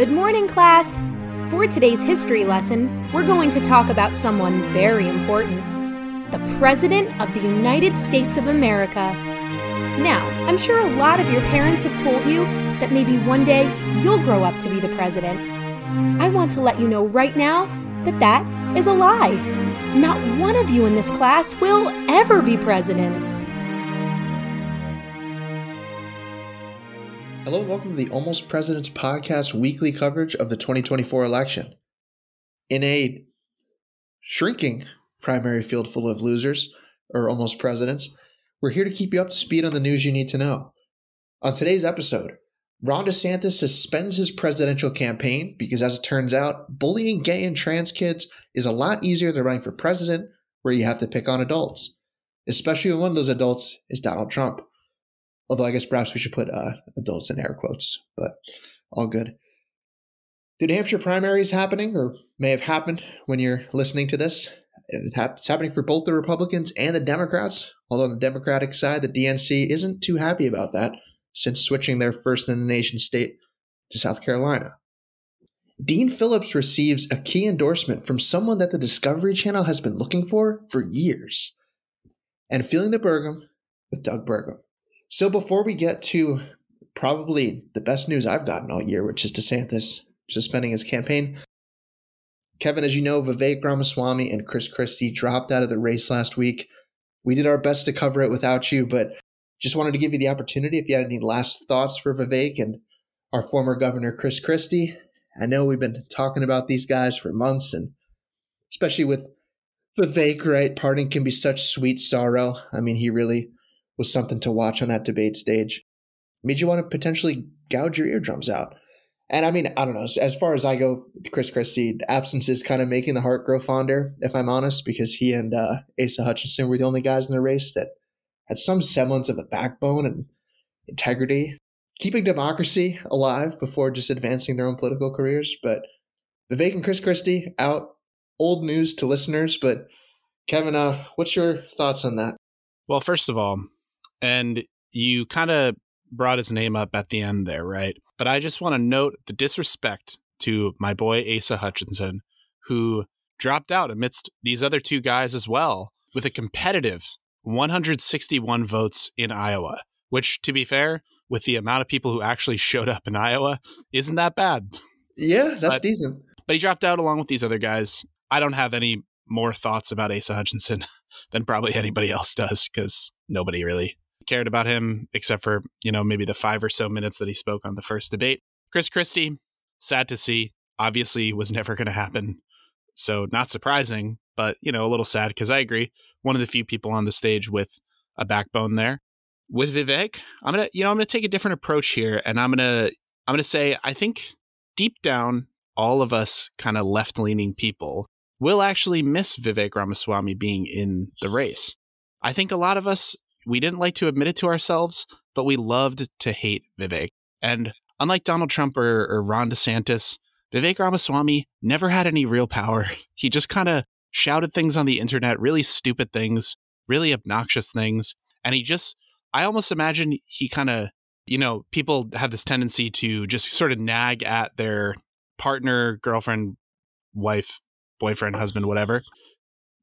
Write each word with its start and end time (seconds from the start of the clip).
Good 0.00 0.12
morning, 0.12 0.48
class! 0.48 0.98
For 1.50 1.66
today's 1.66 2.00
history 2.00 2.46
lesson, 2.46 3.12
we're 3.12 3.26
going 3.26 3.50
to 3.50 3.60
talk 3.60 3.90
about 3.90 4.16
someone 4.16 4.62
very 4.72 5.06
important 5.06 5.60
the 6.32 6.38
President 6.58 7.20
of 7.20 7.34
the 7.34 7.40
United 7.40 7.94
States 7.98 8.38
of 8.38 8.46
America. 8.46 9.12
Now, 10.00 10.26
I'm 10.48 10.56
sure 10.56 10.80
a 10.80 10.96
lot 10.96 11.20
of 11.20 11.30
your 11.30 11.42
parents 11.50 11.82
have 11.82 12.00
told 12.00 12.24
you 12.24 12.46
that 12.80 12.92
maybe 12.92 13.18
one 13.18 13.44
day 13.44 13.64
you'll 14.00 14.22
grow 14.24 14.42
up 14.42 14.58
to 14.60 14.70
be 14.70 14.80
the 14.80 14.88
President. 14.96 15.38
I 16.18 16.30
want 16.30 16.50
to 16.52 16.62
let 16.62 16.80
you 16.80 16.88
know 16.88 17.06
right 17.06 17.36
now 17.36 17.66
that 18.06 18.18
that 18.20 18.78
is 18.78 18.86
a 18.86 18.94
lie. 18.94 19.34
Not 19.94 20.16
one 20.38 20.56
of 20.56 20.70
you 20.70 20.86
in 20.86 20.94
this 20.94 21.10
class 21.10 21.60
will 21.60 21.90
ever 22.10 22.40
be 22.40 22.56
President. 22.56 23.39
Hello 27.50 27.64
welcome 27.64 27.90
to 27.90 27.96
the 27.96 28.12
Almost 28.12 28.48
Presidents 28.48 28.88
podcast 28.88 29.54
weekly 29.54 29.90
coverage 29.90 30.36
of 30.36 30.50
the 30.50 30.56
2024 30.56 31.24
election. 31.24 31.74
In 32.68 32.84
a 32.84 33.24
shrinking 34.20 34.84
primary 35.20 35.60
field 35.64 35.88
full 35.88 36.08
of 36.08 36.22
losers, 36.22 36.72
or 37.12 37.28
almost 37.28 37.58
presidents, 37.58 38.16
we're 38.62 38.70
here 38.70 38.84
to 38.84 38.90
keep 38.92 39.12
you 39.12 39.20
up 39.20 39.30
to 39.30 39.34
speed 39.34 39.64
on 39.64 39.72
the 39.72 39.80
news 39.80 40.04
you 40.04 40.12
need 40.12 40.28
to 40.28 40.38
know. 40.38 40.72
On 41.42 41.52
today's 41.52 41.84
episode, 41.84 42.36
Ron 42.84 43.06
DeSantis 43.06 43.58
suspends 43.58 44.16
his 44.16 44.30
presidential 44.30 44.92
campaign 44.92 45.56
because, 45.58 45.82
as 45.82 45.98
it 45.98 46.04
turns 46.04 46.32
out, 46.32 46.78
bullying 46.78 47.20
gay 47.20 47.42
and 47.42 47.56
trans 47.56 47.90
kids 47.90 48.30
is 48.54 48.64
a 48.64 48.70
lot 48.70 49.02
easier 49.02 49.32
than 49.32 49.42
running 49.42 49.60
for 49.60 49.72
president, 49.72 50.30
where 50.62 50.72
you 50.72 50.84
have 50.84 51.00
to 51.00 51.08
pick 51.08 51.28
on 51.28 51.40
adults, 51.40 51.98
especially 52.46 52.92
when 52.92 53.00
one 53.00 53.10
of 53.10 53.16
those 53.16 53.28
adults 53.28 53.76
is 53.88 53.98
Donald 53.98 54.30
Trump. 54.30 54.60
Although 55.50 55.64
I 55.64 55.72
guess 55.72 55.84
perhaps 55.84 56.14
we 56.14 56.20
should 56.20 56.32
put 56.32 56.48
uh, 56.48 56.74
adults 56.96 57.28
in 57.28 57.40
air 57.40 57.56
quotes, 57.58 58.04
but 58.16 58.34
all 58.92 59.08
good. 59.08 59.34
The 60.60 60.68
New 60.68 60.74
Hampshire 60.74 60.98
primary 60.98 61.40
is 61.40 61.50
happening, 61.50 61.96
or 61.96 62.14
may 62.38 62.50
have 62.50 62.60
happened 62.60 63.02
when 63.26 63.40
you're 63.40 63.64
listening 63.72 64.06
to 64.08 64.16
this. 64.16 64.48
It's 64.88 65.48
happening 65.48 65.72
for 65.72 65.82
both 65.82 66.04
the 66.04 66.14
Republicans 66.14 66.72
and 66.78 66.94
the 66.94 67.00
Democrats. 67.00 67.74
Although 67.90 68.04
on 68.04 68.10
the 68.10 68.16
Democratic 68.16 68.74
side, 68.74 69.02
the 69.02 69.08
DNC 69.08 69.68
isn't 69.70 70.02
too 70.02 70.16
happy 70.16 70.46
about 70.46 70.72
that 70.72 70.92
since 71.32 71.60
switching 71.60 71.98
their 71.98 72.12
first 72.12 72.48
in 72.48 72.60
the 72.60 72.64
nation 72.64 72.98
state 72.98 73.36
to 73.90 73.98
South 73.98 74.22
Carolina. 74.22 74.74
Dean 75.84 76.08
Phillips 76.08 76.54
receives 76.54 77.10
a 77.10 77.16
key 77.16 77.46
endorsement 77.46 78.06
from 78.06 78.20
someone 78.20 78.58
that 78.58 78.70
the 78.70 78.78
Discovery 78.78 79.34
Channel 79.34 79.64
has 79.64 79.80
been 79.80 79.96
looking 79.96 80.26
for 80.26 80.60
for 80.70 80.84
years. 80.84 81.56
And 82.50 82.66
feeling 82.66 82.90
the 82.90 82.98
Burgum 82.98 83.40
with 83.90 84.02
Doug 84.02 84.26
Burgum. 84.26 84.58
So 85.10 85.28
before 85.28 85.64
we 85.64 85.74
get 85.74 86.02
to 86.02 86.40
probably 86.94 87.64
the 87.74 87.80
best 87.80 88.08
news 88.08 88.26
I've 88.26 88.46
gotten 88.46 88.70
all 88.70 88.80
year, 88.80 89.04
which 89.04 89.24
is 89.24 89.32
DeSantis 89.32 90.02
suspending 90.30 90.70
his 90.70 90.84
campaign, 90.84 91.36
Kevin, 92.60 92.84
as 92.84 92.94
you 92.94 93.02
know, 93.02 93.20
Vivek 93.20 93.64
Ramaswamy 93.64 94.30
and 94.30 94.46
Chris 94.46 94.68
Christie 94.68 95.10
dropped 95.10 95.50
out 95.50 95.64
of 95.64 95.68
the 95.68 95.78
race 95.78 96.10
last 96.10 96.36
week. 96.36 96.68
We 97.24 97.34
did 97.34 97.46
our 97.46 97.58
best 97.58 97.86
to 97.86 97.92
cover 97.92 98.22
it 98.22 98.30
without 98.30 98.70
you, 98.70 98.86
but 98.86 99.14
just 99.60 99.74
wanted 99.74 99.92
to 99.92 99.98
give 99.98 100.12
you 100.12 100.18
the 100.18 100.28
opportunity 100.28 100.78
if 100.78 100.88
you 100.88 100.94
had 100.94 101.06
any 101.06 101.18
last 101.18 101.66
thoughts 101.66 101.98
for 101.98 102.14
Vivek 102.14 102.58
and 102.58 102.76
our 103.32 103.42
former 103.42 103.74
governor, 103.74 104.14
Chris 104.16 104.38
Christie. 104.38 104.96
I 105.40 105.46
know 105.46 105.64
we've 105.64 105.80
been 105.80 106.04
talking 106.14 106.44
about 106.44 106.68
these 106.68 106.86
guys 106.86 107.16
for 107.16 107.32
months, 107.32 107.74
and 107.74 107.90
especially 108.70 109.06
with 109.06 109.28
Vivek, 109.98 110.44
right? 110.46 110.76
Parting 110.76 111.10
can 111.10 111.24
be 111.24 111.32
such 111.32 111.62
sweet 111.62 111.98
sorrow. 111.98 112.56
I 112.72 112.80
mean, 112.80 112.94
he 112.94 113.10
really 113.10 113.50
was 113.98 114.12
something 114.12 114.40
to 114.40 114.52
watch 114.52 114.82
on 114.82 114.88
that 114.88 115.04
debate 115.04 115.36
stage. 115.36 115.82
Made 116.42 116.60
you 116.60 116.66
want 116.66 116.80
to 116.80 116.88
potentially 116.88 117.46
gouge 117.68 117.98
your 117.98 118.06
eardrums 118.06 118.48
out. 118.48 118.74
And 119.28 119.46
I 119.46 119.52
mean, 119.52 119.72
I 119.76 119.84
don't 119.84 119.94
know. 119.94 120.06
As 120.20 120.34
far 120.34 120.54
as 120.54 120.64
I 120.64 120.74
go, 120.74 121.04
Chris 121.30 121.50
Christie, 121.50 121.98
absence 122.08 122.48
is 122.48 122.64
kind 122.64 122.82
of 122.82 122.88
making 122.88 123.14
the 123.14 123.20
heart 123.20 123.46
grow 123.46 123.60
fonder, 123.60 124.14
if 124.20 124.34
I'm 124.34 124.48
honest, 124.48 124.84
because 124.84 125.14
he 125.14 125.32
and 125.32 125.54
uh, 125.54 125.76
Asa 126.02 126.24
Hutchinson 126.24 126.68
were 126.68 126.78
the 126.78 126.84
only 126.84 127.00
guys 127.00 127.28
in 127.28 127.34
the 127.34 127.40
race 127.40 127.72
that 127.74 127.90
had 128.46 128.58
some 128.58 128.82
semblance 128.82 129.28
of 129.28 129.38
a 129.38 129.44
backbone 129.44 130.04
and 130.04 130.24
integrity, 130.88 131.56
keeping 132.00 132.24
democracy 132.24 132.98
alive 133.08 133.60
before 133.60 133.92
just 133.92 134.10
advancing 134.10 134.56
their 134.56 134.66
own 134.66 134.74
political 134.74 135.14
careers. 135.14 135.56
But 135.62 135.82
Vivek 136.52 136.74
and 136.74 136.82
Chris 136.82 136.98
Christie 136.98 137.54
out, 137.58 137.90
old 138.40 138.64
news 138.64 138.94
to 138.94 139.06
listeners. 139.06 139.56
But 139.56 139.86
Kevin, 140.48 140.74
uh, 140.74 141.04
what's 141.14 141.36
your 141.36 141.58
thoughts 141.76 142.04
on 142.04 142.16
that? 142.16 142.34
Well, 142.88 142.98
first 142.98 143.28
of 143.28 143.36
all, 143.36 143.62
and 144.20 144.64
you 144.92 145.26
kind 145.26 145.50
of 145.50 145.76
brought 146.12 146.38
his 146.38 146.50
name 146.50 146.76
up 146.76 146.90
at 146.94 147.08
the 147.08 147.22
end 147.22 147.46
there, 147.46 147.64
right? 147.64 147.96
But 148.18 148.26
I 148.26 148.40
just 148.40 148.60
want 148.60 148.74
to 148.74 148.78
note 148.78 149.16
the 149.26 149.32
disrespect 149.32 150.18
to 150.40 150.74
my 150.78 150.94
boy 150.94 151.24
Asa 151.36 151.58
Hutchinson, 151.58 152.20
who 152.66 153.04
dropped 153.38 153.72
out 153.72 153.90
amidst 153.90 154.30
these 154.42 154.62
other 154.62 154.80
two 154.80 155.00
guys 155.00 155.34
as 155.34 155.48
well 155.48 155.92
with 156.14 156.24
a 156.24 156.30
competitive 156.30 157.06
161 157.42 158.66
votes 158.66 159.10
in 159.16 159.30
Iowa, 159.30 159.82
which, 160.08 160.42
to 160.42 160.52
be 160.52 160.64
fair, 160.64 161.02
with 161.28 161.44
the 161.44 161.56
amount 161.56 161.80
of 161.80 161.88
people 161.88 162.12
who 162.12 162.22
actually 162.22 162.56
showed 162.56 162.88
up 162.88 163.06
in 163.06 163.16
Iowa, 163.16 163.60
isn't 163.92 164.16
that 164.16 164.34
bad. 164.34 164.70
Yeah, 165.16 165.50
that's 165.50 165.76
but, 165.76 165.82
decent. 165.82 166.22
But 166.46 166.54
he 166.54 166.60
dropped 166.60 166.84
out 166.84 166.98
along 166.98 167.18
with 167.18 167.28
these 167.28 167.44
other 167.44 167.58
guys. 167.58 168.04
I 168.30 168.40
don't 168.40 168.54
have 168.54 168.74
any 168.74 169.02
more 169.28 169.52
thoughts 169.52 169.92
about 169.92 170.12
Asa 170.12 170.34
Hutchinson 170.34 170.84
than 171.32 171.44
probably 171.44 171.74
anybody 171.74 172.10
else 172.10 172.34
does 172.34 172.68
because 172.68 173.12
nobody 173.28 173.64
really 173.64 173.96
cared 174.30 174.46
about 174.46 174.66
him 174.66 175.08
except 175.12 175.42
for, 175.42 175.64
you 175.82 175.90
know, 175.90 176.04
maybe 176.04 176.24
the 176.24 176.34
five 176.34 176.62
or 176.62 176.70
so 176.70 176.88
minutes 176.88 177.18
that 177.18 177.26
he 177.26 177.34
spoke 177.34 177.62
on 177.64 177.74
the 177.74 177.82
first 177.82 178.12
debate. 178.12 178.42
Chris 178.70 178.88
Christie, 178.88 179.38
sad 179.80 180.06
to 180.08 180.16
see, 180.16 180.52
obviously 180.78 181.32
was 181.32 181.50
never 181.50 181.74
going 181.74 181.86
to 181.86 181.92
happen. 181.92 182.38
So 182.94 183.26
not 183.32 183.50
surprising, 183.50 184.18
but, 184.36 184.56
you 184.60 184.70
know, 184.70 184.86
a 184.86 184.88
little 184.88 185.04
sad 185.04 185.28
because 185.28 185.50
I 185.50 185.58
agree. 185.58 185.90
One 186.22 186.36
of 186.36 186.40
the 186.40 186.46
few 186.46 186.64
people 186.64 186.92
on 186.92 187.06
the 187.06 187.12
stage 187.12 187.50
with 187.50 187.80
a 188.16 188.24
backbone 188.24 188.76
there. 188.76 189.00
With 189.50 189.74
Vivek, 189.74 190.20
I'm 190.44 190.54
going 190.54 190.68
to, 190.68 190.78
you 190.78 190.84
know, 190.84 190.90
I'm 190.90 190.96
going 190.96 191.06
to 191.06 191.12
take 191.12 191.24
a 191.24 191.28
different 191.28 191.54
approach 191.54 191.88
here 191.88 192.22
and 192.24 192.38
I'm 192.38 192.52
going 192.52 192.58
to, 192.58 192.94
I'm 193.26 193.32
going 193.32 193.38
to 193.38 193.44
say, 193.44 193.76
I 193.82 193.92
think 193.92 194.36
deep 194.76 195.02
down, 195.02 195.48
all 195.76 196.02
of 196.02 196.12
us 196.12 196.50
kind 196.56 196.76
of 196.76 196.86
left 196.86 197.18
leaning 197.18 197.52
people 197.52 198.06
will 198.38 198.62
actually 198.62 199.02
miss 199.02 199.36
Vivek 199.36 199.74
Ramaswamy 199.74 200.34
being 200.34 200.66
in 200.66 201.08
the 201.20 201.30
race. 201.30 201.74
I 202.22 202.32
think 202.32 202.52
a 202.52 202.56
lot 202.56 202.76
of 202.76 202.86
us 202.86 203.16
we 203.50 203.58
didn't 203.58 203.80
like 203.80 203.96
to 203.96 204.06
admit 204.06 204.28
it 204.28 204.36
to 204.36 204.46
ourselves, 204.46 205.08
but 205.34 205.42
we 205.42 205.56
loved 205.56 206.08
to 206.20 206.30
hate 206.30 206.62
Vivek. 206.80 207.08
And 207.42 207.72
unlike 207.98 208.22
Donald 208.22 208.48
Trump 208.48 208.76
or, 208.76 209.06
or 209.10 209.24
Ron 209.24 209.50
DeSantis, 209.50 210.18
Vivek 210.54 210.78
Ramaswamy 210.78 211.48
never 211.60 211.88
had 211.88 212.06
any 212.06 212.24
real 212.24 212.46
power. 212.46 212.86
He 213.14 213.28
just 213.28 213.48
kind 213.50 213.68
of 213.68 213.84
shouted 214.10 214.50
things 214.50 214.78
on 214.78 214.86
the 214.86 214.98
internet, 214.98 215.38
really 215.38 215.62
stupid 215.62 216.10
things, 216.10 216.56
really 216.88 217.12
obnoxious 217.12 217.70
things. 217.70 218.14
And 218.42 218.54
he 218.54 218.62
just, 218.62 218.96
I 219.34 219.44
almost 219.44 219.72
imagine 219.72 220.16
he 220.24 220.48
kind 220.48 220.70
of, 220.70 220.88
you 221.26 221.36
know, 221.36 221.66
people 221.70 222.08
have 222.14 222.30
this 222.30 222.44
tendency 222.44 222.88
to 222.88 223.26
just 223.26 223.52
sort 223.52 223.72
of 223.72 223.78
nag 223.78 224.22
at 224.22 224.56
their 224.56 224.94
partner, 225.36 225.96
girlfriend, 225.96 226.56
wife, 227.12 227.60
boyfriend, 227.98 228.36
husband, 228.36 228.66
whatever 228.66 229.02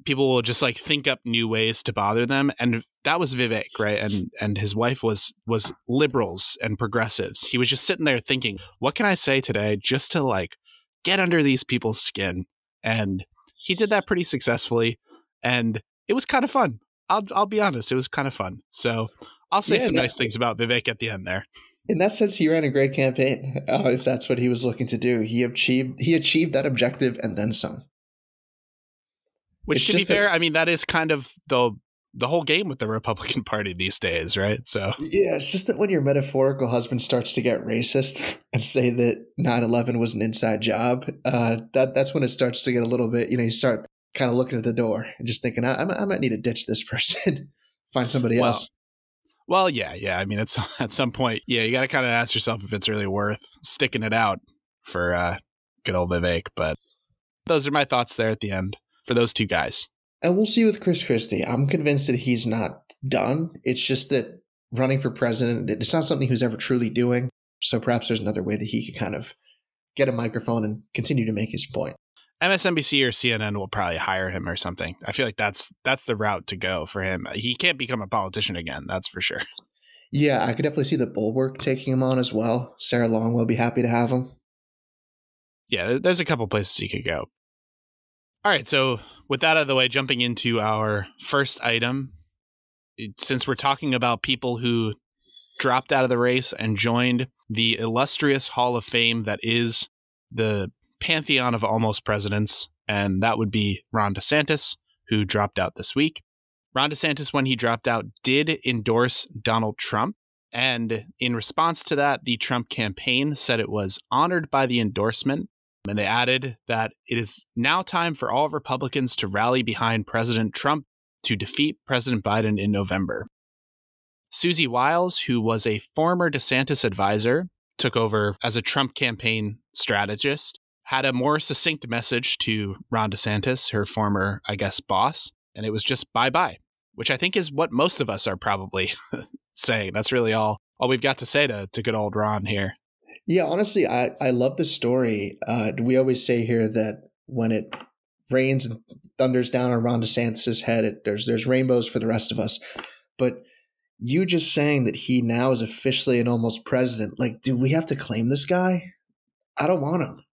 people 0.07 0.29
will 0.29 0.41
just 0.41 0.61
like 0.61 0.77
think 0.77 1.05
up 1.05 1.19
new 1.25 1.49
ways 1.49 1.83
to 1.83 1.91
bother 1.91 2.25
them 2.25 2.49
and 2.59 2.83
that 3.07 3.21
was 3.21 3.33
Vivek 3.33 3.69
right? 3.79 3.99
And 3.99 4.29
and 4.41 4.57
his 4.57 4.75
wife 4.75 5.01
was 5.01 5.33
was 5.45 5.73
liberals 5.87 6.57
and 6.61 6.77
progressives. 6.77 7.47
He 7.47 7.57
was 7.57 7.69
just 7.69 7.85
sitting 7.85 8.03
there 8.03 8.19
thinking 8.19 8.57
what 8.79 8.95
can 8.95 9.05
I 9.05 9.15
say 9.15 9.39
today 9.39 9.77
just 9.81 10.11
to 10.11 10.21
like 10.21 10.57
get 11.03 11.19
under 11.19 11.41
these 11.41 11.63
people's 11.63 12.01
skin? 12.01 12.45
And 12.83 13.25
he 13.55 13.75
did 13.75 13.89
that 13.91 14.07
pretty 14.07 14.23
successfully 14.23 14.99
and 15.41 15.81
it 16.09 16.13
was 16.13 16.25
kind 16.25 16.43
of 16.43 16.51
fun. 16.51 16.79
I'll 17.09 17.23
I'll 17.33 17.45
be 17.45 17.61
honest 17.61 17.93
it 17.93 17.95
was 17.95 18.09
kind 18.09 18.27
of 18.27 18.33
fun. 18.33 18.59
So 18.69 19.07
I'll 19.53 19.61
say 19.61 19.77
yeah, 19.77 19.85
some 19.85 19.95
that, 19.95 20.01
nice 20.01 20.17
things 20.17 20.35
about 20.35 20.57
Vivek 20.57 20.89
at 20.89 20.99
the 20.99 21.09
end 21.09 21.25
there. 21.25 21.45
In 21.87 21.99
that 21.99 22.11
sense, 22.11 22.35
he 22.35 22.49
ran 22.49 22.65
a 22.65 22.69
great 22.69 22.91
campaign. 22.91 23.63
Uh, 23.69 23.83
if 23.85 24.03
that's 24.03 24.27
what 24.27 24.37
he 24.37 24.49
was 24.49 24.65
looking 24.65 24.87
to 24.87 24.97
do, 24.97 25.21
he 25.21 25.43
achieved 25.43 26.01
he 26.01 26.13
achieved 26.13 26.51
that 26.51 26.65
objective 26.65 27.17
and 27.23 27.37
then 27.37 27.53
some. 27.53 27.85
Which, 29.63 29.77
it's 29.77 29.91
to 29.91 29.97
be 29.97 30.03
fair, 30.03 30.29
I 30.29 30.39
mean 30.39 30.51
that 30.53 30.67
is 30.67 30.83
kind 30.83 31.11
of 31.11 31.31
the 31.47 31.71
the 32.13 32.27
whole 32.27 32.43
game 32.43 32.67
with 32.67 32.79
the 32.79 32.87
Republican 32.87 33.43
Party 33.45 33.73
these 33.73 33.99
days, 33.99 34.37
right? 34.37 34.65
So 34.65 34.93
yeah, 34.99 35.35
it's 35.35 35.51
just 35.51 35.67
that 35.67 35.77
when 35.77 35.89
your 35.89 36.01
metaphorical 36.01 36.67
husband 36.67 37.01
starts 37.01 37.31
to 37.33 37.41
get 37.41 37.65
racist 37.65 38.37
and 38.53 38.63
say 38.63 38.89
that 38.89 39.25
9-11 39.39 39.99
was 39.99 40.13
an 40.13 40.21
inside 40.21 40.61
job, 40.61 41.05
uh, 41.25 41.57
that 41.73 41.93
that's 41.93 42.13
when 42.13 42.23
it 42.23 42.29
starts 42.29 42.61
to 42.63 42.71
get 42.71 42.83
a 42.83 42.87
little 42.87 43.09
bit. 43.09 43.29
You 43.29 43.37
know, 43.37 43.43
you 43.43 43.51
start 43.51 43.85
kind 44.13 44.31
of 44.31 44.37
looking 44.37 44.57
at 44.57 44.63
the 44.63 44.73
door 44.73 45.05
and 45.17 45.27
just 45.27 45.41
thinking, 45.41 45.63
I, 45.63 45.75
I 45.75 46.05
might 46.05 46.19
need 46.19 46.29
to 46.29 46.37
ditch 46.37 46.65
this 46.65 46.83
person, 46.89 47.49
find 47.93 48.09
somebody 48.09 48.37
well, 48.37 48.47
else. 48.47 48.73
Well, 49.47 49.69
yeah, 49.69 49.93
yeah. 49.93 50.19
I 50.19 50.25
mean, 50.25 50.39
it's 50.39 50.59
at 50.79 50.91
some 50.91 51.11
point, 51.11 51.41
yeah, 51.47 51.61
you 51.61 51.71
got 51.71 51.81
to 51.81 51.87
kind 51.87 52.05
of 52.05 52.11
ask 52.11 52.35
yourself 52.35 52.63
if 52.63 52.73
it's 52.73 52.89
really 52.89 53.07
worth 53.07 53.41
sticking 53.63 54.03
it 54.03 54.13
out 54.13 54.39
for 54.83 55.13
uh, 55.13 55.37
good 55.85 55.95
old 55.95 56.09
Vivek. 56.11 56.47
But 56.55 56.77
those 57.45 57.65
are 57.65 57.71
my 57.71 57.85
thoughts 57.85 58.15
there 58.15 58.29
at 58.29 58.41
the 58.41 58.51
end 58.51 58.77
for 59.05 59.13
those 59.13 59.31
two 59.31 59.45
guys. 59.45 59.87
And 60.23 60.35
we'll 60.35 60.45
see 60.45 60.65
with 60.65 60.81
Chris 60.81 61.03
Christie. 61.03 61.45
I'm 61.45 61.67
convinced 61.67 62.07
that 62.07 62.15
he's 62.15 62.47
not 62.47 62.81
done. 63.07 63.51
It's 63.63 63.81
just 63.81 64.09
that 64.09 64.41
running 64.71 64.99
for 64.99 65.11
president, 65.11 65.69
it's 65.69 65.93
not 65.93 66.05
something 66.05 66.27
he's 66.27 66.43
ever 66.43 66.57
truly 66.57 66.89
doing. 66.89 67.29
So 67.61 67.79
perhaps 67.79 68.07
there's 68.07 68.21
another 68.21 68.43
way 68.43 68.55
that 68.55 68.65
he 68.65 68.85
could 68.85 68.99
kind 68.99 69.15
of 69.15 69.33
get 69.95 70.09
a 70.09 70.11
microphone 70.11 70.63
and 70.63 70.83
continue 70.93 71.25
to 71.25 71.31
make 71.31 71.51
his 71.51 71.65
point. 71.65 71.95
MSNBC 72.41 73.03
or 73.03 73.09
CNN 73.09 73.57
will 73.57 73.67
probably 73.67 73.97
hire 73.97 74.29
him 74.29 74.47
or 74.47 74.55
something. 74.55 74.95
I 75.05 75.11
feel 75.11 75.25
like 75.25 75.37
that's 75.37 75.71
that's 75.83 76.05
the 76.05 76.15
route 76.15 76.45
to 76.47 76.55
go 76.55 76.85
for 76.85 77.01
him. 77.01 77.25
He 77.33 77.55
can't 77.55 77.79
become 77.79 78.01
a 78.01 78.07
politician 78.07 78.55
again, 78.55 78.83
that's 78.87 79.07
for 79.07 79.21
sure. 79.21 79.41
Yeah, 80.11 80.45
I 80.45 80.53
could 80.53 80.63
definitely 80.63 80.85
see 80.85 80.95
the 80.95 81.07
Bulwark 81.07 81.57
taking 81.57 81.91
him 81.91 82.01
on 82.01 82.17
as 82.17 82.31
well. 82.31 82.75
Sarah 82.79 83.09
Long 83.09 83.33
will 83.33 83.45
be 83.45 83.55
happy 83.55 83.81
to 83.81 83.89
have 83.89 84.09
him. 84.09 84.31
Yeah, 85.69 85.97
there's 86.01 86.21
a 86.21 86.25
couple 86.25 86.47
places 86.47 86.77
he 86.77 86.87
could 86.87 87.03
go. 87.03 87.25
All 88.47 88.53
right, 88.53 88.65
so 88.65 89.01
with 89.27 89.41
that 89.41 89.57
out 89.57 89.63
of 89.63 89.67
the 89.67 89.75
way, 89.75 89.89
jumping 89.89 90.21
into 90.21 90.61
our 90.61 91.05
first 91.19 91.61
item, 91.61 92.13
since 93.17 93.45
we're 93.45 93.55
talking 93.55 93.93
about 93.93 94.21
people 94.21 94.59
who 94.59 94.93
dropped 95.59 95.91
out 95.91 96.05
of 96.05 96.09
the 96.09 96.17
race 96.17 96.53
and 96.53 96.77
joined 96.77 97.27
the 97.49 97.77
illustrious 97.77 98.47
Hall 98.47 98.77
of 98.77 98.85
Fame 98.85 99.23
that 99.23 99.41
is 99.43 99.89
the 100.31 100.71
pantheon 101.01 101.55
of 101.55 101.65
almost 101.65 102.05
presidents, 102.05 102.69
and 102.87 103.21
that 103.21 103.37
would 103.37 103.51
be 103.51 103.83
Ron 103.91 104.13
DeSantis, 104.13 104.77
who 105.09 105.25
dropped 105.25 105.59
out 105.59 105.75
this 105.75 105.93
week. 105.93 106.23
Ron 106.73 106.89
DeSantis, 106.89 107.33
when 107.33 107.47
he 107.47 107.57
dropped 107.57 107.85
out, 107.85 108.05
did 108.23 108.59
endorse 108.65 109.25
Donald 109.25 109.77
Trump. 109.77 110.15
And 110.53 111.07
in 111.19 111.35
response 111.35 111.83
to 111.83 111.97
that, 111.97 112.23
the 112.23 112.37
Trump 112.37 112.69
campaign 112.69 113.35
said 113.35 113.59
it 113.59 113.67
was 113.67 113.99
honored 114.09 114.49
by 114.49 114.67
the 114.67 114.79
endorsement. 114.79 115.49
And 115.89 115.97
they 115.97 116.05
added 116.05 116.57
that 116.67 116.93
it 117.07 117.17
is 117.17 117.45
now 117.55 117.81
time 117.81 118.13
for 118.13 118.31
all 118.31 118.49
Republicans 118.49 119.15
to 119.17 119.27
rally 119.27 119.63
behind 119.63 120.07
President 120.07 120.53
Trump 120.53 120.85
to 121.23 121.35
defeat 121.35 121.77
President 121.85 122.23
Biden 122.23 122.59
in 122.59 122.71
November. 122.71 123.27
Susie 124.29 124.67
Wiles, 124.67 125.19
who 125.21 125.41
was 125.41 125.65
a 125.65 125.79
former 125.95 126.29
DeSantis 126.29 126.83
advisor, 126.83 127.47
took 127.77 127.95
over 127.95 128.35
as 128.43 128.55
a 128.55 128.61
Trump 128.61 128.93
campaign 128.93 129.59
strategist, 129.73 130.59
had 130.83 131.05
a 131.05 131.13
more 131.13 131.39
succinct 131.39 131.87
message 131.87 132.37
to 132.39 132.77
Ron 132.89 133.11
DeSantis, 133.11 133.71
her 133.71 133.85
former, 133.85 134.41
I 134.47 134.55
guess, 134.55 134.79
boss, 134.79 135.31
and 135.55 135.65
it 135.65 135.71
was 135.71 135.83
just 135.83 136.11
bye 136.13 136.29
bye, 136.29 136.57
which 136.95 137.11
I 137.11 137.17
think 137.17 137.35
is 137.35 137.51
what 137.51 137.71
most 137.71 137.99
of 138.01 138.09
us 138.09 138.27
are 138.27 138.37
probably 138.37 138.91
saying. 139.53 139.91
That's 139.93 140.11
really 140.11 140.33
all 140.33 140.57
all 140.79 140.87
we've 140.87 141.01
got 141.01 141.17
to 141.19 141.25
say 141.25 141.47
to, 141.47 141.67
to 141.71 141.81
good 141.81 141.95
old 141.95 142.15
Ron 142.15 142.45
here. 142.45 142.75
Yeah, 143.25 143.45
honestly, 143.45 143.87
I, 143.87 144.11
I 144.21 144.29
love 144.29 144.57
the 144.57 144.65
story. 144.65 145.37
Uh, 145.47 145.71
we 145.79 145.97
always 145.97 146.25
say 146.25 146.45
here 146.45 146.67
that 146.67 147.09
when 147.25 147.51
it 147.51 147.75
rains 148.29 148.65
and 148.65 148.79
thunders 149.17 149.49
down 149.49 149.71
on 149.71 149.83
Ron 149.83 150.01
DeSantis' 150.01 150.61
head, 150.61 150.85
it, 150.85 151.03
there's 151.05 151.25
there's 151.25 151.47
rainbows 151.47 151.87
for 151.87 151.99
the 151.99 152.07
rest 152.07 152.31
of 152.31 152.39
us. 152.39 152.59
But 153.17 153.43
you 153.99 154.25
just 154.25 154.53
saying 154.53 154.85
that 154.85 154.95
he 154.95 155.21
now 155.21 155.51
is 155.51 155.61
officially 155.61 156.19
an 156.19 156.27
almost 156.27 156.65
president, 156.65 157.19
like, 157.19 157.41
do 157.41 157.57
we 157.57 157.71
have 157.71 157.87
to 157.87 157.95
claim 157.95 158.29
this 158.29 158.45
guy? 158.45 158.93
I 159.57 159.67
don't 159.67 159.81
want 159.81 160.03
him. 160.03 160.23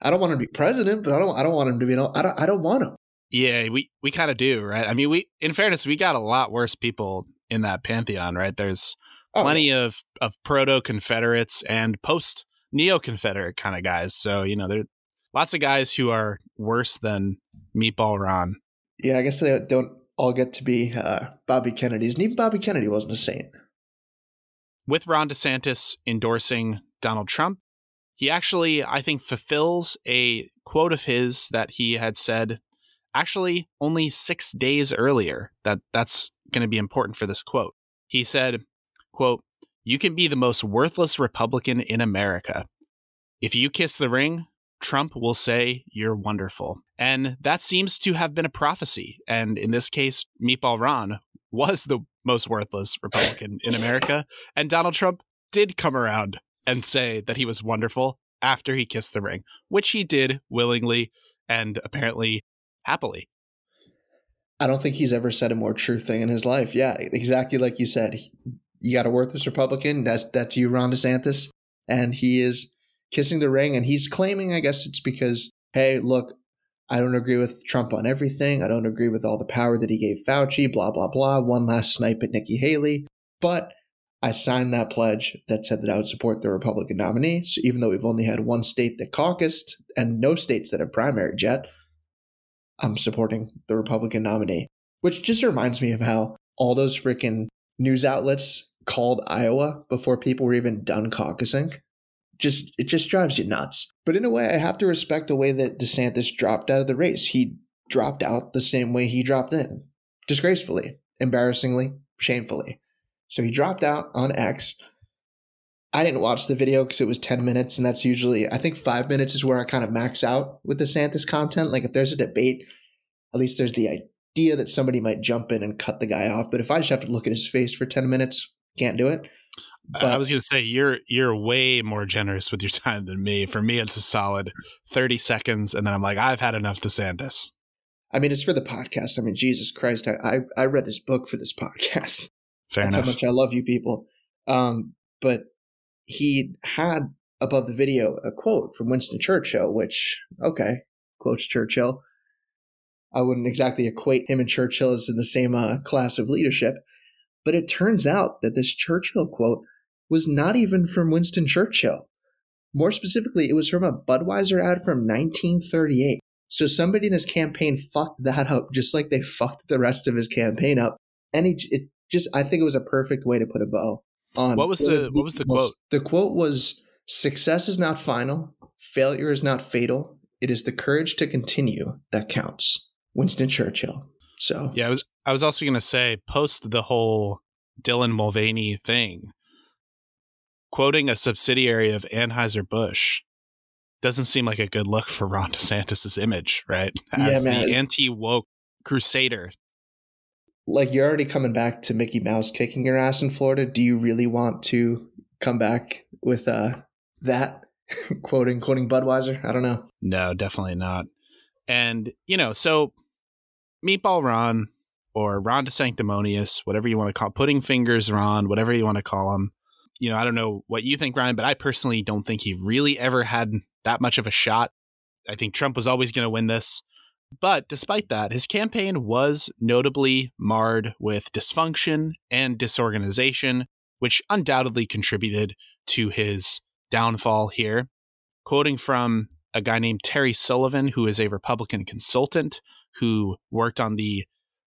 I 0.00 0.10
don't 0.10 0.20
want 0.20 0.32
him 0.32 0.38
to 0.38 0.46
be 0.46 0.52
president, 0.52 1.02
but 1.02 1.12
I 1.12 1.18
don't 1.18 1.36
I 1.36 1.42
don't 1.42 1.54
want 1.54 1.70
him 1.70 1.80
to 1.80 1.86
be 1.86 1.94
I 1.94 2.22
don't 2.22 2.40
I 2.40 2.46
don't 2.46 2.62
want 2.62 2.84
him. 2.84 2.96
Yeah, 3.30 3.68
we 3.68 3.90
we 4.02 4.10
kind 4.10 4.30
of 4.30 4.36
do, 4.36 4.62
right? 4.62 4.88
I 4.88 4.94
mean, 4.94 5.10
we 5.10 5.28
in 5.40 5.52
fairness, 5.52 5.86
we 5.86 5.96
got 5.96 6.14
a 6.14 6.20
lot 6.20 6.52
worse 6.52 6.74
people 6.74 7.26
in 7.50 7.62
that 7.62 7.82
pantheon, 7.82 8.36
right? 8.36 8.56
There's 8.56 8.96
oh, 9.34 9.42
plenty 9.42 9.72
of 9.72 10.02
of 10.20 10.34
proto 10.44 10.80
Confederates 10.80 11.62
and 11.62 12.00
post 12.02 12.44
neo 12.72 12.98
Confederate 12.98 13.56
kind 13.56 13.76
of 13.76 13.82
guys. 13.82 14.14
So 14.14 14.42
you 14.42 14.56
know, 14.56 14.68
there 14.68 14.84
lots 15.34 15.54
of 15.54 15.60
guys 15.60 15.94
who 15.94 16.10
are 16.10 16.40
worse 16.56 16.98
than 16.98 17.38
Meatball 17.76 18.18
Ron. 18.18 18.56
Yeah, 18.98 19.18
I 19.18 19.22
guess 19.22 19.40
they 19.40 19.58
don't 19.68 19.92
all 20.16 20.32
get 20.32 20.52
to 20.54 20.64
be 20.64 20.92
uh, 20.94 21.26
Bobby 21.46 21.70
Kennedys, 21.70 22.14
and 22.14 22.24
even 22.24 22.36
Bobby 22.36 22.58
Kennedy 22.58 22.88
wasn't 22.88 23.12
a 23.12 23.16
saint. 23.16 23.46
With 24.86 25.06
Ron 25.06 25.28
DeSantis 25.28 25.96
endorsing 26.06 26.80
Donald 27.00 27.28
Trump, 27.28 27.58
he 28.14 28.28
actually, 28.30 28.82
I 28.82 29.00
think, 29.02 29.20
fulfills 29.20 29.96
a 30.08 30.50
quote 30.64 30.92
of 30.92 31.04
his 31.04 31.48
that 31.48 31.72
he 31.72 31.94
had 31.94 32.16
said 32.16 32.58
actually 33.14 33.68
only 33.80 34.10
six 34.10 34.52
days 34.52 34.92
earlier. 34.92 35.52
That 35.62 35.80
that's 35.92 36.32
going 36.52 36.62
to 36.62 36.68
be 36.68 36.78
important 36.78 37.16
for 37.16 37.26
this 37.26 37.42
quote. 37.42 37.74
He 38.06 38.24
said, 38.24 38.64
quote, 39.18 39.42
you 39.82 39.98
can 39.98 40.14
be 40.14 40.28
the 40.28 40.36
most 40.36 40.62
worthless 40.62 41.18
Republican 41.18 41.80
in 41.80 42.00
America. 42.00 42.64
If 43.40 43.52
you 43.52 43.68
kiss 43.68 43.98
the 43.98 44.08
ring, 44.08 44.46
Trump 44.80 45.16
will 45.16 45.34
say 45.34 45.82
you're 45.90 46.14
wonderful. 46.14 46.78
And 46.96 47.36
that 47.40 47.60
seems 47.60 47.98
to 47.98 48.12
have 48.12 48.32
been 48.32 48.44
a 48.44 48.48
prophecy. 48.48 49.18
And 49.26 49.58
in 49.58 49.72
this 49.72 49.90
case, 49.90 50.24
Meatball 50.40 50.78
Ron 50.78 51.18
was 51.50 51.84
the 51.84 51.98
most 52.24 52.48
worthless 52.48 52.96
Republican 53.02 53.58
in 53.64 53.74
America. 53.74 54.24
And 54.54 54.70
Donald 54.70 54.94
Trump 54.94 55.22
did 55.50 55.76
come 55.76 55.96
around 55.96 56.38
and 56.64 56.84
say 56.84 57.20
that 57.22 57.36
he 57.36 57.44
was 57.44 57.60
wonderful 57.60 58.20
after 58.40 58.76
he 58.76 58.86
kissed 58.86 59.14
the 59.14 59.20
ring, 59.20 59.42
which 59.68 59.90
he 59.90 60.04
did 60.04 60.38
willingly 60.48 61.10
and 61.48 61.80
apparently 61.84 62.42
happily. 62.84 63.28
I 64.60 64.68
don't 64.68 64.80
think 64.80 64.94
he's 64.94 65.12
ever 65.12 65.32
said 65.32 65.50
a 65.50 65.56
more 65.56 65.74
true 65.74 65.98
thing 65.98 66.22
in 66.22 66.28
his 66.28 66.46
life. 66.46 66.72
Yeah, 66.72 66.96
exactly 67.00 67.58
like 67.58 67.80
you 67.80 67.86
said. 67.86 68.16
You 68.80 68.92
got 68.92 69.06
a 69.06 69.10
worthless 69.10 69.46
Republican. 69.46 70.04
That's 70.04 70.24
that's 70.30 70.56
you, 70.56 70.68
Ron 70.68 70.92
DeSantis, 70.92 71.50
and 71.88 72.14
he 72.14 72.40
is 72.40 72.72
kissing 73.12 73.40
the 73.40 73.50
ring, 73.50 73.76
and 73.76 73.84
he's 73.84 74.08
claiming, 74.08 74.52
I 74.52 74.60
guess 74.60 74.86
it's 74.86 75.00
because, 75.00 75.50
hey, 75.72 75.98
look, 76.00 76.34
I 76.90 77.00
don't 77.00 77.14
agree 77.14 77.36
with 77.36 77.64
Trump 77.66 77.92
on 77.92 78.06
everything. 78.06 78.62
I 78.62 78.68
don't 78.68 78.86
agree 78.86 79.08
with 79.08 79.24
all 79.24 79.38
the 79.38 79.44
power 79.44 79.78
that 79.78 79.90
he 79.90 79.98
gave 79.98 80.24
Fauci. 80.26 80.72
Blah 80.72 80.92
blah 80.92 81.08
blah. 81.08 81.40
One 81.40 81.66
last 81.66 81.94
snipe 81.94 82.22
at 82.22 82.30
Nikki 82.30 82.56
Haley, 82.56 83.06
but 83.40 83.72
I 84.22 84.32
signed 84.32 84.72
that 84.74 84.90
pledge 84.90 85.36
that 85.46 85.64
said 85.64 85.82
that 85.82 85.90
I 85.90 85.96
would 85.96 86.08
support 86.08 86.42
the 86.42 86.50
Republican 86.50 86.96
nominee. 86.96 87.44
So 87.44 87.60
even 87.62 87.80
though 87.80 87.90
we've 87.90 88.04
only 88.04 88.24
had 88.24 88.40
one 88.40 88.62
state 88.62 88.98
that 88.98 89.12
caucused 89.12 89.76
and 89.96 90.20
no 90.20 90.34
states 90.34 90.70
that 90.70 90.80
have 90.80 90.90
primaried 90.90 91.40
yet, 91.40 91.66
I'm 92.80 92.96
supporting 92.96 93.50
the 93.68 93.76
Republican 93.76 94.24
nominee. 94.24 94.66
Which 95.02 95.22
just 95.22 95.44
reminds 95.44 95.80
me 95.80 95.92
of 95.92 96.00
how 96.00 96.34
all 96.56 96.74
those 96.74 96.98
freaking 96.98 97.46
news 97.78 98.04
outlets 98.04 98.67
called 98.88 99.22
Iowa 99.26 99.84
before 99.88 100.16
people 100.16 100.46
were 100.46 100.54
even 100.54 100.82
done 100.82 101.10
caucusing. 101.10 101.76
Just 102.38 102.74
it 102.78 102.84
just 102.84 103.08
drives 103.08 103.38
you 103.38 103.44
nuts. 103.44 103.92
But 104.06 104.16
in 104.16 104.24
a 104.24 104.30
way, 104.30 104.48
I 104.48 104.56
have 104.56 104.78
to 104.78 104.86
respect 104.86 105.28
the 105.28 105.36
way 105.36 105.52
that 105.52 105.78
DeSantis 105.78 106.34
dropped 106.34 106.70
out 106.70 106.80
of 106.80 106.86
the 106.86 106.96
race. 106.96 107.26
He 107.26 107.56
dropped 107.90 108.22
out 108.22 108.52
the 108.52 108.62
same 108.62 108.92
way 108.92 109.06
he 109.06 109.22
dropped 109.22 109.52
in. 109.52 109.84
Disgracefully, 110.26 110.98
embarrassingly, 111.20 111.92
shamefully. 112.18 112.80
So 113.28 113.42
he 113.42 113.50
dropped 113.50 113.84
out 113.84 114.10
on 114.14 114.34
X. 114.34 114.78
I 115.92 116.04
didn't 116.04 116.20
watch 116.20 116.46
the 116.46 116.54
video 116.54 116.84
because 116.84 117.00
it 117.00 117.08
was 117.08 117.18
10 117.18 117.44
minutes, 117.44 117.78
and 117.78 117.86
that's 117.86 118.04
usually, 118.04 118.50
I 118.50 118.58
think 118.58 118.76
five 118.76 119.08
minutes 119.08 119.34
is 119.34 119.44
where 119.44 119.58
I 119.58 119.64
kind 119.64 119.84
of 119.84 119.90
max 119.90 120.22
out 120.22 120.60
with 120.64 120.80
DeSantis 120.80 121.26
content. 121.26 121.72
Like 121.72 121.84
if 121.84 121.92
there's 121.92 122.12
a 122.12 122.16
debate, 122.16 122.66
at 123.34 123.40
least 123.40 123.58
there's 123.58 123.72
the 123.72 123.88
idea 123.88 124.56
that 124.56 124.68
somebody 124.68 125.00
might 125.00 125.22
jump 125.22 125.50
in 125.50 125.62
and 125.62 125.78
cut 125.78 125.98
the 125.98 126.06
guy 126.06 126.28
off. 126.28 126.50
But 126.50 126.60
if 126.60 126.70
I 126.70 126.78
just 126.78 126.90
have 126.90 127.00
to 127.00 127.10
look 127.10 127.26
at 127.26 127.32
his 127.32 127.48
face 127.48 127.72
for 127.72 127.86
10 127.86 128.08
minutes, 128.08 128.50
can't 128.78 128.96
do 128.96 129.08
it. 129.08 129.28
But, 129.90 130.04
I 130.04 130.18
was 130.18 130.28
going 130.28 130.40
to 130.40 130.46
say 130.46 130.60
you're 130.60 130.98
you're 131.08 131.34
way 131.34 131.80
more 131.82 132.04
generous 132.04 132.52
with 132.52 132.62
your 132.62 132.70
time 132.70 133.06
than 133.06 133.22
me. 133.22 133.46
For 133.46 133.62
me, 133.62 133.78
it's 133.78 133.96
a 133.96 134.02
solid 134.02 134.52
thirty 134.88 135.18
seconds, 135.18 135.74
and 135.74 135.86
then 135.86 135.94
I'm 135.94 136.02
like, 136.02 136.18
I've 136.18 136.40
had 136.40 136.54
enough 136.54 136.80
DeSantis. 136.80 137.48
I 138.12 138.18
mean, 138.18 138.32
it's 138.32 138.42
for 138.42 138.52
the 138.52 138.62
podcast. 138.62 139.18
I 139.18 139.22
mean, 139.22 139.36
Jesus 139.36 139.70
Christ, 139.70 140.06
I 140.06 140.12
I, 140.22 140.38
I 140.56 140.64
read 140.66 140.86
his 140.86 141.00
book 141.00 141.28
for 141.28 141.36
this 141.36 141.52
podcast. 141.58 142.28
Fair 142.70 142.84
That's 142.84 142.96
enough. 142.96 143.06
how 143.06 143.12
much 143.12 143.24
I 143.24 143.30
love 143.30 143.52
you 143.52 143.62
people. 143.62 144.06
Um, 144.46 144.94
but 145.20 145.44
he 146.04 146.54
had 146.64 147.14
above 147.40 147.66
the 147.66 147.74
video 147.74 148.16
a 148.24 148.30
quote 148.32 148.74
from 148.76 148.88
Winston 148.88 149.18
Churchill, 149.20 149.72
which, 149.72 150.18
okay, 150.42 150.82
quotes 151.18 151.46
Churchill. 151.46 152.02
I 153.12 153.22
wouldn't 153.22 153.46
exactly 153.46 153.86
equate 153.86 154.28
him 154.28 154.38
and 154.40 154.48
Churchill 154.48 154.92
as 154.92 155.08
in 155.08 155.16
the 155.16 155.24
same 155.24 155.54
uh, 155.54 155.78
class 155.84 156.18
of 156.18 156.28
leadership, 156.28 156.74
but 157.48 157.54
it 157.54 157.66
turns 157.66 158.06
out 158.06 158.42
that 158.42 158.54
this 158.54 158.74
Churchill 158.74 159.26
quote 159.26 159.62
was 160.10 160.28
not 160.28 160.54
even 160.54 160.86
from 160.86 161.10
Winston 161.10 161.46
Churchill. 161.46 162.06
More 162.74 162.92
specifically, 162.92 163.48
it 163.48 163.54
was 163.54 163.70
from 163.70 163.84
a 163.84 163.90
Budweiser 163.90 164.62
ad 164.62 164.82
from 164.84 165.06
1938. 165.06 166.20
So 166.48 166.66
somebody 166.66 167.06
in 167.06 167.14
his 167.14 167.24
campaign 167.24 167.78
fucked 167.78 168.22
that 168.22 168.50
up 168.50 168.68
just 168.74 168.92
like 168.92 169.08
they 169.08 169.22
fucked 169.22 169.68
the 169.68 169.78
rest 169.78 170.06
of 170.06 170.14
his 170.14 170.28
campaign 170.28 170.78
up. 170.78 170.98
And 171.32 171.46
he, 171.46 171.56
it 171.70 171.88
just 172.10 172.28
I 172.34 172.42
think 172.42 172.60
it 172.60 172.64
was 172.64 172.74
a 172.74 172.82
perfect 172.82 173.24
way 173.24 173.38
to 173.38 173.46
put 173.46 173.62
a 173.62 173.66
bow 173.66 174.02
on. 174.36 174.56
What 174.56 174.68
was 174.68 174.80
the 174.80 175.08
what 175.10 175.24
was 175.24 175.36
the 175.36 175.46
quote? 175.46 175.72
The 175.90 176.00
quote 176.00 176.36
was 176.36 176.84
success 177.06 177.66
is 177.66 177.78
not 177.78 177.98
final, 177.98 178.54
failure 178.78 179.32
is 179.32 179.42
not 179.42 179.62
fatal. 179.62 180.18
It 180.42 180.50
is 180.50 180.64
the 180.64 180.72
courage 180.72 181.16
to 181.16 181.26
continue 181.26 181.98
that 182.12 182.28
counts. 182.28 182.90
Winston 183.14 183.48
Churchill. 183.48 184.04
So 184.38 184.70
Yeah, 184.74 184.86
I 184.86 184.90
was 184.90 185.04
I 185.26 185.32
was 185.32 185.42
also 185.42 185.64
gonna 185.64 185.80
say, 185.80 186.18
post 186.28 186.70
the 186.70 186.82
whole 186.82 187.40
Dylan 187.80 188.12
Mulvaney 188.12 188.78
thing, 188.84 189.30
quoting 190.70 191.08
a 191.08 191.16
subsidiary 191.16 191.90
of 191.90 192.04
Anheuser-Busch 192.12 193.20
doesn't 194.00 194.26
seem 194.26 194.44
like 194.44 194.60
a 194.60 194.68
good 194.68 194.86
look 194.86 195.08
for 195.08 195.26
Ron 195.26 195.50
DeSantis' 195.50 196.20
image, 196.22 196.64
right? 196.68 196.92
As 197.12 197.44
yeah, 197.44 197.50
man. 197.50 197.68
the 197.68 197.74
anti 197.74 198.08
woke 198.08 198.46
crusader 198.84 199.50
like 200.68 200.92
you're 200.92 201.06
already 201.06 201.24
coming 201.24 201.52
back 201.52 201.82
to 201.82 201.94
Mickey 201.94 202.20
Mouse 202.20 202.50
kicking 202.50 202.84
your 202.84 202.98
ass 202.98 203.22
in 203.22 203.30
Florida. 203.30 203.64
Do 203.64 203.80
you 203.80 203.98
really 203.98 204.26
want 204.26 204.62
to 204.64 205.08
come 205.40 205.58
back 205.58 206.04
with 206.22 206.46
uh 206.46 206.76
that? 207.22 207.62
quoting 208.22 208.60
quoting 208.60 208.88
Budweiser. 208.88 209.42
I 209.44 209.50
don't 209.50 209.62
know. 209.62 209.86
No, 210.02 210.34
definitely 210.34 210.74
not. 210.74 211.06
And 211.66 212.12
you 212.26 212.36
know, 212.36 212.52
so 212.52 212.92
Meatball 213.86 214.22
Ron 214.22 214.68
or 215.14 215.40
Ron 215.40 215.66
DeSanctimonious, 215.66 216.60
whatever 216.64 216.88
you 216.88 216.98
want 216.98 217.08
to 217.08 217.12
call, 217.12 217.30
pudding 217.30 217.60
fingers 217.60 218.10
Ron, 218.10 218.48
whatever 218.48 218.72
you 218.72 218.84
want 218.84 218.96
to 218.96 219.02
call 219.02 219.34
him. 219.34 219.52
You 220.00 220.10
know, 220.10 220.16
I 220.16 220.24
don't 220.24 220.34
know 220.34 220.62
what 220.68 220.84
you 220.84 220.96
think, 220.96 221.16
Ryan, 221.16 221.34
but 221.34 221.44
I 221.44 221.54
personally 221.54 222.02
don't 222.02 222.24
think 222.24 222.42
he 222.42 222.56
really 222.62 222.98
ever 222.98 223.24
had 223.24 223.52
that 223.84 224.00
much 224.00 224.18
of 224.18 224.26
a 224.26 224.30
shot. 224.30 224.70
I 225.28 225.34
think 225.34 225.54
Trump 225.54 225.76
was 225.76 225.86
always 225.86 226.12
going 226.12 226.24
to 226.24 226.30
win 226.30 226.46
this. 226.46 226.82
But 227.40 227.68
despite 227.68 228.08
that, 228.08 228.32
his 228.32 228.46
campaign 228.46 229.04
was 229.04 229.50
notably 229.60 230.32
marred 230.38 230.94
with 230.98 231.32
dysfunction 231.32 232.12
and 232.30 232.56
disorganization, 232.56 233.66
which 233.98 234.22
undoubtedly 234.30 234.86
contributed 234.86 235.54
to 235.88 236.08
his 236.08 236.60
downfall 236.90 237.48
here. 237.48 237.88
Quoting 238.44 238.78
from 238.78 239.28
a 239.52 239.60
guy 239.60 239.78
named 239.78 240.02
Terry 240.02 240.32
Sullivan, 240.32 240.88
who 240.88 241.06
is 241.06 241.20
a 241.20 241.28
Republican 241.28 241.84
consultant 241.84 242.60
who 243.00 243.36
worked 243.50 243.80
on 243.80 243.96
the 243.96 244.24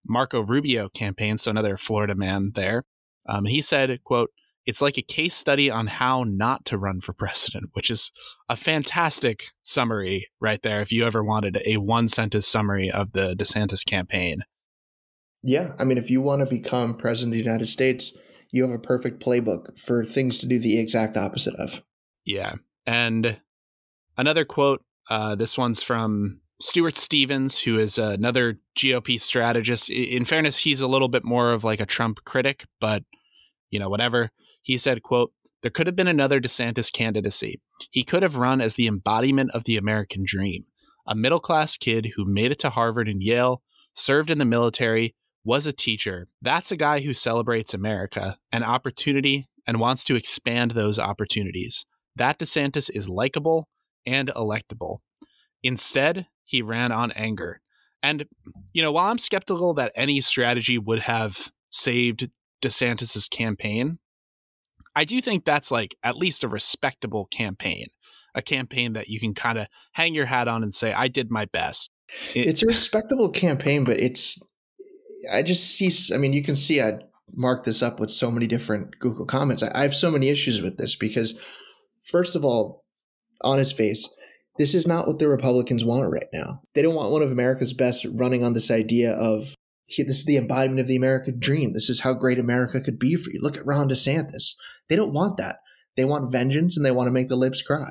Marco 0.06 0.42
Rubio 0.42 0.90
campaign, 0.90 1.38
so 1.38 1.52
another 1.52 1.78
Florida 1.78 2.16
man 2.16 2.52
there. 2.56 2.84
Um, 3.28 3.46
he 3.46 3.62
said, 3.62 4.04
quote, 4.04 4.32
it's 4.66 4.82
like 4.82 4.98
a 4.98 5.04
case 5.04 5.36
study 5.36 5.70
on 5.70 5.88
how 5.88 6.24
not 6.24 6.66
to 6.66 6.78
run 6.78 7.02
for 7.02 7.14
president, 7.18 7.72
which 7.74 7.90
is 7.90 8.12
a 8.48 8.56
fantastic 8.56 9.46
summary 9.64 10.28
right 10.40 10.62
there. 10.62 10.82
If 10.82 10.92
you 10.92 11.06
ever 11.06 11.24
wanted 11.24 11.62
a 11.66 11.78
one 11.78 12.08
sentence 12.08 12.48
summary 12.48 12.90
of 12.90 13.14
the 13.14 13.36
DeSantis 13.36 13.86
campaign. 13.86 14.40
Yeah. 15.42 15.74
I 15.80 15.86
mean, 15.86 15.98
if 15.98 16.10
you 16.10 16.22
want 16.22 16.42
to 16.42 16.50
become 16.50 16.96
president 16.96 17.34
of 17.34 17.38
the 17.38 17.44
United 17.44 17.68
States, 17.68 18.18
you 18.52 18.64
have 18.64 18.72
a 18.72 18.80
perfect 18.80 19.24
playbook 19.24 19.80
for 19.80 20.04
things 20.04 20.38
to 20.40 20.48
do 20.48 20.60
the 20.60 20.80
exact 20.80 21.16
opposite 21.16 21.56
of. 21.56 21.82
Yeah. 22.26 22.56
And 22.86 23.42
another 24.18 24.46
quote 24.46 24.84
uh, 25.10 25.36
this 25.36 25.58
one's 25.58 25.82
from 25.82 26.42
Stuart 26.62 26.98
Stevens, 26.98 27.60
who 27.60 27.80
is 27.80 27.98
another 27.98 28.60
GOP 28.78 29.20
strategist. 29.20 29.90
In 29.90 30.26
fairness, 30.26 30.60
he's 30.60 30.82
a 30.82 30.88
little 30.88 31.08
bit 31.08 31.24
more 31.24 31.52
of 31.52 31.64
like 31.64 31.80
a 31.80 31.86
Trump 31.86 32.24
critic, 32.26 32.66
but 32.82 33.04
you 33.72 33.80
know, 33.80 33.90
whatever. 33.90 34.30
He 34.62 34.78
said, 34.78 35.04
quote, 35.04 35.32
there 35.62 35.72
could 35.72 35.88
have 35.88 35.96
been 35.96 36.08
another 36.08 36.40
DeSantis 36.40 36.92
candidacy. 36.92 37.60
He 37.92 38.04
could 38.04 38.24
have 38.24 38.38
run 38.38 38.62
as 38.62 38.76
the 38.76 38.88
embodiment 38.88 39.52
of 39.52 39.66
the 39.66 39.78
American 39.78 40.24
dream. 40.26 40.64
A 41.06 41.16
middle 41.16 41.40
class 41.40 41.78
kid 41.78 42.12
who 42.16 42.26
made 42.26 42.52
it 42.52 42.60
to 42.60 42.70
Harvard 42.70 43.08
and 43.08 43.22
Yale, 43.22 43.62
served 43.94 44.30
in 44.30 44.38
the 44.38 44.46
military, 44.46 45.16
was 45.44 45.66
a 45.66 45.74
teacher. 45.74 46.28
That's 46.42 46.72
a 46.72 46.78
guy 46.78 47.02
who 47.02 47.14
celebrates 47.14 47.74
America 47.74 48.38
and 48.52 48.64
opportunity 48.64 49.48
and 49.66 49.80
wants 49.80 50.04
to 50.06 50.16
expand 50.16 50.72
those 50.72 51.00
opportunities. 51.00 51.86
That 52.16 52.40
DeSantis 52.40 52.90
is 52.94 53.10
likable 53.10 53.68
and 54.06 54.30
electable. 54.36 55.00
Instead, 55.64 56.28
he 56.50 56.62
ran 56.62 56.92
on 56.92 57.12
anger. 57.12 57.62
And, 58.02 58.26
you 58.74 58.82
know, 58.82 58.92
while 58.92 59.12
I'm 59.12 59.20
skeptical 59.20 59.74
that 59.76 59.92
any 59.96 60.22
strategy 60.22 60.78
would 60.78 61.02
have 61.02 61.52
saved 61.70 62.30
DeSantis's 62.62 63.28
campaign, 63.28 64.00
I 64.96 65.06
do 65.06 65.22
think 65.22 65.46
that's 65.46 65.70
like 65.70 65.96
at 66.04 66.18
least 66.18 66.44
a 66.44 66.48
respectable 66.48 67.26
campaign, 67.26 67.86
a 68.34 68.42
campaign 68.42 68.94
that 68.94 69.10
you 69.10 69.20
can 69.20 69.34
kind 69.34 69.58
of 69.60 69.68
hang 69.94 70.16
your 70.16 70.26
hat 70.26 70.48
on 70.48 70.64
and 70.64 70.74
say, 70.74 70.92
I 70.92 71.08
did 71.08 71.30
my 71.30 71.46
best. 71.46 71.92
It, 72.34 72.48
it's 72.48 72.64
a 72.64 72.68
respectable 72.68 73.30
campaign, 73.30 73.84
but 73.84 74.00
it's, 74.00 74.42
I 75.32 75.44
just 75.44 75.76
see, 75.76 75.92
I 76.14 76.18
mean, 76.18 76.34
you 76.34 76.42
can 76.42 76.56
see 76.56 76.82
I 76.82 77.00
marked 77.32 77.66
this 77.66 77.84
up 77.84 78.00
with 78.00 78.10
so 78.10 78.32
many 78.32 78.48
different 78.48 78.98
Google 78.98 79.26
comments. 79.26 79.62
I, 79.62 79.72
I 79.76 79.82
have 79.84 79.96
so 79.96 80.10
many 80.10 80.30
issues 80.30 80.62
with 80.62 80.78
this 80.78 80.96
because, 80.96 81.40
first 82.04 82.36
of 82.36 82.44
all, 82.44 82.84
on 83.42 83.58
his 83.60 83.72
face, 83.72 84.10
this 84.60 84.76
is 84.76 84.86
not 84.86 85.08
what 85.08 85.20
the 85.20 85.28
Republicans 85.28 85.86
want 85.86 86.12
right 86.12 86.28
now. 86.34 86.62
They 86.76 86.82
don't 86.82 86.94
want 86.94 87.12
one 87.12 87.24
of 87.24 87.32
America's 87.32 87.72
best 87.72 88.06
running 88.14 88.44
on 88.44 88.54
this 88.54 88.70
idea 88.70 89.14
of 89.14 89.56
this 89.88 90.20
is 90.20 90.26
the 90.26 90.38
embodiment 90.38 90.82
of 90.82 90.88
the 90.88 90.98
American 90.98 91.40
dream. 91.40 91.74
This 91.74 91.90
is 91.90 92.02
how 92.02 92.14
great 92.14 92.38
America 92.38 92.82
could 92.82 93.00
be 93.00 93.16
for 93.16 93.32
you. 93.32 93.40
Look 93.42 93.58
at 93.58 93.66
Ron 93.66 93.90
DeSantis. 93.90 94.54
They 94.90 94.98
don't 94.98 95.14
want 95.14 95.38
that. 95.38 95.60
They 95.96 96.04
want 96.04 96.32
vengeance 96.32 96.76
and 96.76 96.86
they 96.86 96.92
want 96.92 97.08
to 97.08 97.12
make 97.12 97.30
the 97.30 97.38
libs 97.38 97.62
cry. 97.62 97.90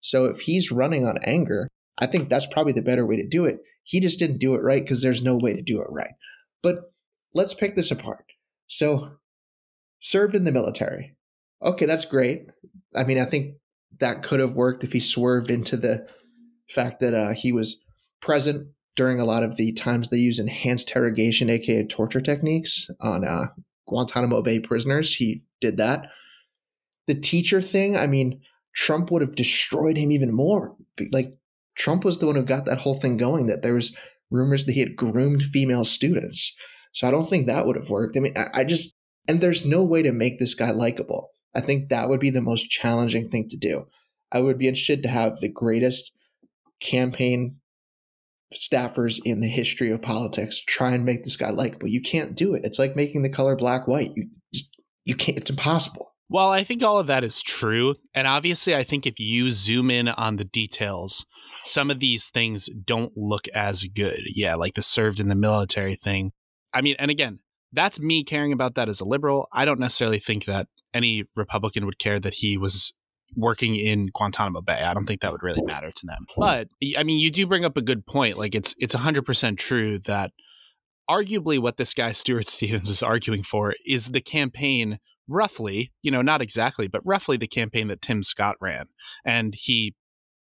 So 0.00 0.26
if 0.26 0.40
he's 0.40 0.70
running 0.70 1.06
on 1.06 1.18
anger, 1.24 1.68
I 1.98 2.06
think 2.06 2.28
that's 2.28 2.46
probably 2.46 2.74
the 2.74 2.82
better 2.82 3.06
way 3.06 3.16
to 3.16 3.26
do 3.26 3.46
it. 3.46 3.58
He 3.82 3.98
just 3.98 4.18
didn't 4.18 4.38
do 4.38 4.54
it 4.54 4.62
right 4.62 4.82
because 4.82 5.02
there's 5.02 5.22
no 5.22 5.36
way 5.36 5.54
to 5.54 5.62
do 5.62 5.80
it 5.80 5.88
right. 5.90 6.12
But 6.62 6.92
let's 7.34 7.54
pick 7.54 7.76
this 7.76 7.90
apart. 7.90 8.26
So, 8.66 9.12
served 10.00 10.34
in 10.34 10.44
the 10.44 10.52
military. 10.52 11.16
Okay, 11.62 11.86
that's 11.86 12.04
great. 12.04 12.46
I 12.94 13.04
mean, 13.04 13.18
I 13.18 13.24
think 13.24 13.54
that 13.98 14.22
could 14.22 14.40
have 14.40 14.54
worked 14.54 14.84
if 14.84 14.92
he 14.92 15.00
swerved 15.00 15.50
into 15.50 15.76
the 15.76 16.06
fact 16.68 17.00
that 17.00 17.14
uh, 17.14 17.32
he 17.32 17.52
was 17.52 17.84
present 18.20 18.68
during 18.96 19.20
a 19.20 19.24
lot 19.24 19.42
of 19.42 19.56
the 19.56 19.72
times 19.72 20.08
they 20.08 20.16
use 20.16 20.38
enhanced 20.38 20.88
interrogation, 20.88 21.50
aka 21.50 21.86
torture 21.86 22.20
techniques, 22.20 22.88
on 23.00 23.24
uh, 23.24 23.46
Guantanamo 23.86 24.42
Bay 24.42 24.60
prisoners. 24.60 25.14
He 25.14 25.42
did 25.60 25.76
that. 25.78 26.08
The 27.06 27.14
teacher 27.14 27.60
thing, 27.60 27.96
I 27.96 28.06
mean, 28.06 28.40
Trump 28.74 29.10
would 29.10 29.22
have 29.22 29.34
destroyed 29.34 29.96
him 29.96 30.12
even 30.12 30.32
more. 30.32 30.76
Like 31.12 31.32
Trump 31.76 32.04
was 32.04 32.18
the 32.18 32.26
one 32.26 32.36
who 32.36 32.44
got 32.44 32.66
that 32.66 32.78
whole 32.78 32.94
thing 32.94 33.16
going. 33.16 33.46
That 33.46 33.62
there 33.62 33.74
was 33.74 33.96
rumors 34.30 34.64
that 34.66 34.72
he 34.72 34.80
had 34.80 34.96
groomed 34.96 35.42
female 35.42 35.84
students. 35.84 36.56
So 36.92 37.08
I 37.08 37.10
don't 37.10 37.28
think 37.28 37.46
that 37.46 37.66
would 37.66 37.76
have 37.76 37.90
worked. 37.90 38.16
I 38.16 38.20
mean, 38.20 38.36
I, 38.36 38.60
I 38.60 38.64
just 38.64 38.94
and 39.28 39.40
there's 39.40 39.64
no 39.64 39.82
way 39.82 40.02
to 40.02 40.12
make 40.12 40.38
this 40.38 40.54
guy 40.54 40.70
likable. 40.70 41.30
I 41.54 41.60
think 41.60 41.88
that 41.88 42.08
would 42.08 42.20
be 42.20 42.30
the 42.30 42.40
most 42.40 42.70
challenging 42.70 43.28
thing 43.28 43.48
to 43.48 43.56
do. 43.56 43.86
I 44.32 44.40
would 44.40 44.58
be 44.58 44.68
interested 44.68 45.02
to 45.02 45.08
have 45.08 45.40
the 45.40 45.48
greatest 45.48 46.12
campaign 46.80 47.56
staffers 48.54 49.20
in 49.24 49.40
the 49.40 49.48
history 49.48 49.90
of 49.90 50.02
politics 50.02 50.60
try 50.60 50.92
and 50.92 51.04
make 51.04 51.24
this 51.24 51.36
guy 51.36 51.50
likable. 51.50 51.88
You 51.88 52.00
can't 52.00 52.34
do 52.34 52.54
it. 52.54 52.64
It's 52.64 52.78
like 52.78 52.96
making 52.96 53.22
the 53.22 53.28
color 53.28 53.56
black 53.56 53.86
white. 53.86 54.10
You 54.16 54.28
just 54.52 54.76
you 55.04 55.14
can't. 55.14 55.38
It's 55.38 55.50
impossible. 55.50 56.14
Well, 56.28 56.50
I 56.52 56.62
think 56.62 56.84
all 56.84 57.00
of 57.00 57.08
that 57.08 57.24
is 57.24 57.42
true, 57.42 57.96
and 58.14 58.28
obviously, 58.28 58.76
I 58.76 58.84
think 58.84 59.04
if 59.04 59.18
you 59.18 59.50
zoom 59.50 59.90
in 59.90 60.08
on 60.08 60.36
the 60.36 60.44
details, 60.44 61.26
some 61.64 61.90
of 61.90 61.98
these 61.98 62.28
things 62.28 62.68
don't 62.84 63.16
look 63.16 63.48
as 63.48 63.82
good. 63.84 64.20
Yeah, 64.26 64.54
like 64.54 64.74
the 64.74 64.82
served 64.82 65.18
in 65.18 65.26
the 65.26 65.34
military 65.34 65.96
thing. 65.96 66.30
I 66.72 66.82
mean, 66.82 66.94
and 67.00 67.10
again, 67.10 67.40
that's 67.72 68.00
me 68.00 68.22
caring 68.22 68.52
about 68.52 68.76
that 68.76 68.88
as 68.88 69.00
a 69.00 69.04
liberal. 69.04 69.48
I 69.52 69.64
don't 69.64 69.80
necessarily 69.80 70.20
think 70.20 70.44
that 70.44 70.68
any 70.94 71.24
Republican 71.36 71.86
would 71.86 71.98
care 71.98 72.18
that 72.18 72.34
he 72.34 72.56
was 72.56 72.92
working 73.36 73.76
in 73.76 74.08
Guantanamo 74.12 74.60
Bay. 74.60 74.82
I 74.82 74.94
don't 74.94 75.06
think 75.06 75.20
that 75.20 75.32
would 75.32 75.42
really 75.42 75.62
matter 75.62 75.90
to 75.90 76.06
them. 76.06 76.24
But 76.36 76.68
I 76.98 77.04
mean, 77.04 77.18
you 77.20 77.30
do 77.30 77.46
bring 77.46 77.64
up 77.64 77.76
a 77.76 77.82
good 77.82 78.06
point. 78.06 78.38
Like 78.38 78.54
it's 78.54 78.74
it's 78.78 78.94
100% 78.94 79.58
true 79.58 79.98
that 80.00 80.32
arguably 81.08 81.58
what 81.58 81.76
this 81.76 81.94
guy 81.94 82.12
Stuart 82.12 82.48
Stevens 82.48 82.88
is 82.88 83.02
arguing 83.02 83.42
for 83.42 83.74
is 83.86 84.06
the 84.06 84.20
campaign 84.20 84.98
roughly, 85.28 85.92
you 86.02 86.10
know, 86.10 86.22
not 86.22 86.42
exactly, 86.42 86.88
but 86.88 87.02
roughly 87.04 87.36
the 87.36 87.46
campaign 87.46 87.88
that 87.88 88.02
Tim 88.02 88.22
Scott 88.22 88.56
ran. 88.60 88.86
And 89.24 89.54
he 89.56 89.94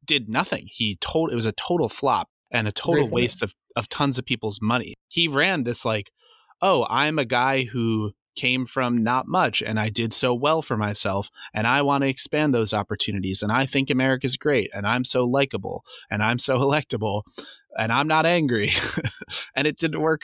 did 0.04 0.28
nothing. 0.28 0.66
He 0.70 0.96
told 1.00 1.30
it 1.30 1.36
was 1.36 1.46
a 1.46 1.52
total 1.52 1.88
flop 1.88 2.28
and 2.50 2.66
a 2.66 2.72
total 2.72 3.08
waste 3.08 3.42
of, 3.42 3.54
of 3.76 3.88
tons 3.88 4.18
of 4.18 4.26
people's 4.26 4.60
money. 4.60 4.94
He 5.08 5.28
ran 5.28 5.62
this 5.62 5.84
like, 5.84 6.10
oh, 6.60 6.86
I'm 6.90 7.18
a 7.18 7.24
guy 7.24 7.64
who 7.64 8.12
came 8.34 8.64
from 8.64 9.02
not 9.02 9.26
much 9.26 9.62
and 9.62 9.78
I 9.78 9.88
did 9.88 10.12
so 10.12 10.34
well 10.34 10.62
for 10.62 10.76
myself 10.76 11.30
and 11.52 11.66
I 11.66 11.82
want 11.82 12.02
to 12.02 12.08
expand 12.08 12.54
those 12.54 12.72
opportunities 12.72 13.42
and 13.42 13.52
I 13.52 13.66
think 13.66 13.90
America's 13.90 14.36
great 14.36 14.70
and 14.74 14.86
I'm 14.86 15.04
so 15.04 15.24
likable 15.24 15.84
and 16.10 16.22
I'm 16.22 16.38
so 16.38 16.58
electable 16.58 17.22
and 17.78 17.92
I'm 17.92 18.08
not 18.08 18.26
angry 18.26 18.70
and 19.56 19.66
it 19.66 19.78
didn't 19.78 20.00
work 20.00 20.22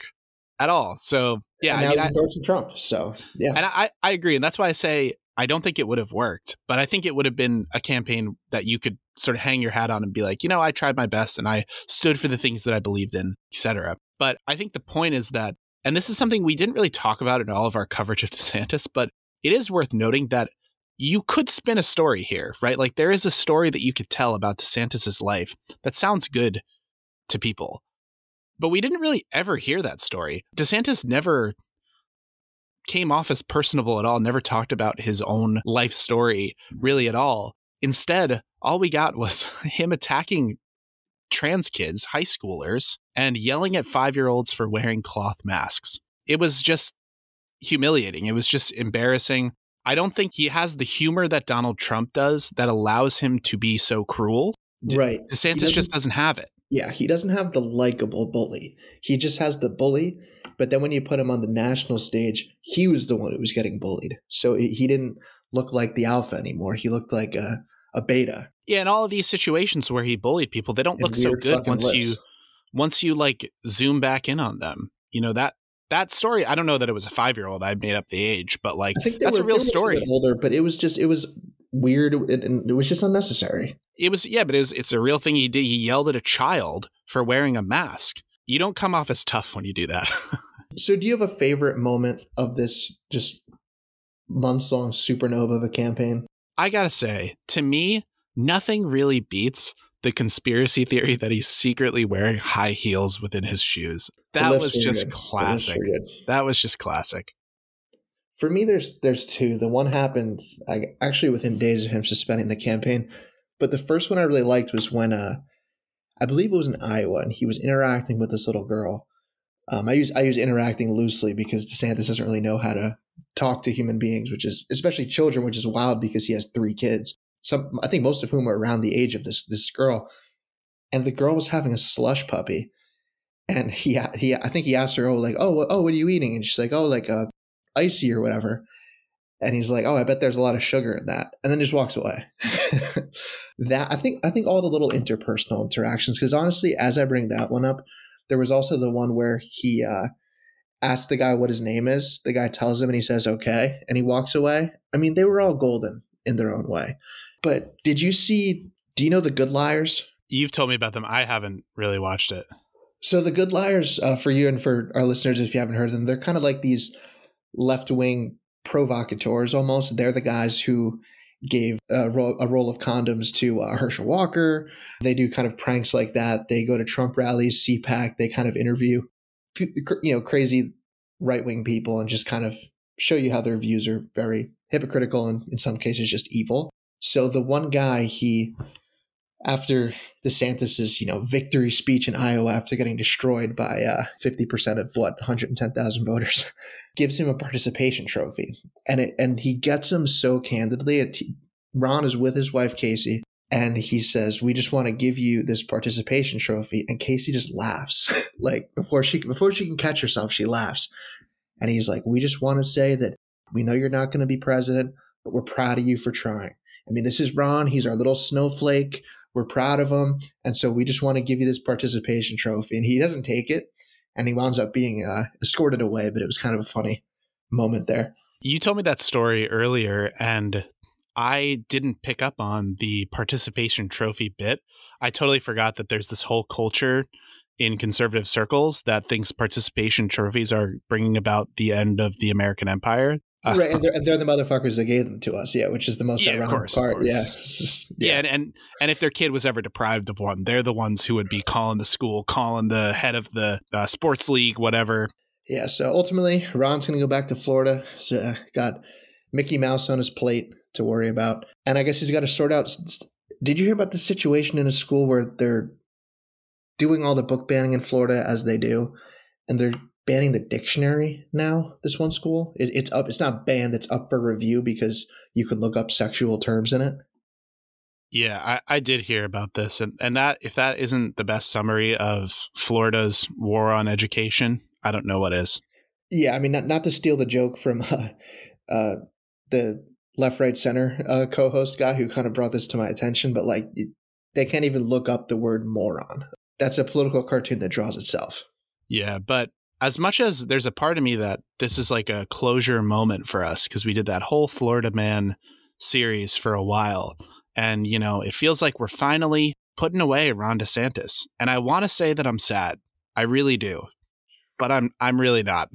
at 0.59 0.69
all. 0.69 0.97
So 0.97 1.41
yeah, 1.61 1.79
and 1.79 1.95
now 1.95 2.03
I 2.03 2.09
mean, 2.09 2.27
he's 2.27 2.45
Trump. 2.45 2.77
So 2.77 3.15
yeah, 3.35 3.53
and 3.55 3.65
I, 3.65 3.89
I 4.03 4.11
agree, 4.11 4.35
and 4.35 4.43
that's 4.43 4.59
why 4.59 4.67
I 4.67 4.73
say 4.73 5.13
I 5.37 5.45
don't 5.45 5.63
think 5.63 5.79
it 5.79 5.87
would 5.87 5.97
have 5.97 6.11
worked, 6.11 6.57
but 6.67 6.79
I 6.79 6.85
think 6.85 7.05
it 7.05 7.15
would 7.15 7.25
have 7.25 7.35
been 7.35 7.65
a 7.73 7.79
campaign 7.79 8.37
that 8.51 8.65
you 8.65 8.77
could 8.77 8.97
sort 9.17 9.35
of 9.35 9.41
hang 9.41 9.61
your 9.61 9.71
hat 9.71 9.89
on 9.89 10.03
and 10.03 10.13
be 10.13 10.21
like, 10.21 10.43
you 10.43 10.49
know, 10.49 10.61
I 10.61 10.71
tried 10.71 10.95
my 10.95 11.05
best 11.05 11.37
and 11.37 11.47
I 11.47 11.65
stood 11.87 12.19
for 12.19 12.27
the 12.27 12.37
things 12.37 12.63
that 12.63 12.73
I 12.73 12.79
believed 12.79 13.15
in, 13.15 13.35
etc. 13.53 13.97
But 14.17 14.37
I 14.47 14.55
think 14.55 14.73
the 14.73 14.79
point 14.79 15.15
is 15.15 15.29
that 15.29 15.55
and 15.89 15.97
this 15.97 16.07
is 16.07 16.19
something 16.19 16.43
we 16.43 16.55
didn't 16.55 16.75
really 16.75 16.91
talk 16.91 17.19
about 17.19 17.41
in 17.41 17.49
all 17.49 17.65
of 17.65 17.75
our 17.75 17.87
coverage 17.87 18.21
of 18.21 18.29
DeSantis, 18.29 18.87
but 18.93 19.09
it 19.41 19.51
is 19.51 19.71
worth 19.71 19.91
noting 19.91 20.27
that 20.27 20.51
you 20.99 21.23
could 21.23 21.49
spin 21.49 21.79
a 21.79 21.83
story 21.83 22.21
here, 22.21 22.53
right? 22.61 22.77
Like 22.77 22.93
there 22.93 23.09
is 23.09 23.25
a 23.25 23.31
story 23.31 23.71
that 23.71 23.81
you 23.81 23.91
could 23.91 24.07
tell 24.07 24.35
about 24.35 24.59
DeSantis's 24.59 25.19
life 25.19 25.55
that 25.83 25.95
sounds 25.95 26.27
good 26.27 26.61
to 27.29 27.39
people. 27.39 27.81
But 28.59 28.69
we 28.69 28.81
didn't 28.81 28.99
really 28.99 29.25
ever 29.33 29.57
hear 29.57 29.81
that 29.81 29.99
story. 29.99 30.43
DeSantis 30.55 31.03
never 31.03 31.55
came 32.87 33.11
off 33.11 33.31
as 33.31 33.41
personable 33.41 33.97
at 33.97 34.05
all, 34.05 34.19
never 34.19 34.41
talked 34.41 34.71
about 34.71 35.01
his 35.01 35.23
own 35.23 35.59
life 35.65 35.93
story 35.93 36.53
really 36.71 37.07
at 37.07 37.15
all. 37.15 37.55
Instead, 37.81 38.43
all 38.61 38.77
we 38.77 38.91
got 38.91 39.17
was 39.17 39.49
him 39.63 39.91
attacking 39.91 40.59
trans 41.29 41.69
kids, 41.69 42.05
high 42.05 42.23
schoolers, 42.23 42.97
and 43.15 43.37
yelling 43.37 43.75
at 43.75 43.85
five 43.85 44.15
year 44.15 44.27
olds 44.27 44.51
for 44.51 44.67
wearing 44.69 45.01
cloth 45.01 45.39
masks. 45.43 45.97
It 46.27 46.39
was 46.39 46.61
just 46.61 46.93
humiliating. 47.59 48.25
It 48.25 48.33
was 48.33 48.47
just 48.47 48.71
embarrassing. 48.73 49.53
I 49.85 49.95
don't 49.95 50.13
think 50.13 50.33
he 50.33 50.49
has 50.49 50.77
the 50.77 50.85
humor 50.85 51.27
that 51.27 51.45
Donald 51.45 51.77
Trump 51.79 52.13
does 52.13 52.51
that 52.55 52.69
allows 52.69 53.19
him 53.19 53.39
to 53.39 53.57
be 53.57 53.77
so 53.77 54.03
cruel. 54.03 54.53
Right. 54.83 55.21
DeSantis 55.31 55.59
doesn't, 55.59 55.73
just 55.73 55.91
doesn't 55.91 56.11
have 56.11 56.37
it. 56.37 56.49
Yeah, 56.69 56.91
he 56.91 57.07
doesn't 57.07 57.35
have 57.35 57.53
the 57.53 57.61
likable 57.61 58.27
bully. 58.27 58.75
He 59.01 59.17
just 59.17 59.39
has 59.39 59.59
the 59.59 59.69
bully, 59.69 60.19
but 60.57 60.69
then 60.69 60.81
when 60.81 60.91
you 60.91 61.01
put 61.01 61.19
him 61.19 61.31
on 61.31 61.41
the 61.41 61.47
national 61.47 61.97
stage, 61.97 62.47
he 62.61 62.87
was 62.87 63.07
the 63.07 63.15
one 63.15 63.31
who 63.31 63.39
was 63.39 63.51
getting 63.51 63.79
bullied. 63.79 64.17
So 64.27 64.53
he 64.53 64.85
didn't 64.87 65.17
look 65.51 65.73
like 65.73 65.95
the 65.95 66.05
alpha 66.05 66.35
anymore. 66.35 66.75
He 66.75 66.89
looked 66.89 67.11
like 67.11 67.33
a, 67.33 67.63
a 67.93 68.01
beta. 68.01 68.49
Yeah, 68.67 68.81
in 68.81 68.87
all 68.87 69.03
of 69.03 69.09
these 69.09 69.27
situations 69.27 69.89
where 69.89 70.03
he 70.03 70.15
bullied 70.15 70.51
people, 70.51 70.73
they 70.73 70.83
don't 70.83 71.01
and 71.01 71.03
look 71.03 71.15
so 71.15 71.33
good 71.35 71.65
once 71.65 71.85
lips. 71.85 71.97
you 71.97 72.15
once 72.73 73.01
you 73.03 73.15
like 73.15 73.51
zoom 73.67 73.99
back 73.99 74.29
in 74.29 74.39
on 74.39 74.59
them. 74.59 74.89
You 75.11 75.21
know 75.21 75.33
that 75.33 75.55
that 75.89 76.11
story. 76.11 76.45
I 76.45 76.55
don't 76.55 76.65
know 76.65 76.77
that 76.77 76.89
it 76.89 76.93
was 76.93 77.05
a 77.05 77.09
five 77.09 77.37
year 77.37 77.47
old. 77.47 77.63
I 77.63 77.75
made 77.75 77.95
up 77.95 78.09
the 78.09 78.23
age, 78.23 78.59
but 78.61 78.77
like 78.77 78.95
that's 79.19 79.37
were, 79.37 79.43
a 79.43 79.47
real 79.47 79.59
story. 79.59 80.03
Older, 80.07 80.35
but 80.35 80.53
it 80.53 80.61
was 80.61 80.77
just 80.77 80.97
it 80.97 81.07
was 81.07 81.39
weird 81.71 82.13
and 82.13 82.69
it 82.69 82.73
was 82.73 82.87
just 82.87 83.03
unnecessary. 83.03 83.75
It 83.97 84.09
was 84.09 84.25
yeah, 84.25 84.43
but 84.43 84.55
it 84.55 84.59
was 84.59 84.71
it's 84.71 84.93
a 84.93 84.99
real 84.99 85.19
thing 85.19 85.35
he 85.35 85.47
did. 85.47 85.63
He 85.63 85.77
yelled 85.77 86.09
at 86.09 86.15
a 86.15 86.21
child 86.21 86.89
for 87.05 87.23
wearing 87.23 87.57
a 87.57 87.61
mask. 87.61 88.21
You 88.45 88.59
don't 88.59 88.75
come 88.75 88.95
off 88.95 89.09
as 89.09 89.23
tough 89.23 89.55
when 89.55 89.65
you 89.65 89.73
do 89.73 89.87
that. 89.87 90.09
so, 90.77 90.95
do 90.95 91.05
you 91.05 91.13
have 91.13 91.21
a 91.21 91.27
favorite 91.27 91.77
moment 91.77 92.25
of 92.37 92.55
this 92.55 93.03
just 93.11 93.43
months 94.27 94.71
long 94.71 94.91
supernova 94.91 95.57
of 95.57 95.63
a 95.63 95.69
campaign? 95.69 96.25
I 96.59 96.67
gotta 96.67 96.89
say, 96.89 97.37
to 97.49 97.61
me, 97.61 98.03
nothing 98.35 98.85
really 98.85 99.21
beats 99.21 99.73
the 100.03 100.11
conspiracy 100.11 100.83
theory 100.83 101.15
that 101.15 101.31
he's 101.31 101.47
secretly 101.47 102.03
wearing 102.03 102.35
high 102.35 102.71
heels 102.71 103.21
within 103.21 103.45
his 103.45 103.61
shoes. 103.61 104.09
That 104.33 104.59
was 104.59 104.73
just 104.73 105.09
classic. 105.09 105.79
That 106.27 106.43
was 106.43 106.59
just 106.59 106.77
classic. 106.77 107.33
For 108.35 108.49
me, 108.49 108.65
there's 108.65 108.99
there's 108.99 109.25
two. 109.25 109.57
The 109.57 109.69
one 109.69 109.85
happened 109.87 110.41
I, 110.67 110.87
actually 110.99 111.29
within 111.29 111.59
days 111.59 111.85
of 111.85 111.91
him 111.91 112.03
suspending 112.03 112.49
the 112.49 112.57
campaign, 112.57 113.09
but 113.57 113.71
the 113.71 113.77
first 113.77 114.09
one 114.09 114.19
I 114.19 114.23
really 114.23 114.41
liked 114.41 114.73
was 114.73 114.91
when 114.91 115.13
uh, 115.13 115.35
I 116.19 116.25
believe 116.25 116.51
it 116.51 116.57
was 116.57 116.67
in 116.67 116.81
Iowa, 116.81 117.21
and 117.21 117.31
he 117.31 117.45
was 117.45 117.63
interacting 117.63 118.19
with 118.19 118.31
this 118.31 118.47
little 118.47 118.65
girl. 118.65 119.07
Um, 119.71 119.87
I 119.87 119.93
use 119.93 120.11
I 120.15 120.21
use 120.21 120.37
interacting 120.37 120.91
loosely 120.91 121.33
because 121.33 121.71
DeSantis 121.71 122.07
doesn't 122.07 122.25
really 122.25 122.41
know 122.41 122.57
how 122.57 122.73
to 122.73 122.97
talk 123.35 123.63
to 123.63 123.71
human 123.71 123.99
beings, 123.99 124.31
which 124.31 124.45
is 124.45 124.65
especially 124.71 125.05
children, 125.05 125.45
which 125.45 125.57
is 125.57 125.67
wild 125.67 126.01
because 126.01 126.25
he 126.25 126.33
has 126.33 126.49
three 126.53 126.73
kids. 126.73 127.15
Some 127.41 127.79
I 127.83 127.87
think 127.87 128.03
most 128.03 128.23
of 128.23 128.31
whom 128.31 128.49
are 128.49 128.57
around 128.57 128.81
the 128.81 128.95
age 128.95 129.15
of 129.15 129.23
this 129.23 129.45
this 129.45 129.69
girl, 129.69 130.09
and 130.91 131.05
the 131.05 131.11
girl 131.11 131.35
was 131.35 131.47
having 131.47 131.73
a 131.73 131.77
slush 131.77 132.27
puppy, 132.27 132.71
and 133.47 133.71
he 133.71 133.99
he 134.15 134.35
I 134.35 134.49
think 134.49 134.65
he 134.65 134.75
asked 134.75 134.95
her, 134.97 135.07
oh 135.07 135.15
like 135.15 135.35
oh 135.39 135.65
oh 135.69 135.81
what 135.81 135.93
are 135.93 135.97
you 135.97 136.09
eating? 136.09 136.35
And 136.35 136.43
she's 136.43 136.59
like 136.59 136.73
oh 136.73 136.85
like 136.85 137.09
uh, 137.09 137.25
icy 137.75 138.11
or 138.11 138.21
whatever, 138.21 138.65
and 139.39 139.53
he's 139.53 139.69
like 139.69 139.85
oh 139.85 139.95
I 139.95 140.03
bet 140.03 140.19
there's 140.19 140.35
a 140.35 140.41
lot 140.41 140.55
of 140.55 140.63
sugar 140.63 140.97
in 140.97 141.05
that, 141.05 141.35
and 141.43 141.51
then 141.51 141.59
just 141.59 141.73
walks 141.73 141.95
away. 141.95 142.25
that 143.59 143.91
I 143.91 143.95
think 143.95 144.25
I 144.25 144.31
think 144.31 144.47
all 144.47 144.61
the 144.61 144.67
little 144.67 144.89
interpersonal 144.89 145.63
interactions 145.63 146.17
because 146.17 146.33
honestly, 146.33 146.75
as 146.75 146.97
I 146.97 147.05
bring 147.05 147.27
that 147.27 147.51
one 147.51 147.65
up, 147.65 147.85
there 148.29 148.37
was 148.37 148.51
also 148.51 148.77
the 148.77 148.91
one 148.91 149.15
where 149.15 149.41
he. 149.43 149.83
uh 149.83 150.07
asked 150.81 151.09
the 151.09 151.17
guy 151.17 151.33
what 151.33 151.49
his 151.49 151.59
name 151.59 151.87
is. 151.87 152.21
The 152.23 152.33
guy 152.33 152.47
tells 152.47 152.81
him 152.81 152.87
and 152.87 152.95
he 152.95 153.01
says, 153.01 153.27
okay. 153.27 153.81
And 153.87 153.97
he 153.97 154.01
walks 154.01 154.33
away. 154.33 154.71
I 154.93 154.97
mean, 154.97 155.13
they 155.13 155.25
were 155.25 155.41
all 155.41 155.53
golden 155.53 156.03
in 156.25 156.37
their 156.37 156.55
own 156.55 156.69
way. 156.69 156.97
But 157.41 157.75
did 157.83 158.01
you 158.01 158.13
see? 158.13 158.69
Do 158.95 159.03
you 159.03 159.09
know 159.09 159.19
the 159.19 159.31
Good 159.31 159.51
Liars? 159.51 160.13
You've 160.29 160.51
told 160.51 160.69
me 160.69 160.75
about 160.75 160.93
them. 160.93 161.05
I 161.05 161.25
haven't 161.25 161.63
really 161.75 161.99
watched 161.99 162.31
it. 162.31 162.45
So 163.01 163.21
the 163.21 163.31
Good 163.31 163.51
Liars, 163.51 163.99
uh, 163.99 164.15
for 164.15 164.31
you 164.31 164.47
and 164.47 164.61
for 164.61 164.91
our 164.95 165.03
listeners, 165.03 165.39
if 165.39 165.53
you 165.53 165.59
haven't 165.59 165.75
heard 165.75 165.91
them, 165.91 166.05
they're 166.05 166.17
kind 166.17 166.37
of 166.37 166.43
like 166.43 166.61
these 166.61 166.95
left 167.53 167.91
wing 167.91 168.37
provocateurs 168.63 169.53
almost. 169.53 169.97
They're 169.97 170.11
the 170.11 170.21
guys 170.21 170.59
who 170.59 171.01
gave 171.47 171.79
a, 171.89 172.09
ro- 172.09 172.37
a 172.39 172.47
roll 172.47 172.69
of 172.69 172.79
condoms 172.79 173.33
to 173.35 173.61
uh, 173.61 173.77
Herschel 173.77 174.05
Walker. 174.05 174.69
They 175.01 175.13
do 175.13 175.29
kind 175.29 175.47
of 175.47 175.57
pranks 175.57 175.93
like 175.93 176.13
that. 176.13 176.49
They 176.49 176.65
go 176.65 176.77
to 176.77 176.83
Trump 176.83 177.17
rallies, 177.17 177.65
CPAC. 177.65 178.17
They 178.17 178.27
kind 178.27 178.47
of 178.47 178.57
interview, 178.57 179.03
you 179.57 180.13
know, 180.13 180.21
crazy 180.21 180.73
right 181.19 181.43
wing 181.43 181.63
people 181.63 181.99
and 181.99 182.09
just 182.09 182.25
kind 182.25 182.45
of 182.45 182.55
show 182.97 183.15
you 183.15 183.31
how 183.31 183.41
their 183.41 183.57
views 183.57 183.87
are 183.87 184.05
very 184.15 184.51
hypocritical 184.69 185.27
and 185.27 185.43
in 185.51 185.57
some 185.57 185.77
cases 185.77 186.09
just 186.09 186.31
evil. 186.31 186.69
So 186.99 187.29
the 187.29 187.41
one 187.41 187.69
guy 187.69 188.03
he 188.03 188.55
after 189.45 189.93
DeSantis's, 190.25 190.99
you 190.99 191.07
know, 191.07 191.21
victory 191.21 191.71
speech 191.71 192.07
in 192.07 192.15
Iowa 192.15 192.53
after 192.53 192.75
getting 192.75 192.97
destroyed 192.97 193.55
by 193.55 193.83
uh, 193.83 194.03
50% 194.23 194.79
of 194.79 194.91
what 194.95 195.13
110,000 195.21 196.05
voters 196.05 196.51
gives 196.95 197.19
him 197.19 197.29
a 197.29 197.33
participation 197.33 198.05
trophy. 198.05 198.61
And 198.87 198.99
it, 198.99 199.15
and 199.17 199.39
he 199.39 199.55
gets 199.55 199.91
him 199.91 200.07
so 200.07 200.39
candidly. 200.39 200.99
It, 200.99 201.17
Ron 201.73 202.03
is 202.03 202.17
with 202.17 202.35
his 202.35 202.51
wife 202.51 202.75
Casey 202.75 203.23
and 203.51 203.77
he 203.77 203.99
says, 203.99 204.41
"We 204.41 204.53
just 204.53 204.71
want 204.71 204.87
to 204.87 204.91
give 204.91 205.17
you 205.17 205.43
this 205.43 205.63
participation 205.63 206.39
trophy." 206.39 206.85
And 206.87 206.99
Casey 206.99 207.31
just 207.31 207.53
laughs. 207.53 208.11
like 208.39 208.69
before 208.75 209.03
she 209.03 209.19
before 209.19 209.51
she 209.51 209.65
can 209.65 209.77
catch 209.77 210.01
herself, 210.01 210.31
she 210.31 210.45
laughs. 210.45 210.91
And 211.61 211.69
he's 211.69 211.89
like, 211.89 212.03
"We 212.05 212.19
just 212.19 212.41
want 212.41 212.59
to 212.59 212.69
say 212.69 212.95
that 212.95 213.15
we 213.53 213.63
know 213.63 213.73
you're 213.73 213.89
not 213.89 214.11
going 214.11 214.21
to 214.21 214.27
be 214.27 214.37
president, 214.37 214.93
but 215.23 215.33
we're 215.33 215.41
proud 215.41 215.79
of 215.79 215.87
you 215.87 215.97
for 215.97 216.11
trying." 216.11 216.55
I 216.87 216.91
mean, 216.91 217.03
this 217.03 217.19
is 217.19 217.35
Ron. 217.35 217.67
He's 217.67 217.85
our 217.85 217.95
little 217.95 218.15
snowflake. 218.15 219.03
We're 219.33 219.45
proud 219.45 219.79
of 219.79 219.89
him. 219.89 220.19
And 220.43 220.55
so 220.57 220.71
we 220.71 220.85
just 220.85 221.01
want 221.01 221.17
to 221.17 221.23
give 221.23 221.39
you 221.39 221.45
this 221.45 221.59
participation 221.59 222.37
trophy. 222.37 222.77
And 222.77 222.85
he 222.85 222.99
doesn't 222.99 223.23
take 223.23 223.49
it. 223.49 223.67
And 224.15 224.27
he 224.27 224.33
winds 224.33 224.59
up 224.59 224.73
being 224.73 225.05
uh, 225.05 225.25
escorted 225.41 225.81
away. 225.81 226.09
But 226.09 226.21
it 226.21 226.25
was 226.25 226.37
kind 226.37 226.55
of 226.55 226.61
a 226.61 226.65
funny 226.65 227.03
moment 227.51 227.87
there. 227.87 228.15
You 228.41 228.59
told 228.59 228.77
me 228.77 228.83
that 228.83 229.01
story 229.01 229.49
earlier, 229.49 230.11
and 230.17 230.65
I 231.15 231.65
didn't 231.67 232.01
pick 232.01 232.21
up 232.21 232.35
on 232.39 232.77
the 232.79 233.05
participation 233.11 233.89
trophy 233.89 234.33
bit. 234.37 234.61
I 235.01 235.09
totally 235.09 235.39
forgot 235.39 235.75
that 235.75 235.89
there's 235.89 236.07
this 236.07 236.23
whole 236.23 236.45
culture 236.45 237.05
in 237.57 237.77
conservative 237.77 238.27
circles 238.27 238.83
that 238.83 239.05
thinks 239.05 239.33
participation 239.33 240.07
trophies 240.07 240.53
are 240.53 240.75
bringing 240.87 241.17
about 241.17 241.49
the 241.57 241.73
end 241.73 241.99
of 241.99 242.17
the 242.19 242.29
American 242.29 242.69
empire. 242.69 243.19
Uh, 243.45 243.55
right, 243.57 243.71
and 243.71 243.81
they're, 243.81 243.91
and 243.93 244.05
they're, 244.05 244.17
the 244.17 244.25
motherfuckers 244.25 244.75
that 244.75 244.83
gave 244.83 245.05
them 245.05 245.17
to 245.21 245.33
us, 245.33 245.55
yeah, 245.55 245.69
which 245.69 245.87
is 245.87 245.97
the 245.97 246.03
most 246.03 246.25
yeah, 246.25 246.33
ironic 246.33 246.49
course, 246.49 246.75
part. 246.75 247.01
Yeah, 247.01 247.21
just, 247.21 247.89
yeah, 247.97 248.11
yeah, 248.11 248.17
and, 248.17 248.27
and 248.27 248.53
and 248.81 248.91
if 248.91 248.99
their 248.99 249.09
kid 249.09 249.31
was 249.31 249.45
ever 249.45 249.61
deprived 249.61 250.09
of 250.09 250.19
one, 250.19 250.43
they're 250.43 250.61
the 250.61 250.73
ones 250.73 251.05
who 251.05 251.15
would 251.15 251.29
be 251.29 251.41
calling 251.41 251.77
the 251.77 251.85
school, 251.85 252.25
calling 252.25 252.67
the 252.67 252.91
head 252.91 253.15
of 253.15 253.31
the 253.31 253.61
uh, 253.71 253.85
sports 253.85 254.27
league, 254.27 254.59
whatever. 254.59 255.07
Yeah, 255.47 255.67
so 255.67 255.89
ultimately, 255.89 256.45
Ron's 256.53 256.85
going 256.85 256.99
to 256.99 257.03
go 257.03 257.07
back 257.07 257.27
to 257.29 257.35
Florida. 257.35 257.83
He's 257.97 258.11
uh, 258.11 258.35
got 258.53 258.81
Mickey 259.31 259.57
Mouse 259.57 259.89
on 259.89 259.99
his 259.99 260.09
plate 260.09 260.53
to 260.73 260.83
worry 260.83 261.07
about, 261.07 261.45
and 261.65 261.77
I 261.77 261.83
guess 261.83 262.01
he's 262.01 262.11
got 262.11 262.19
to 262.21 262.27
sort 262.27 262.51
out. 262.51 262.69
Did 263.41 263.57
you 263.57 263.65
hear 263.65 263.73
about 263.73 263.91
the 263.91 263.97
situation 263.99 264.59
in 264.59 264.67
a 264.67 264.71
school 264.71 265.07
where 265.07 265.23
they're 265.23 265.71
doing 266.77 267.05
all 267.05 267.15
the 267.15 267.23
book 267.23 267.47
banning 267.47 267.71
in 267.71 267.79
Florida 267.79 268.21
as 268.27 268.43
they 268.43 268.57
do, 268.57 268.95
and 269.47 269.57
they're 269.57 269.73
banning 270.09 270.31
the 270.31 270.39
dictionary 270.39 271.27
now. 271.31 271.75
This 271.83 271.99
one 271.99 272.09
school, 272.09 272.53
it, 272.55 272.71
it's 272.73 272.91
up. 272.91 273.07
It's 273.07 273.19
not 273.19 273.45
banned. 273.45 273.75
It's 273.75 273.89
up 273.91 274.09
for 274.09 274.19
review 274.19 274.63
because 274.63 275.07
you 275.35 275.45
can 275.45 275.59
look 275.59 275.77
up 275.77 275.91
sexual 275.91 276.39
terms 276.39 276.73
in 276.73 276.81
it. 276.81 276.95
Yeah, 278.11 278.41
I, 278.43 278.75
I 278.77 278.79
did 278.79 279.01
hear 279.01 279.23
about 279.23 279.53
this, 279.53 279.79
and 279.79 279.93
and 280.01 280.17
that 280.17 280.39
if 280.41 280.55
that 280.55 280.79
isn't 280.79 281.15
the 281.15 281.23
best 281.23 281.51
summary 281.51 281.95
of 281.95 282.49
Florida's 282.55 283.29
war 283.37 283.71
on 283.71 283.87
education, 283.87 284.61
I 284.83 284.91
don't 284.91 285.05
know 285.05 285.19
what 285.19 285.31
is. 285.31 285.61
Yeah, 286.09 286.35
I 286.35 286.39
mean, 286.39 286.53
not 286.53 286.65
not 286.65 286.83
to 286.85 286.91
steal 286.91 287.15
the 287.15 287.27
joke 287.27 287.55
from 287.55 287.83
uh, 287.91 288.07
uh, 288.67 288.95
the 289.51 289.85
left, 290.17 290.39
right, 290.39 290.57
center 290.57 290.97
uh, 291.07 291.27
co-host 291.31 291.77
guy 291.77 291.93
who 291.93 292.09
kind 292.09 292.25
of 292.25 292.33
brought 292.33 292.51
this 292.51 292.65
to 292.67 292.77
my 292.77 292.87
attention, 292.87 293.31
but 293.31 293.45
like 293.45 293.65
they 294.33 294.45
can't 294.45 294.65
even 294.65 294.85
look 294.85 295.07
up 295.07 295.27
the 295.27 295.37
word 295.37 295.67
moron. 295.67 296.25
That's 296.57 296.79
a 296.79 296.83
political 296.83 297.21
cartoon 297.21 297.59
that 297.59 297.69
draws 297.69 297.95
itself. 297.95 298.43
Yeah, 298.87 299.19
but 299.19 299.51
as 299.81 299.97
much 299.97 300.19
as 300.19 300.47
there's 300.47 300.65
a 300.65 300.71
part 300.71 300.97
of 300.97 301.03
me 301.03 301.15
that 301.15 301.41
this 301.59 301.77
is 301.77 301.89
like 301.89 302.09
a 302.09 302.27
closure 302.29 302.81
moment 302.81 303.27
for 303.27 303.43
us 303.43 303.67
because 303.67 303.85
we 303.85 303.93
did 303.93 304.05
that 304.07 304.23
whole 304.23 304.47
Florida 304.47 304.91
Man 304.91 305.35
series 305.77 306.35
for 306.35 306.53
a 306.53 306.63
while. 306.63 307.17
And, 307.55 307.87
you 307.87 307.99
know, 307.99 308.21
it 308.21 308.33
feels 308.33 308.61
like 308.61 308.79
we're 308.79 308.87
finally 308.87 309.53
putting 309.77 310.01
away 310.01 310.31
Ron 310.31 310.59
DeSantis. 310.59 311.27
And 311.39 311.49
I 311.49 311.57
want 311.59 311.83
to 311.83 311.89
say 311.89 312.13
that 312.13 312.27
I'm 312.27 312.39
sad. 312.39 312.79
I 313.15 313.21
really 313.21 313.57
do. 313.57 313.87
But 314.57 314.73
I'm 314.73 314.91
I'm 314.99 315.21
really 315.21 315.43
not. 315.43 315.69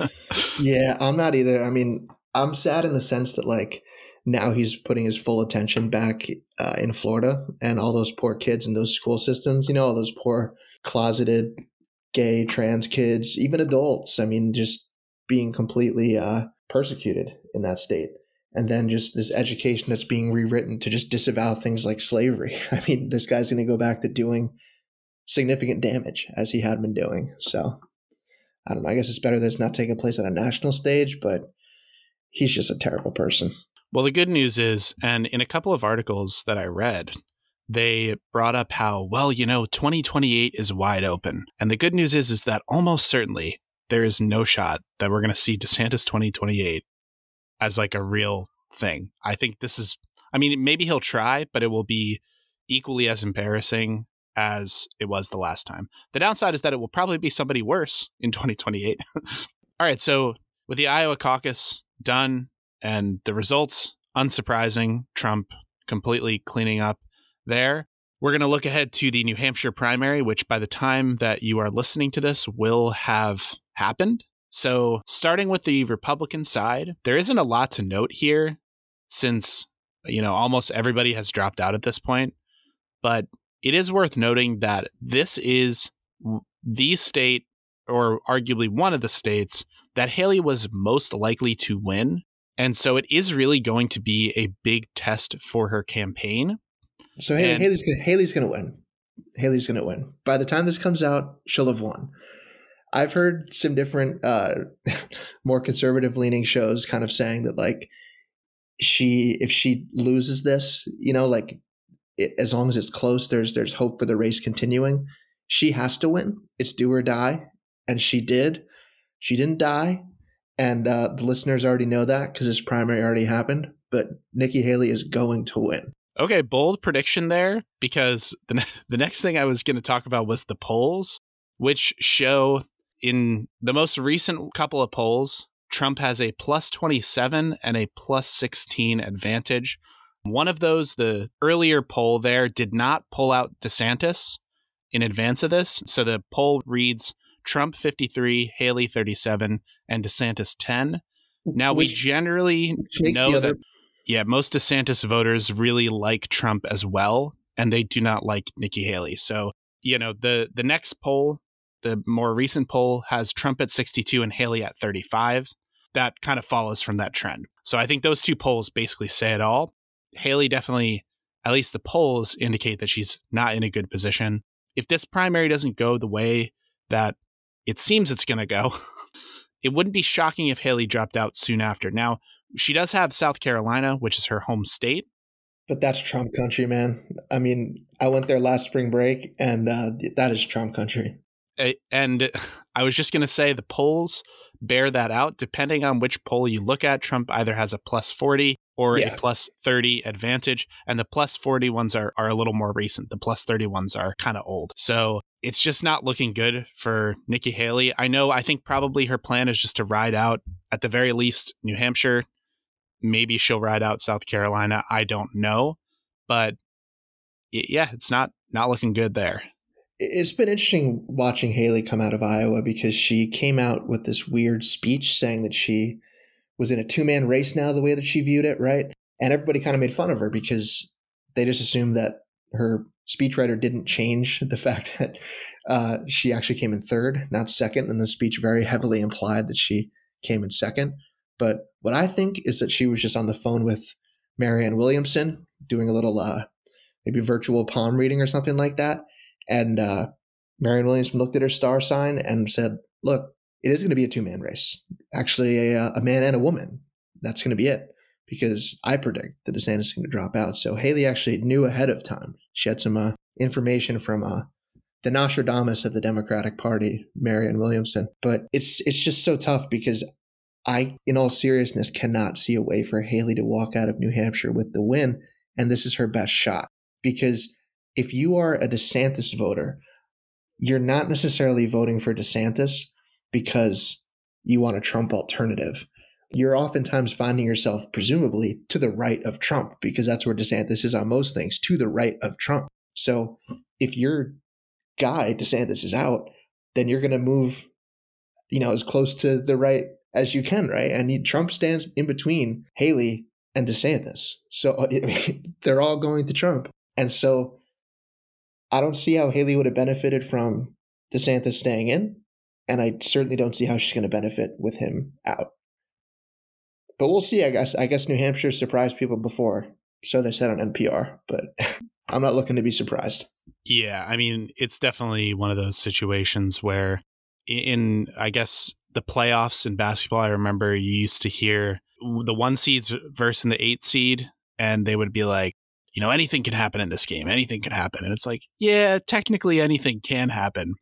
yeah, 0.60 0.96
I'm 0.98 1.16
not 1.16 1.36
either. 1.36 1.62
I 1.62 1.70
mean, 1.70 2.08
I'm 2.34 2.56
sad 2.56 2.84
in 2.84 2.92
the 2.92 3.00
sense 3.00 3.34
that 3.34 3.44
like 3.44 3.84
now 4.26 4.50
he's 4.52 4.74
putting 4.74 5.04
his 5.04 5.16
full 5.16 5.40
attention 5.40 5.88
back 5.88 6.26
uh, 6.58 6.74
in 6.78 6.92
Florida 6.92 7.46
and 7.62 7.78
all 7.78 7.92
those 7.92 8.10
poor 8.10 8.34
kids 8.34 8.66
in 8.66 8.74
those 8.74 8.92
school 8.92 9.18
systems, 9.18 9.68
you 9.68 9.74
know, 9.74 9.86
all 9.86 9.94
those 9.94 10.12
poor 10.20 10.54
closeted 10.82 11.60
gay, 12.14 12.46
trans 12.46 12.86
kids, 12.86 13.38
even 13.38 13.60
adults. 13.60 14.18
I 14.18 14.24
mean, 14.24 14.54
just 14.54 14.90
being 15.28 15.52
completely 15.52 16.16
uh, 16.16 16.44
persecuted 16.68 17.36
in 17.52 17.62
that 17.62 17.78
state. 17.78 18.10
And 18.54 18.68
then 18.68 18.88
just 18.88 19.16
this 19.16 19.32
education 19.32 19.90
that's 19.90 20.04
being 20.04 20.32
rewritten 20.32 20.78
to 20.80 20.90
just 20.90 21.10
disavow 21.10 21.54
things 21.54 21.84
like 21.84 22.00
slavery. 22.00 22.56
I 22.72 22.82
mean, 22.88 23.08
this 23.08 23.26
guy's 23.26 23.50
going 23.50 23.64
to 23.64 23.70
go 23.70 23.76
back 23.76 24.00
to 24.00 24.08
doing 24.08 24.56
significant 25.26 25.80
damage 25.80 26.28
as 26.36 26.50
he 26.50 26.60
had 26.60 26.80
been 26.80 26.94
doing. 26.94 27.34
So 27.40 27.80
I 28.66 28.74
don't 28.74 28.84
know. 28.84 28.88
I 28.88 28.94
guess 28.94 29.08
it's 29.08 29.18
better 29.18 29.38
that 29.38 29.46
it's 29.46 29.58
not 29.58 29.74
taking 29.74 29.96
place 29.96 30.18
on 30.18 30.26
a 30.26 30.30
national 30.30 30.72
stage, 30.72 31.18
but 31.20 31.52
he's 32.30 32.54
just 32.54 32.70
a 32.70 32.78
terrible 32.78 33.10
person. 33.10 33.52
Well, 33.92 34.04
the 34.04 34.10
good 34.10 34.28
news 34.28 34.58
is, 34.58 34.94
and 35.02 35.26
in 35.26 35.40
a 35.40 35.46
couple 35.46 35.72
of 35.72 35.84
articles 35.84 36.44
that 36.46 36.58
I 36.58 36.66
read, 36.66 37.12
they 37.68 38.16
brought 38.32 38.54
up 38.54 38.72
how, 38.72 39.08
well, 39.10 39.32
you 39.32 39.46
know, 39.46 39.64
2028 39.66 40.54
is 40.56 40.72
wide 40.72 41.04
open. 41.04 41.44
And 41.58 41.70
the 41.70 41.76
good 41.76 41.94
news 41.94 42.14
is, 42.14 42.30
is 42.30 42.44
that 42.44 42.62
almost 42.68 43.06
certainly 43.06 43.60
there 43.90 44.04
is 44.04 44.20
no 44.20 44.44
shot 44.44 44.80
that 44.98 45.10
we're 45.10 45.20
going 45.20 45.30
to 45.30 45.36
see 45.36 45.56
DeSantis 45.56 46.04
2028 46.04 46.84
as 47.60 47.78
like 47.78 47.94
a 47.94 48.02
real 48.02 48.46
thing. 48.74 49.08
I 49.24 49.34
think 49.34 49.60
this 49.60 49.78
is, 49.78 49.96
I 50.32 50.38
mean, 50.38 50.62
maybe 50.62 50.84
he'll 50.84 51.00
try, 51.00 51.46
but 51.52 51.62
it 51.62 51.68
will 51.68 51.84
be 51.84 52.20
equally 52.68 53.08
as 53.08 53.22
embarrassing 53.22 54.06
as 54.36 54.86
it 54.98 55.06
was 55.06 55.28
the 55.28 55.38
last 55.38 55.66
time. 55.66 55.88
The 56.12 56.18
downside 56.18 56.54
is 56.54 56.62
that 56.62 56.72
it 56.72 56.80
will 56.80 56.88
probably 56.88 57.18
be 57.18 57.30
somebody 57.30 57.62
worse 57.62 58.10
in 58.20 58.32
2028. 58.32 58.98
All 59.80 59.86
right. 59.86 60.00
So 60.00 60.34
with 60.68 60.78
the 60.78 60.88
Iowa 60.88 61.16
caucus 61.16 61.84
done 62.02 62.48
and 62.82 63.20
the 63.24 63.34
results 63.34 63.94
unsurprising, 64.16 65.04
Trump 65.14 65.48
completely 65.86 66.38
cleaning 66.38 66.80
up 66.80 66.98
there. 67.46 67.86
We're 68.20 68.32
going 68.32 68.40
to 68.40 68.46
look 68.46 68.64
ahead 68.64 68.92
to 68.92 69.10
the 69.10 69.24
New 69.24 69.36
Hampshire 69.36 69.72
primary, 69.72 70.22
which 70.22 70.48
by 70.48 70.58
the 70.58 70.66
time 70.66 71.16
that 71.16 71.42
you 71.42 71.58
are 71.58 71.70
listening 71.70 72.10
to 72.12 72.20
this 72.20 72.48
will 72.48 72.90
have 72.90 73.54
happened. 73.74 74.24
So, 74.50 75.02
starting 75.06 75.48
with 75.48 75.64
the 75.64 75.84
Republican 75.84 76.44
side, 76.44 76.94
there 77.04 77.16
isn't 77.16 77.38
a 77.38 77.42
lot 77.42 77.72
to 77.72 77.82
note 77.82 78.12
here 78.12 78.58
since, 79.08 79.66
you 80.04 80.22
know, 80.22 80.32
almost 80.32 80.70
everybody 80.70 81.12
has 81.14 81.32
dropped 81.32 81.60
out 81.60 81.74
at 81.74 81.82
this 81.82 81.98
point. 81.98 82.34
But 83.02 83.26
it 83.62 83.74
is 83.74 83.92
worth 83.92 84.16
noting 84.16 84.60
that 84.60 84.88
this 85.00 85.38
is 85.38 85.90
the 86.62 86.96
state, 86.96 87.46
or 87.88 88.20
arguably 88.28 88.68
one 88.68 88.94
of 88.94 89.00
the 89.00 89.08
states, 89.08 89.64
that 89.96 90.10
Haley 90.10 90.40
was 90.40 90.68
most 90.72 91.12
likely 91.12 91.54
to 91.56 91.80
win. 91.82 92.22
And 92.56 92.76
so 92.76 92.96
it 92.96 93.06
is 93.10 93.34
really 93.34 93.60
going 93.60 93.88
to 93.88 94.00
be 94.00 94.32
a 94.36 94.54
big 94.62 94.86
test 94.94 95.40
for 95.40 95.68
her 95.68 95.82
campaign. 95.82 96.58
So 97.18 97.36
Haley, 97.36 97.52
and, 97.52 97.62
Haley's 97.62 97.82
gonna, 97.82 98.02
Haley's 98.02 98.32
going 98.32 98.46
to 98.46 98.50
win. 98.50 98.78
Haley's 99.36 99.66
going 99.66 99.80
to 99.80 99.86
win. 99.86 100.12
By 100.24 100.38
the 100.38 100.44
time 100.44 100.66
this 100.66 100.78
comes 100.78 101.02
out, 101.02 101.36
she'll 101.46 101.68
have 101.68 101.80
won. 101.80 102.10
I've 102.92 103.12
heard 103.12 103.52
some 103.52 103.74
different, 103.74 104.24
uh, 104.24 104.54
more 105.44 105.60
conservative 105.60 106.16
leaning 106.16 106.44
shows 106.44 106.86
kind 106.86 107.04
of 107.04 107.12
saying 107.12 107.44
that 107.44 107.56
like 107.56 107.88
she, 108.80 109.36
if 109.40 109.50
she 109.50 109.86
loses 109.92 110.42
this, 110.42 110.86
you 110.98 111.12
know, 111.12 111.26
like 111.26 111.58
it, 112.16 112.32
as 112.38 112.54
long 112.54 112.68
as 112.68 112.76
it's 112.76 112.90
close, 112.90 113.28
there's 113.28 113.54
there's 113.54 113.74
hope 113.74 113.98
for 113.98 114.06
the 114.06 114.16
race 114.16 114.40
continuing. 114.40 115.06
She 115.46 115.72
has 115.72 115.98
to 115.98 116.08
win. 116.08 116.38
It's 116.58 116.72
do 116.72 116.90
or 116.90 117.02
die, 117.02 117.46
and 117.86 118.00
she 118.00 118.20
did. 118.20 118.64
She 119.18 119.36
didn't 119.36 119.58
die, 119.58 120.02
and 120.58 120.86
uh, 120.86 121.14
the 121.16 121.24
listeners 121.24 121.64
already 121.64 121.86
know 121.86 122.04
that 122.04 122.32
because 122.32 122.46
this 122.46 122.60
primary 122.60 123.02
already 123.02 123.24
happened. 123.24 123.68
But 123.90 124.06
Nikki 124.32 124.62
Haley 124.62 124.90
is 124.90 125.04
going 125.04 125.44
to 125.46 125.60
win. 125.60 125.92
Okay, 126.18 126.42
bold 126.42 126.80
prediction 126.80 127.28
there 127.28 127.64
because 127.80 128.34
the 128.48 128.54
ne- 128.54 128.64
the 128.88 128.98
next 128.98 129.20
thing 129.20 129.36
I 129.36 129.44
was 129.44 129.62
going 129.62 129.76
to 129.76 129.82
talk 129.82 130.06
about 130.06 130.26
was 130.26 130.44
the 130.44 130.54
polls, 130.54 131.20
which 131.58 131.94
show 131.98 132.62
in 133.02 133.48
the 133.60 133.74
most 133.74 133.98
recent 133.98 134.54
couple 134.54 134.80
of 134.80 134.90
polls, 134.90 135.48
Trump 135.70 135.98
has 135.98 136.20
a 136.20 136.32
plus 136.32 136.70
27 136.70 137.56
and 137.62 137.76
a 137.76 137.88
plus 137.96 138.26
16 138.28 139.00
advantage 139.00 139.78
one 140.24 140.48
of 140.48 140.60
those, 140.60 140.94
the 140.94 141.30
earlier 141.42 141.82
poll 141.82 142.18
there, 142.18 142.48
did 142.48 142.74
not 142.74 143.04
pull 143.10 143.30
out 143.30 143.60
DeSantis 143.60 144.38
in 144.90 145.02
advance 145.02 145.42
of 145.42 145.50
this. 145.50 145.82
So 145.86 146.02
the 146.02 146.24
poll 146.30 146.62
reads 146.66 147.14
Trump 147.44 147.76
53, 147.76 148.52
Haley 148.56 148.86
37, 148.86 149.60
and 149.88 150.04
DeSantis 150.04 150.56
10. 150.58 151.00
Now, 151.44 151.74
which, 151.74 151.90
we 151.90 151.94
generally 151.94 152.74
know 153.00 153.38
that, 153.38 153.56
yeah, 154.06 154.22
most 154.24 154.52
DeSantis 154.52 155.04
voters 155.04 155.52
really 155.52 155.88
like 155.88 156.28
Trump 156.28 156.66
as 156.70 156.84
well, 156.84 157.34
and 157.56 157.72
they 157.72 157.82
do 157.82 158.00
not 158.00 158.24
like 158.24 158.52
Nikki 158.56 158.84
Haley. 158.84 159.16
So, 159.16 159.52
you 159.82 159.98
know, 159.98 160.12
the, 160.12 160.48
the 160.52 160.62
next 160.62 160.94
poll, 160.94 161.40
the 161.82 162.02
more 162.06 162.34
recent 162.34 162.68
poll, 162.68 163.04
has 163.08 163.32
Trump 163.32 163.60
at 163.60 163.70
62 163.70 164.22
and 164.22 164.32
Haley 164.32 164.62
at 164.62 164.76
35. 164.76 165.48
That 165.94 166.20
kind 166.20 166.38
of 166.38 166.44
follows 166.44 166.82
from 166.82 166.96
that 166.98 167.14
trend. 167.14 167.46
So 167.62 167.78
I 167.78 167.86
think 167.86 168.02
those 168.02 168.20
two 168.20 168.36
polls 168.36 168.68
basically 168.68 169.08
say 169.08 169.32
it 169.32 169.40
all. 169.40 169.74
Haley 170.12 170.48
definitely, 170.48 171.04
at 171.44 171.52
least 171.52 171.72
the 171.72 171.78
polls 171.78 172.36
indicate 172.38 172.80
that 172.80 172.90
she's 172.90 173.18
not 173.32 173.54
in 173.54 173.62
a 173.62 173.70
good 173.70 173.90
position. 173.90 174.42
If 174.76 174.88
this 174.88 175.04
primary 175.04 175.48
doesn't 175.48 175.76
go 175.76 175.96
the 175.96 176.08
way 176.08 176.52
that 176.90 177.16
it 177.64 177.78
seems 177.78 178.10
it's 178.10 178.24
going 178.24 178.38
to 178.38 178.46
go, 178.46 178.74
it 179.62 179.72
wouldn't 179.72 179.94
be 179.94 180.02
shocking 180.02 180.48
if 180.48 180.60
Haley 180.60 180.86
dropped 180.86 181.16
out 181.16 181.36
soon 181.36 181.60
after. 181.60 181.90
Now, 181.90 182.18
she 182.56 182.72
does 182.72 182.92
have 182.92 183.12
South 183.12 183.40
Carolina, 183.40 183.96
which 183.96 184.18
is 184.18 184.26
her 184.26 184.40
home 184.40 184.64
state. 184.64 185.06
But 185.68 185.80
that's 185.80 186.00
Trump 186.00 186.32
country, 186.36 186.66
man. 186.66 187.02
I 187.30 187.38
mean, 187.38 187.86
I 188.00 188.08
went 188.08 188.28
there 188.28 188.38
last 188.38 188.66
spring 188.66 188.90
break, 188.90 189.34
and 189.38 189.68
uh, 189.68 189.92
that 190.16 190.30
is 190.30 190.44
Trump 190.44 190.74
country. 190.74 191.18
And 191.90 192.30
I 192.74 192.82
was 192.82 192.96
just 192.96 193.12
going 193.12 193.22
to 193.22 193.28
say 193.28 193.52
the 193.52 193.62
polls 193.62 194.22
bear 194.60 194.90
that 194.90 195.10
out. 195.10 195.36
Depending 195.36 195.84
on 195.84 196.00
which 196.00 196.22
poll 196.24 196.48
you 196.48 196.62
look 196.62 196.84
at, 196.84 197.02
Trump 197.02 197.30
either 197.30 197.54
has 197.54 197.72
a 197.72 197.78
plus 197.78 198.10
40 198.10 198.56
or 198.76 198.98
yeah. 198.98 199.14
a 199.14 199.16
plus 199.16 199.48
30 199.62 200.02
advantage. 200.04 200.66
And 200.86 200.98
the 200.98 201.04
plus 201.04 201.36
40 201.36 201.70
ones 201.70 201.94
are, 201.94 202.12
are 202.18 202.28
a 202.28 202.34
little 202.34 202.54
more 202.54 202.72
recent. 202.74 203.10
The 203.10 203.16
plus 203.16 203.44
30 203.44 203.66
ones 203.66 203.94
are 203.94 204.14
kind 204.18 204.36
of 204.36 204.44
old. 204.46 204.72
So 204.76 205.20
it's 205.42 205.60
just 205.60 205.82
not 205.82 206.04
looking 206.04 206.32
good 206.32 206.66
for 206.76 207.16
Nikki 207.28 207.52
Haley. 207.52 207.92
I 207.96 208.08
know, 208.08 208.30
I 208.30 208.42
think 208.42 208.64
probably 208.64 209.06
her 209.06 209.18
plan 209.18 209.48
is 209.48 209.60
just 209.60 209.76
to 209.76 209.84
ride 209.84 210.14
out, 210.14 210.40
at 210.72 210.80
the 210.80 210.88
very 210.88 211.12
least, 211.12 211.54
New 211.62 211.76
Hampshire. 211.76 212.22
Maybe 213.04 213.38
she'll 213.38 213.60
ride 213.60 213.82
out 213.82 214.00
South 214.00 214.26
Carolina. 214.26 214.82
I 214.90 215.04
don't 215.04 215.30
know. 215.34 215.76
But 216.26 216.56
yeah, 217.52 217.90
it's 217.92 218.10
not 218.10 218.30
not 218.50 218.68
looking 218.68 218.92
good 218.92 219.14
there 219.14 219.42
it's 219.98 220.32
been 220.32 220.48
interesting 220.48 221.04
watching 221.06 221.52
Haley 221.52 221.82
come 221.82 222.00
out 222.00 222.14
of 222.14 222.22
Iowa 222.22 222.62
because 222.62 222.94
she 222.94 223.28
came 223.28 223.58
out 223.58 223.88
with 223.88 224.04
this 224.04 224.26
weird 224.26 224.64
speech 224.64 225.14
saying 225.14 225.42
that 225.44 225.54
she 225.54 226.00
was 226.58 226.70
in 226.70 226.78
a 226.78 226.84
two 226.84 227.04
man 227.04 227.28
race 227.28 227.54
now, 227.54 227.72
the 227.72 227.82
way 227.82 227.94
that 227.94 228.04
she 228.04 228.20
viewed 228.20 228.44
it, 228.44 228.58
right? 228.60 228.92
And 229.20 229.32
everybody 229.32 229.60
kind 229.60 229.74
of 229.74 229.80
made 229.80 229.92
fun 229.92 230.10
of 230.10 230.18
her 230.18 230.30
because 230.30 230.92
they 231.36 231.44
just 231.44 231.60
assumed 231.60 231.94
that 231.94 232.20
her 232.52 232.84
speechwriter 233.06 233.60
didn't 233.60 233.86
change 233.86 234.40
the 234.46 234.56
fact 234.56 234.96
that 234.98 235.16
uh, 235.68 235.98
she 236.08 236.32
actually 236.32 236.58
came 236.58 236.72
in 236.72 236.82
third, 236.82 237.28
not 237.30 237.48
second. 237.48 237.88
And 237.88 238.00
the 238.00 238.06
speech 238.06 238.40
very 238.42 238.64
heavily 238.64 239.00
implied 239.00 239.48
that 239.48 239.56
she 239.56 239.90
came 240.22 240.42
in 240.42 240.50
second. 240.50 240.94
But 241.38 241.66
what 241.80 241.94
I 241.94 242.06
think 242.06 242.40
is 242.44 242.58
that 242.60 242.70
she 242.70 242.86
was 242.86 243.00
just 243.00 243.16
on 243.16 243.26
the 243.26 243.34
phone 243.34 243.64
with 243.64 243.84
Marianne 244.38 244.76
Williamson 244.76 245.46
doing 245.66 245.88
a 245.88 245.92
little 245.92 246.18
uh, 246.18 246.44
maybe 247.04 247.20
virtual 247.20 247.64
palm 247.64 247.96
reading 247.96 248.20
or 248.20 248.26
something 248.26 248.56
like 248.56 248.76
that 248.76 249.04
and 249.48 249.78
uh, 249.78 250.06
Marianne 250.60 250.86
Williamson 250.86 251.18
looked 251.18 251.36
at 251.36 251.42
her 251.42 251.48
star 251.48 251.80
sign 251.80 252.18
and 252.18 252.50
said, 252.50 252.78
"Look, 253.02 253.34
it 253.62 253.70
is 253.70 253.82
going 253.82 253.90
to 253.90 253.96
be 253.96 254.04
a 254.04 254.08
two 254.08 254.22
man 254.22 254.40
race. 254.40 254.84
Actually, 255.12 255.74
a, 255.74 255.88
a 255.88 256.00
man 256.00 256.22
and 256.22 256.36
a 256.36 256.40
woman. 256.40 256.80
That's 257.22 257.42
going 257.42 257.50
to 257.50 257.56
be 257.56 257.68
it." 257.68 257.88
Because 258.26 258.78
I 258.84 258.96
predict 258.96 259.44
that 259.44 259.54
DeSantis 259.54 259.80
is 259.80 259.92
going 259.92 260.04
to 260.04 260.10
drop 260.10 260.34
out. 260.34 260.56
So 260.56 260.76
Haley 260.76 261.04
actually 261.04 261.38
knew 261.38 261.66
ahead 261.66 261.90
of 261.90 262.02
time. 262.02 262.36
She 262.54 262.70
had 262.70 262.80
some 262.80 262.96
uh, 262.96 263.12
information 263.38 263.98
from 263.98 264.24
uh, 264.24 264.42
the 265.02 265.10
Nostradamus 265.10 265.84
of 265.84 265.92
the 265.92 266.00
Democratic 266.00 266.56
Party, 266.56 267.04
Marianne 267.14 267.58
Williamson. 267.58 268.08
But 268.22 268.46
it's 268.52 268.80
it's 268.86 269.02
just 269.02 269.24
so 269.24 269.36
tough 269.36 269.68
because 269.68 270.02
I, 270.66 270.96
in 271.06 271.16
all 271.16 271.30
seriousness, 271.30 271.90
cannot 271.90 272.38
see 272.38 272.54
a 272.54 272.62
way 272.62 272.82
for 272.82 273.02
Haley 273.02 273.34
to 273.34 273.44
walk 273.44 273.76
out 273.76 273.88
of 273.88 273.98
New 273.98 274.10
Hampshire 274.10 274.52
with 274.52 274.72
the 274.72 274.82
win, 274.82 275.20
and 275.58 275.70
this 275.70 275.84
is 275.84 275.96
her 275.96 276.06
best 276.06 276.32
shot 276.32 276.68
because 277.02 277.54
if 277.94 278.12
you 278.12 278.36
are 278.36 278.54
a 278.54 278.66
DeSantis 278.66 279.36
voter, 279.38 279.78
you're 280.58 280.80
not 280.80 281.08
necessarily 281.08 281.66
voting 281.66 282.00
for 282.00 282.14
DeSantis 282.14 282.88
because 283.30 284.04
you 284.42 284.60
want 284.60 284.76
a 284.76 284.80
Trump 284.80 285.12
alternative. 285.12 285.86
You're 286.32 286.56
oftentimes 286.56 287.12
finding 287.12 287.44
yourself, 287.44 287.84
presumably, 287.92 288.60
to 288.68 288.78
the 288.78 288.90
right 288.90 289.22
of 289.24 289.38
Trump 289.38 289.74
because 289.80 290.06
that's 290.06 290.26
where 290.26 290.34
DeSantis 290.34 290.84
is 290.84 290.94
on 290.94 291.08
most 291.08 291.34
things, 291.34 291.58
to 291.60 291.76
the 291.76 291.88
right 291.88 292.16
of 292.22 292.38
Trump. 292.38 292.66
So 292.94 293.38
if 293.78 293.96
your 293.96 294.32
guy, 294.98 295.34
DeSantis, 295.34 295.84
is 295.84 295.94
out, 295.94 296.30
then 296.74 296.88
you're 296.88 297.00
going 297.00 297.10
to 297.12 297.18
move, 297.18 297.68
you 298.50 298.58
know, 298.58 298.72
as 298.72 298.82
close 298.82 299.14
to 299.14 299.40
the 299.40 299.56
right 299.56 299.84
as 300.14 300.34
you 300.34 300.42
can, 300.42 300.68
right? 300.68 300.90
And 300.90 301.24
Trump 301.24 301.50
stands 301.50 301.88
in 301.96 302.06
between 302.06 302.66
Haley 302.76 303.26
and 303.54 303.66
DeSantis. 303.66 304.36
So 304.48 304.86
they're 305.62 305.82
all 305.82 305.96
going 305.96 306.26
to 306.26 306.32
Trump. 306.32 306.68
And 306.96 307.10
so 307.10 307.58
I 308.70 308.80
don't 308.80 308.96
see 308.96 309.14
how 309.14 309.30
Haley 309.30 309.56
would 309.56 309.66
have 309.66 309.74
benefited 309.74 310.24
from 310.24 310.74
DeSantis 311.14 311.54
staying 311.54 311.88
in, 311.88 312.16
and 312.66 312.80
I 312.80 312.94
certainly 313.00 313.36
don't 313.36 313.54
see 313.54 313.66
how 313.66 313.78
she's 313.78 313.94
going 313.94 314.02
to 314.02 314.08
benefit 314.08 314.52
with 314.58 314.76
him 314.76 315.12
out. 315.24 315.50
But 316.98 317.08
we'll 317.08 317.20
see. 317.20 317.44
I 317.44 317.50
guess. 317.50 317.74
I 317.74 317.86
guess 317.86 318.08
New 318.08 318.16
Hampshire 318.16 318.52
surprised 318.52 318.98
people 318.98 319.16
before, 319.16 319.66
so 320.04 320.22
they 320.22 320.32
said 320.32 320.50
on 320.50 320.72
NPR. 320.72 321.18
But 321.28 321.54
I'm 322.08 322.22
not 322.22 322.34
looking 322.34 322.56
to 322.56 322.62
be 322.62 322.70
surprised. 322.70 323.26
Yeah, 323.64 324.04
I 324.06 324.16
mean, 324.16 324.50
it's 324.56 324.78
definitely 324.78 325.34
one 325.34 325.50
of 325.50 325.56
those 325.56 325.78
situations 325.78 326.62
where, 326.62 327.02
in 327.46 328.08
I 328.18 328.30
guess 328.30 328.72
the 328.94 329.02
playoffs 329.02 329.66
in 329.66 329.76
basketball, 329.76 330.20
I 330.20 330.28
remember 330.28 330.74
you 330.74 330.90
used 330.90 331.22
to 331.22 331.28
hear 331.28 331.80
the 332.00 332.34
one 332.34 332.56
seeds 332.56 332.92
versus 333.12 333.48
the 333.48 333.62
eight 333.62 333.84
seed, 333.84 334.30
and 334.58 334.86
they 334.86 334.96
would 334.96 335.12
be 335.12 335.24
like, 335.24 335.54
you 335.94 336.00
know, 336.00 336.10
anything 336.10 336.42
can 336.42 336.54
happen 336.54 336.80
in 336.80 336.88
this 336.88 337.06
game. 337.06 337.28
Anything 337.28 337.62
can 337.62 337.72
happen. 337.72 338.04
And 338.04 338.12
it's 338.12 338.26
like, 338.26 338.40
yeah, 338.58 338.98
technically 339.06 339.60
anything 339.60 340.00
can 340.00 340.28
happen, 340.28 340.74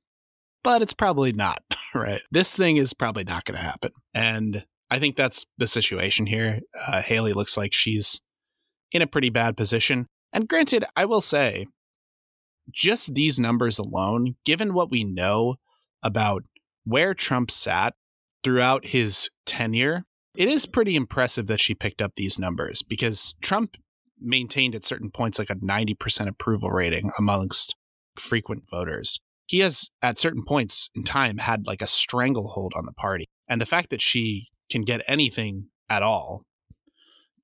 but 0.64 0.80
it's 0.80 0.94
probably 0.94 1.32
not, 1.32 1.60
right? 1.94 2.22
This 2.30 2.54
thing 2.56 2.76
is 2.78 2.94
probably 2.94 3.24
not 3.24 3.44
going 3.44 3.58
to 3.58 3.64
happen. 3.64 3.90
And 4.14 4.64
I 4.90 4.98
think 4.98 5.16
that's 5.16 5.44
the 5.58 5.66
situation 5.66 6.26
here. 6.26 6.60
Uh, 6.86 7.02
Haley 7.02 7.34
looks 7.34 7.56
like 7.56 7.74
she's 7.74 8.20
in 8.90 9.02
a 9.02 9.06
pretty 9.06 9.30
bad 9.30 9.56
position. 9.56 10.06
And 10.32 10.48
granted, 10.48 10.84
I 10.96 11.04
will 11.04 11.20
say, 11.20 11.66
just 12.70 13.14
these 13.14 13.38
numbers 13.38 13.78
alone, 13.78 14.36
given 14.44 14.72
what 14.72 14.90
we 14.90 15.04
know 15.04 15.56
about 16.02 16.44
where 16.84 17.14
Trump 17.14 17.50
sat 17.50 17.94
throughout 18.42 18.86
his 18.86 19.30
tenure, 19.46 20.04
it 20.36 20.48
is 20.48 20.66
pretty 20.66 20.96
impressive 20.96 21.46
that 21.46 21.60
she 21.60 21.74
picked 21.74 22.02
up 22.02 22.14
these 22.14 22.38
numbers 22.38 22.82
because 22.82 23.34
Trump 23.42 23.76
maintained 24.20 24.74
at 24.74 24.84
certain 24.84 25.10
points 25.10 25.38
like 25.38 25.50
a 25.50 25.56
90% 25.56 26.28
approval 26.28 26.70
rating 26.70 27.10
amongst 27.18 27.76
frequent 28.16 28.68
voters. 28.70 29.20
He 29.46 29.58
has, 29.58 29.90
at 30.00 30.18
certain 30.18 30.44
points 30.44 30.90
in 30.94 31.04
time, 31.04 31.38
had 31.38 31.66
like 31.66 31.82
a 31.82 31.86
stranglehold 31.86 32.72
on 32.76 32.86
the 32.86 32.92
party. 32.92 33.26
And 33.48 33.60
the 33.60 33.66
fact 33.66 33.90
that 33.90 34.00
she 34.00 34.48
can 34.70 34.82
get 34.82 35.02
anything 35.06 35.68
at 35.90 36.02
all, 36.02 36.44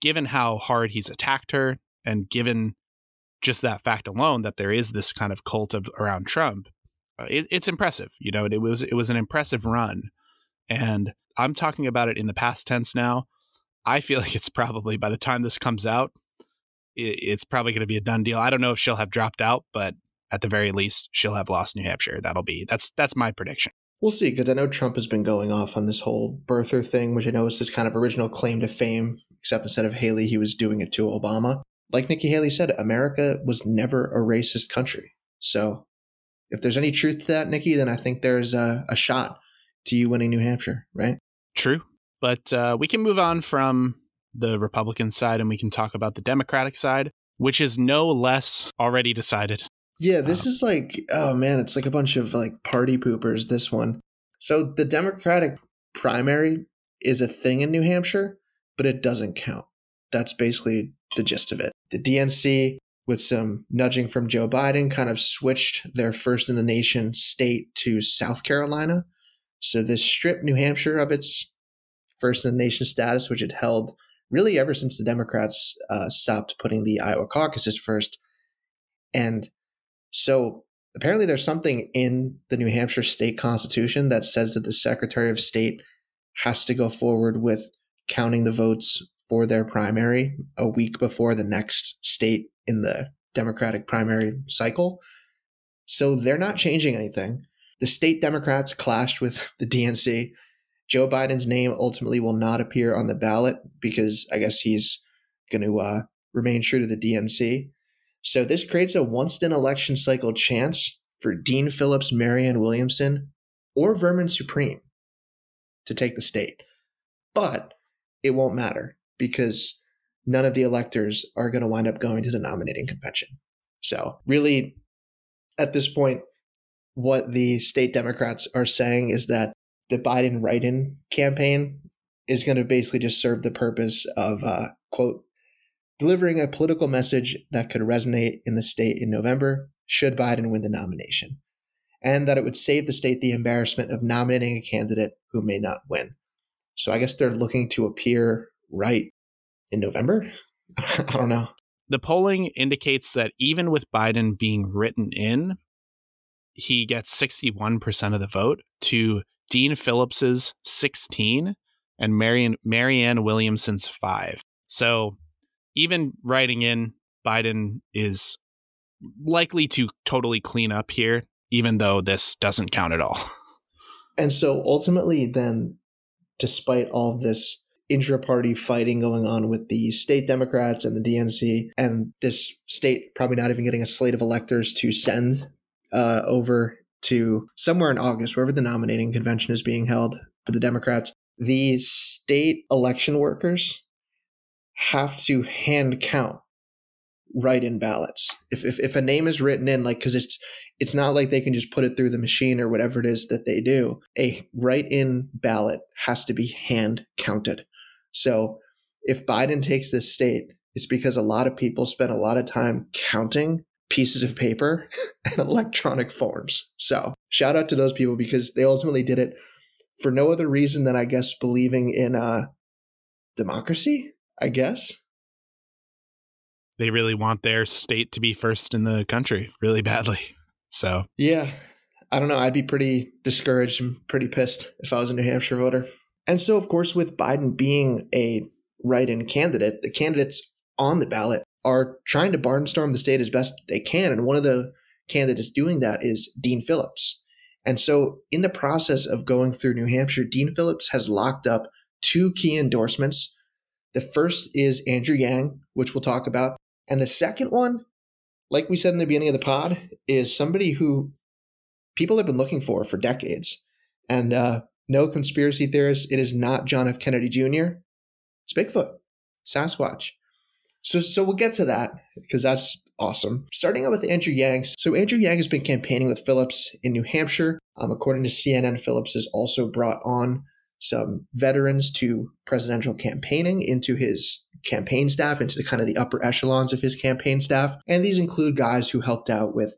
given 0.01 0.27
how 0.27 0.57
hard 0.57 0.93
he's 0.93 1.11
attacked 1.11 1.53
her, 1.53 1.79
and 2.05 2.31
given 2.31 2.75
just 3.43 3.61
that 3.63 3.83
fact 3.83 4.09
alone 4.09 4.43
that 4.43 4.57
there 4.57 4.73
is 4.73 4.93
this 4.93 5.13
kind 5.13 5.33
of 5.33 5.45
cult 5.45 5.75
of 5.75 5.91
around 5.99 6.27
Trump, 6.27 6.69
uh, 7.19 7.27
it, 7.29 7.47
it's 7.51 7.69
impressive. 7.69 8.13
You 8.21 8.31
know, 8.31 8.47
it 8.47 8.61
was 8.61 8.83
it 8.83 8.95
was 8.95 9.11
an 9.11 9.17
impressive 9.17 9.65
run, 9.67 10.05
and 10.69 11.13
I'm 11.37 11.55
talking 11.55 11.87
about 11.87 12.09
it 12.09 12.19
in 12.19 12.27
the 12.27 12.35
past 12.35 12.67
tense 12.67 12.95
now. 12.95 13.27
I 13.85 14.01
feel 14.01 14.21
like 14.23 14.37
it's 14.37 14.49
probably 14.49 14.97
by 14.97 15.09
the 15.09 15.17
time 15.17 15.43
this 15.43 15.59
comes 15.59 15.87
out, 15.87 16.13
it's 16.97 17.45
probably 17.45 17.73
going 17.73 17.81
to 17.81 17.87
be 17.87 17.97
a 17.97 18.01
done 18.01 18.25
deal. 18.25 18.39
I 18.39 18.51
don't 18.51 18.61
know 18.61 18.73
if 18.73 18.79
she'll 18.79 18.97
have 18.97 19.11
dropped 19.11 19.41
out, 19.41 19.65
but 19.73 19.95
at 20.33 20.41
the 20.41 20.49
very 20.49 20.73
least, 20.73 21.09
she'll 21.13 21.35
have 21.35 21.49
lost 21.49 21.77
New 21.77 21.85
Hampshire. 21.85 22.21
That'll 22.21 22.43
be 22.43 22.67
that's 22.69 22.91
that's 22.97 23.17
my 23.17 23.33
prediction. 23.33 23.73
We'll 24.01 24.11
see, 24.13 24.31
because 24.31 24.49
I 24.49 24.53
know 24.53 24.69
Trump 24.69 24.95
has 24.95 25.09
been 25.09 25.25
going 25.25 25.51
off 25.51 25.77
on 25.77 25.87
this 25.87 26.01
whole 26.01 26.41
birther 26.47 26.87
thing, 26.87 27.15
which 27.15 27.27
I 27.27 27.31
know 27.31 27.47
is 27.47 27.59
his 27.59 27.71
kind 27.71 27.89
of 27.89 27.97
original 27.97 28.29
claim 28.29 28.61
to 28.61 28.69
fame, 28.69 29.19
except 29.41 29.65
instead 29.65 29.85
of 29.85 29.95
Haley, 29.95 30.29
he 30.29 30.39
was 30.39 30.55
doing 30.55 30.81
it 30.81 30.93
to 30.93 31.07
Obama. 31.07 31.63
Like 31.91 32.09
Nikki 32.09 32.29
Haley 32.29 32.51
said, 32.51 32.71
America 32.79 33.39
was 33.45 33.67
never 33.67 34.05
a 34.07 34.21
racist 34.21 34.69
country. 34.69 35.15
So 35.41 35.85
if 36.51 36.61
there's 36.61 36.77
any 36.77 36.93
truth 36.93 37.21
to 37.21 37.27
that, 37.29 37.49
Nikki, 37.49 37.75
then 37.75 37.89
I 37.89 37.97
think 37.97 38.23
there's 38.23 38.55
a, 38.55 38.85
a 38.89 38.95
shot 38.95 39.41
to 39.87 39.97
you 39.97 40.09
winning 40.09 40.31
New 40.31 40.41
Hampshire, 40.41 40.87
right? 40.95 41.19
True. 41.57 41.83
But 42.21 42.53
uh, 42.53 42.77
we 42.79 42.87
can 42.87 43.01
move 43.01 43.19
on 43.19 43.41
from 43.41 43.97
the 44.35 44.59
Republican 44.59 45.11
side 45.11 45.41
and 45.41 45.49
we 45.49 45.59
can 45.59 45.71
talk 45.71 45.95
about 45.95 46.15
the 46.15 46.21
Democratic 46.21 46.77
side, 46.77 47.11
which 47.37 47.61
is 47.61 47.79
no 47.79 48.09
less 48.09 48.71
already 48.79 49.13
decided. 49.13 49.65
Yeah, 49.99 50.21
this 50.21 50.47
um, 50.47 50.51
is 50.51 50.63
like, 50.63 51.01
oh 51.11 51.35
man, 51.35 51.59
it's 51.59 51.75
like 51.75 51.87
a 51.87 51.91
bunch 51.91 52.17
of 52.17 52.35
like 52.35 52.63
party 52.63 52.99
poopers, 52.99 53.49
this 53.49 53.73
one. 53.73 54.01
So 54.39 54.63
the 54.63 54.85
Democratic 54.85 55.59
primary 55.95 56.67
is 57.01 57.21
a 57.21 57.29
thing 57.29 57.61
in 57.61 57.71
New 57.71 57.83
Hampshire, 57.83 58.39
but 58.77 58.87
it 58.87 59.03
doesn't 59.03 59.35
count. 59.35 59.65
That's 60.13 60.33
basically 60.33 60.93
the 61.17 61.23
gist 61.23 61.53
of 61.53 61.61
it. 61.61 61.73
The 61.91 62.01
DNC, 62.01 62.79
with 63.07 63.21
some 63.21 63.65
nudging 63.71 64.07
from 64.07 64.29
Joe 64.29 64.49
Biden, 64.49 64.91
kind 64.91 65.09
of 65.09 65.21
switched 65.21 65.95
their 65.95 66.13
first 66.13 66.49
in 66.49 66.57
the 66.57 66.63
nation 66.63 67.15
state 67.15 67.75
to 67.77 68.01
South 68.01 68.43
Carolina. 68.43 69.05
So 69.61 69.83
this 69.83 70.05
stripped 70.05 70.45
New 70.45 70.55
Hampshire 70.55 70.99
of 70.99 71.11
its 71.11 71.55
first 72.19 72.45
in 72.45 72.57
the 72.57 72.65
nation 72.65 72.87
status, 72.87 73.29
which 73.29 73.43
it 73.43 73.53
held 73.53 73.93
really 74.31 74.59
ever 74.59 74.75
since 74.75 74.97
the 74.97 75.05
Democrats 75.05 75.77
uh, 75.91 76.09
stopped 76.11 76.57
putting 76.59 76.85
the 76.85 77.01
Iowa 77.01 77.27
caucuses 77.27 77.79
first. 77.79 78.19
And 79.15 79.49
so 80.11 80.65
apparently 80.95 81.27
there's 81.27 81.45
something 81.45 81.91
in 81.95 82.39
the 82.51 82.57
New 82.57 82.69
Hampshire 82.69 83.03
state 83.03 83.39
constitution 83.39 84.09
that 84.11 84.25
says 84.25 84.55
that 84.55 84.65
the 84.65 84.73
Secretary 84.73 85.31
of 85.31 85.41
State 85.41 85.83
has 86.45 86.65
to 86.67 86.75
go 86.75 86.89
forward 86.89 87.43
with 87.43 87.71
counting 88.09 88.45
the 88.45 88.53
votes 88.53 89.13
for 89.29 89.47
their 89.47 89.65
primary 89.65 90.37
a 90.57 90.69
week 90.69 90.99
before 90.99 91.35
the 91.35 91.45
next 91.45 91.99
state 92.05 92.47
in 92.67 92.83
the 92.83 93.11
Democratic 93.35 93.87
primary 93.87 94.33
cycle. 94.49 95.01
So 95.87 96.17
they're 96.17 96.39
not 96.39 96.57
changing 96.57 96.95
anything. 96.95 97.45
The 97.81 97.87
state 97.87 98.21
Democrats 98.21 98.75
clashed 98.75 99.21
with 99.21 99.55
the 99.59 99.67
DNC 99.67 100.33
Joe 100.89 101.07
Biden's 101.07 101.47
name 101.47 101.73
ultimately 101.73 102.19
will 102.19 102.33
not 102.33 102.61
appear 102.61 102.97
on 102.97 103.07
the 103.07 103.15
ballot 103.15 103.57
because 103.81 104.27
I 104.33 104.39
guess 104.39 104.61
he's 104.61 105.05
going 105.53 105.63
to 105.63 105.79
uh, 105.79 106.03
remain 106.33 106.63
true 106.63 106.81
to 106.81 106.87
the 106.87 106.97
DNC. 106.97 107.71
So 108.23 108.45
this 108.45 108.69
creates 108.69 108.95
a 108.95 109.03
once 109.03 109.43
in 109.43 109.53
election 109.53 109.97
cycle 109.97 110.33
chance 110.33 111.01
for 111.21 111.35
Dean 111.35 111.71
Phillips, 111.71 112.13
Marianne 112.13 112.61
Williamson, 112.61 113.33
or 113.77 113.95
Vermin 113.95 114.29
Supreme 114.29 114.81
to 115.87 115.95
take 115.95 116.17
the 116.17 116.23
state. 116.23 116.63
But 117.35 117.75
it 118.23 118.31
won't 118.31 118.55
matter 118.55 118.97
because 119.19 119.83
none 120.27 120.45
of 120.45 120.55
the 120.55 120.63
electors 120.63 121.27
are 121.37 121.51
going 121.51 121.63
to 121.63 121.69
wind 121.69 121.87
up 121.87 122.01
going 122.01 122.23
to 122.23 122.31
the 122.31 122.39
nominating 122.39 122.87
convention. 122.87 123.29
So, 123.81 124.19
really, 124.27 124.77
at 125.59 125.73
this 125.73 125.89
point, 125.89 126.23
what 126.99 127.31
the 127.31 127.61
state 127.61 127.93
Democrats 127.93 128.49
are 128.57 128.67
saying 128.67 129.11
is 129.11 129.29
that 129.29 129.53
the 129.89 130.01
Biden 130.01 130.43
write 130.43 130.65
in 130.65 130.97
campaign 131.13 131.79
is 132.27 132.43
going 132.43 132.59
to 132.59 132.65
basically 132.65 132.99
just 132.99 133.23
serve 133.23 133.43
the 133.43 133.53
purpose 133.53 134.05
of, 134.17 134.43
uh, 134.43 134.71
quote, 134.91 135.23
delivering 136.01 136.41
a 136.41 136.49
political 136.49 136.89
message 136.89 137.37
that 137.53 137.71
could 137.71 137.83
resonate 137.83 138.41
in 138.47 138.57
the 138.57 138.65
state 138.65 139.01
in 139.01 139.11
November 139.11 139.71
should 139.87 140.17
Biden 140.17 140.51
win 140.51 140.63
the 140.63 140.69
nomination, 140.69 141.39
and 142.03 142.27
that 142.27 142.37
it 142.37 142.43
would 142.43 142.57
save 142.57 142.87
the 142.87 142.93
state 142.93 143.21
the 143.21 143.31
embarrassment 143.31 143.93
of 143.93 144.03
nominating 144.03 144.57
a 144.57 144.69
candidate 144.69 145.13
who 145.31 145.41
may 145.41 145.61
not 145.61 145.83
win. 145.89 146.17
So 146.75 146.91
I 146.91 146.99
guess 146.99 147.15
they're 147.15 147.31
looking 147.31 147.69
to 147.71 147.87
appear 147.87 148.49
right 148.73 149.13
in 149.71 149.79
November. 149.79 150.29
I 150.77 151.05
don't 151.13 151.29
know. 151.29 151.51
The 151.89 152.01
polling 152.01 152.47
indicates 152.57 153.13
that 153.13 153.35
even 153.39 153.71
with 153.71 153.89
Biden 153.93 154.37
being 154.37 154.69
written 154.69 155.11
in, 155.13 155.59
he 156.59 156.85
gets 156.87 157.19
61% 157.19 158.15
of 158.15 158.21
the 158.21 158.27
vote 158.27 158.61
to 158.83 159.23
Dean 159.51 159.75
Phillips's 159.77 160.53
16 160.65 161.55
and 161.99 162.19
Marianne, 162.19 162.57
Marianne 162.65 163.23
Williamson's 163.23 163.87
5. 163.87 164.43
So 164.67 165.17
even 165.75 166.13
writing 166.23 166.63
in, 166.63 166.95
Biden 167.27 167.81
is 167.95 168.39
likely 169.25 169.69
to 169.69 169.89
totally 170.05 170.41
clean 170.41 170.73
up 170.73 170.91
here, 170.91 171.25
even 171.51 171.79
though 171.79 172.01
this 172.01 172.35
doesn't 172.37 172.73
count 172.73 172.93
at 172.93 173.01
all. 173.01 173.19
And 174.19 174.33
so 174.33 174.65
ultimately, 174.67 175.27
then, 175.27 175.77
despite 176.41 176.91
all 176.91 177.15
of 177.15 177.23
this 177.23 177.65
intra 177.89 178.19
party 178.19 178.53
fighting 178.53 178.99
going 178.99 179.25
on 179.25 179.49
with 179.49 179.69
the 179.69 179.93
state 179.93 180.27
Democrats 180.27 180.85
and 180.85 180.97
the 180.97 181.09
DNC, 181.09 181.69
and 181.79 182.13
this 182.21 182.53
state 182.67 183.15
probably 183.15 183.37
not 183.37 183.51
even 183.51 183.65
getting 183.65 183.81
a 183.81 183.87
slate 183.87 184.15
of 184.15 184.21
electors 184.21 184.73
to 184.73 184.91
send 184.91 185.47
uh, 185.93 186.23
over 186.27 186.79
to 187.03 187.49
somewhere 187.57 187.91
in 187.91 187.99
August, 187.99 188.37
wherever 188.37 188.53
the 188.53 188.63
nominating 188.63 189.13
convention 189.13 189.53
is 189.53 189.63
being 189.63 189.87
held 189.87 190.19
for 190.45 190.53
the 190.53 190.61
Democrats, 190.61 191.13
the 191.39 191.79
state 191.79 192.65
election 192.71 193.19
workers 193.19 193.85
have 194.75 195.17
to 195.17 195.43
hand 195.43 196.01
count 196.01 196.41
write 197.35 197.65
in 197.65 197.79
ballots. 197.79 198.35
If, 198.51 198.65
if, 198.65 198.79
if 198.81 198.97
a 198.97 199.03
name 199.03 199.27
is 199.27 199.41
written 199.41 199.69
in, 199.69 199.85
like, 199.85 199.99
because 199.99 200.15
it's, 200.15 200.39
it's 200.81 200.95
not 200.95 201.15
like 201.15 201.31
they 201.31 201.41
can 201.41 201.53
just 201.53 201.73
put 201.73 201.85
it 201.85 201.97
through 201.97 202.11
the 202.11 202.19
machine 202.19 202.61
or 202.61 202.69
whatever 202.69 203.01
it 203.01 203.07
is 203.07 203.27
that 203.29 203.45
they 203.45 203.61
do. 203.61 204.01
A 204.19 204.47
write 204.55 204.87
in 204.91 205.29
ballot 205.35 205.81
has 205.97 206.25
to 206.27 206.33
be 206.33 206.49
hand 206.49 207.05
counted. 207.17 207.67
So 208.13 208.59
if 209.03 209.27
Biden 209.27 209.63
takes 209.63 209.91
this 209.91 210.13
state, 210.13 210.53
it's 210.75 210.87
because 210.87 211.17
a 211.17 211.23
lot 211.23 211.47
of 211.47 211.57
people 211.57 211.87
spent 211.87 212.13
a 212.13 212.17
lot 212.17 212.37
of 212.37 212.47
time 212.47 212.87
counting 212.93 213.65
pieces 213.91 214.23
of 214.23 214.37
paper 214.37 214.89
and 215.25 215.39
electronic 215.39 216.13
forms. 216.13 216.73
So 216.77 217.15
shout 217.29 217.57
out 217.57 217.69
to 217.71 217.77
those 217.77 217.93
people 217.93 218.17
because 218.17 218.55
they 218.55 218.65
ultimately 218.65 219.03
did 219.03 219.19
it 219.19 219.35
for 220.01 220.11
no 220.11 220.31
other 220.31 220.49
reason 220.49 220.85
than 220.85 220.97
I 220.97 221.05
guess 221.05 221.35
believing 221.35 221.93
in 221.93 222.15
uh, 222.15 222.47
democracy. 223.37 224.13
I 224.41 224.49
guess 224.49 224.93
they 226.79 226.91
really 226.91 227.15
want 227.15 227.43
their 227.43 227.67
state 227.67 228.13
to 228.13 228.21
be 228.21 228.33
first 228.33 228.73
in 228.73 228.85
the 228.85 229.05
country 229.05 229.53
really 229.61 229.83
badly. 229.83 230.21
So 230.71 231.07
yeah, 231.17 231.51
I 232.11 232.21
don't 232.21 232.29
know. 232.29 232.39
I'd 232.39 232.53
be 232.53 232.63
pretty 232.63 233.13
discouraged 233.25 233.81
and 233.81 233.97
pretty 234.09 234.29
pissed 234.29 234.73
if 234.81 234.93
I 234.93 235.01
was 235.01 235.11
a 235.11 235.15
New 235.15 235.23
Hampshire 235.23 235.57
voter. 235.57 235.87
And 236.27 236.41
so, 236.41 236.57
of 236.57 236.69
course, 236.69 236.95
with 236.95 237.17
Biden 237.17 237.57
being 237.57 238.09
a 238.15 238.47
write-in 238.85 239.27
candidate, 239.27 239.81
the 239.83 239.91
candidates 239.91 240.53
on 240.79 241.01
the 241.01 241.07
ballot 241.07 241.43
are 241.65 241.97
trying 242.07 242.33
to 242.33 242.39
barnstorm 242.39 242.93
the 242.93 242.99
state 242.99 243.21
as 243.21 243.31
best 243.31 243.63
they 243.69 243.81
can. 243.81 244.13
And 244.13 244.25
one 244.25 244.37
of 244.37 244.43
the 244.43 244.73
candidates 245.09 245.51
doing 245.51 245.81
that 245.81 246.03
is 246.03 246.33
Dean 246.41 246.61
Phillips. 246.61 247.25
And 247.65 247.79
so, 247.79 248.21
in 248.31 248.43
the 248.43 248.49
process 248.49 249.07
of 249.07 249.25
going 249.25 249.53
through 249.53 249.75
New 249.75 249.87
Hampshire, 249.87 250.25
Dean 250.25 250.55
Phillips 250.55 250.91
has 250.93 251.11
locked 251.11 251.47
up 251.47 251.65
two 252.01 252.33
key 252.33 252.57
endorsements 252.57 253.37
The 253.95 254.01
first 254.01 254.51
is 254.55 254.83
Andrew 254.87 255.17
Yang, 255.17 255.61
which 255.75 255.95
we'll 255.95 256.01
talk 256.01 256.27
about. 256.27 256.57
And 256.87 257.01
the 257.01 257.07
second 257.07 257.51
one, 257.51 257.85
like 258.51 258.69
we 258.69 258.77
said 258.77 258.93
in 258.93 258.99
the 258.99 259.07
beginning 259.07 259.29
of 259.29 259.35
the 259.35 259.45
pod, 259.45 259.91
is 260.07 260.35
somebody 260.35 260.73
who 260.73 261.13
people 261.97 262.17
have 262.17 262.27
been 262.27 262.37
looking 262.37 262.61
for 262.61 262.85
for 262.85 262.97
decades. 262.97 263.67
And 264.09 264.33
uh, 264.33 264.63
no 264.89 265.09
conspiracy 265.09 265.67
theorists, 265.67 266.11
it 266.11 266.19
is 266.19 266.33
not 266.33 266.65
John 266.65 266.89
F. 266.89 266.99
Kennedy 266.99 267.29
Jr., 267.29 267.81
it's 268.45 268.55
Bigfoot, 268.57 268.95
Sasquatch. 269.45 270.13
So, 270.89 271.03
so 271.03 271.23
we'll 271.23 271.37
get 271.37 271.53
to 271.55 271.67
that 271.67 271.91
because 272.15 272.43
that's 272.43 272.83
awesome. 272.99 273.45
Starting 273.53 273.85
out 273.85 273.91
with 273.91 274.09
Andrew 274.09 274.33
Yang. 274.33 274.65
So 274.79 274.95
Andrew 274.95 275.19
Yang 275.19 275.37
has 275.37 275.49
been 275.49 275.61
campaigning 275.61 276.09
with 276.09 276.25
Phillips 276.25 276.75
in 276.83 276.93
New 276.93 277.03
Hampshire. 277.03 277.59
Um, 277.77 277.91
according 277.91 278.23
to 278.23 278.31
CNN, 278.31 278.81
Phillips 278.81 279.13
has 279.13 279.29
also 279.35 279.71
brought 279.71 280.01
on 280.03 280.45
some 280.79 281.27
veterans 281.35 281.93
to 281.93 282.31
presidential 282.47 282.95
campaigning 282.95 283.61
into 283.61 283.97
his 283.97 284.47
campaign 284.65 285.11
staff, 285.11 285.43
into 285.43 285.59
the 285.59 285.65
kind 285.65 285.83
of 285.83 285.87
the 285.87 285.99
upper 285.99 286.25
echelons 286.25 286.73
of 286.73 286.81
his 286.81 286.97
campaign 286.97 287.39
staff. 287.39 287.77
And 287.87 288.03
these 288.03 288.19
include 288.19 288.57
guys 288.57 288.89
who 288.89 289.03
helped 289.03 289.29
out 289.29 289.55
with 289.55 289.77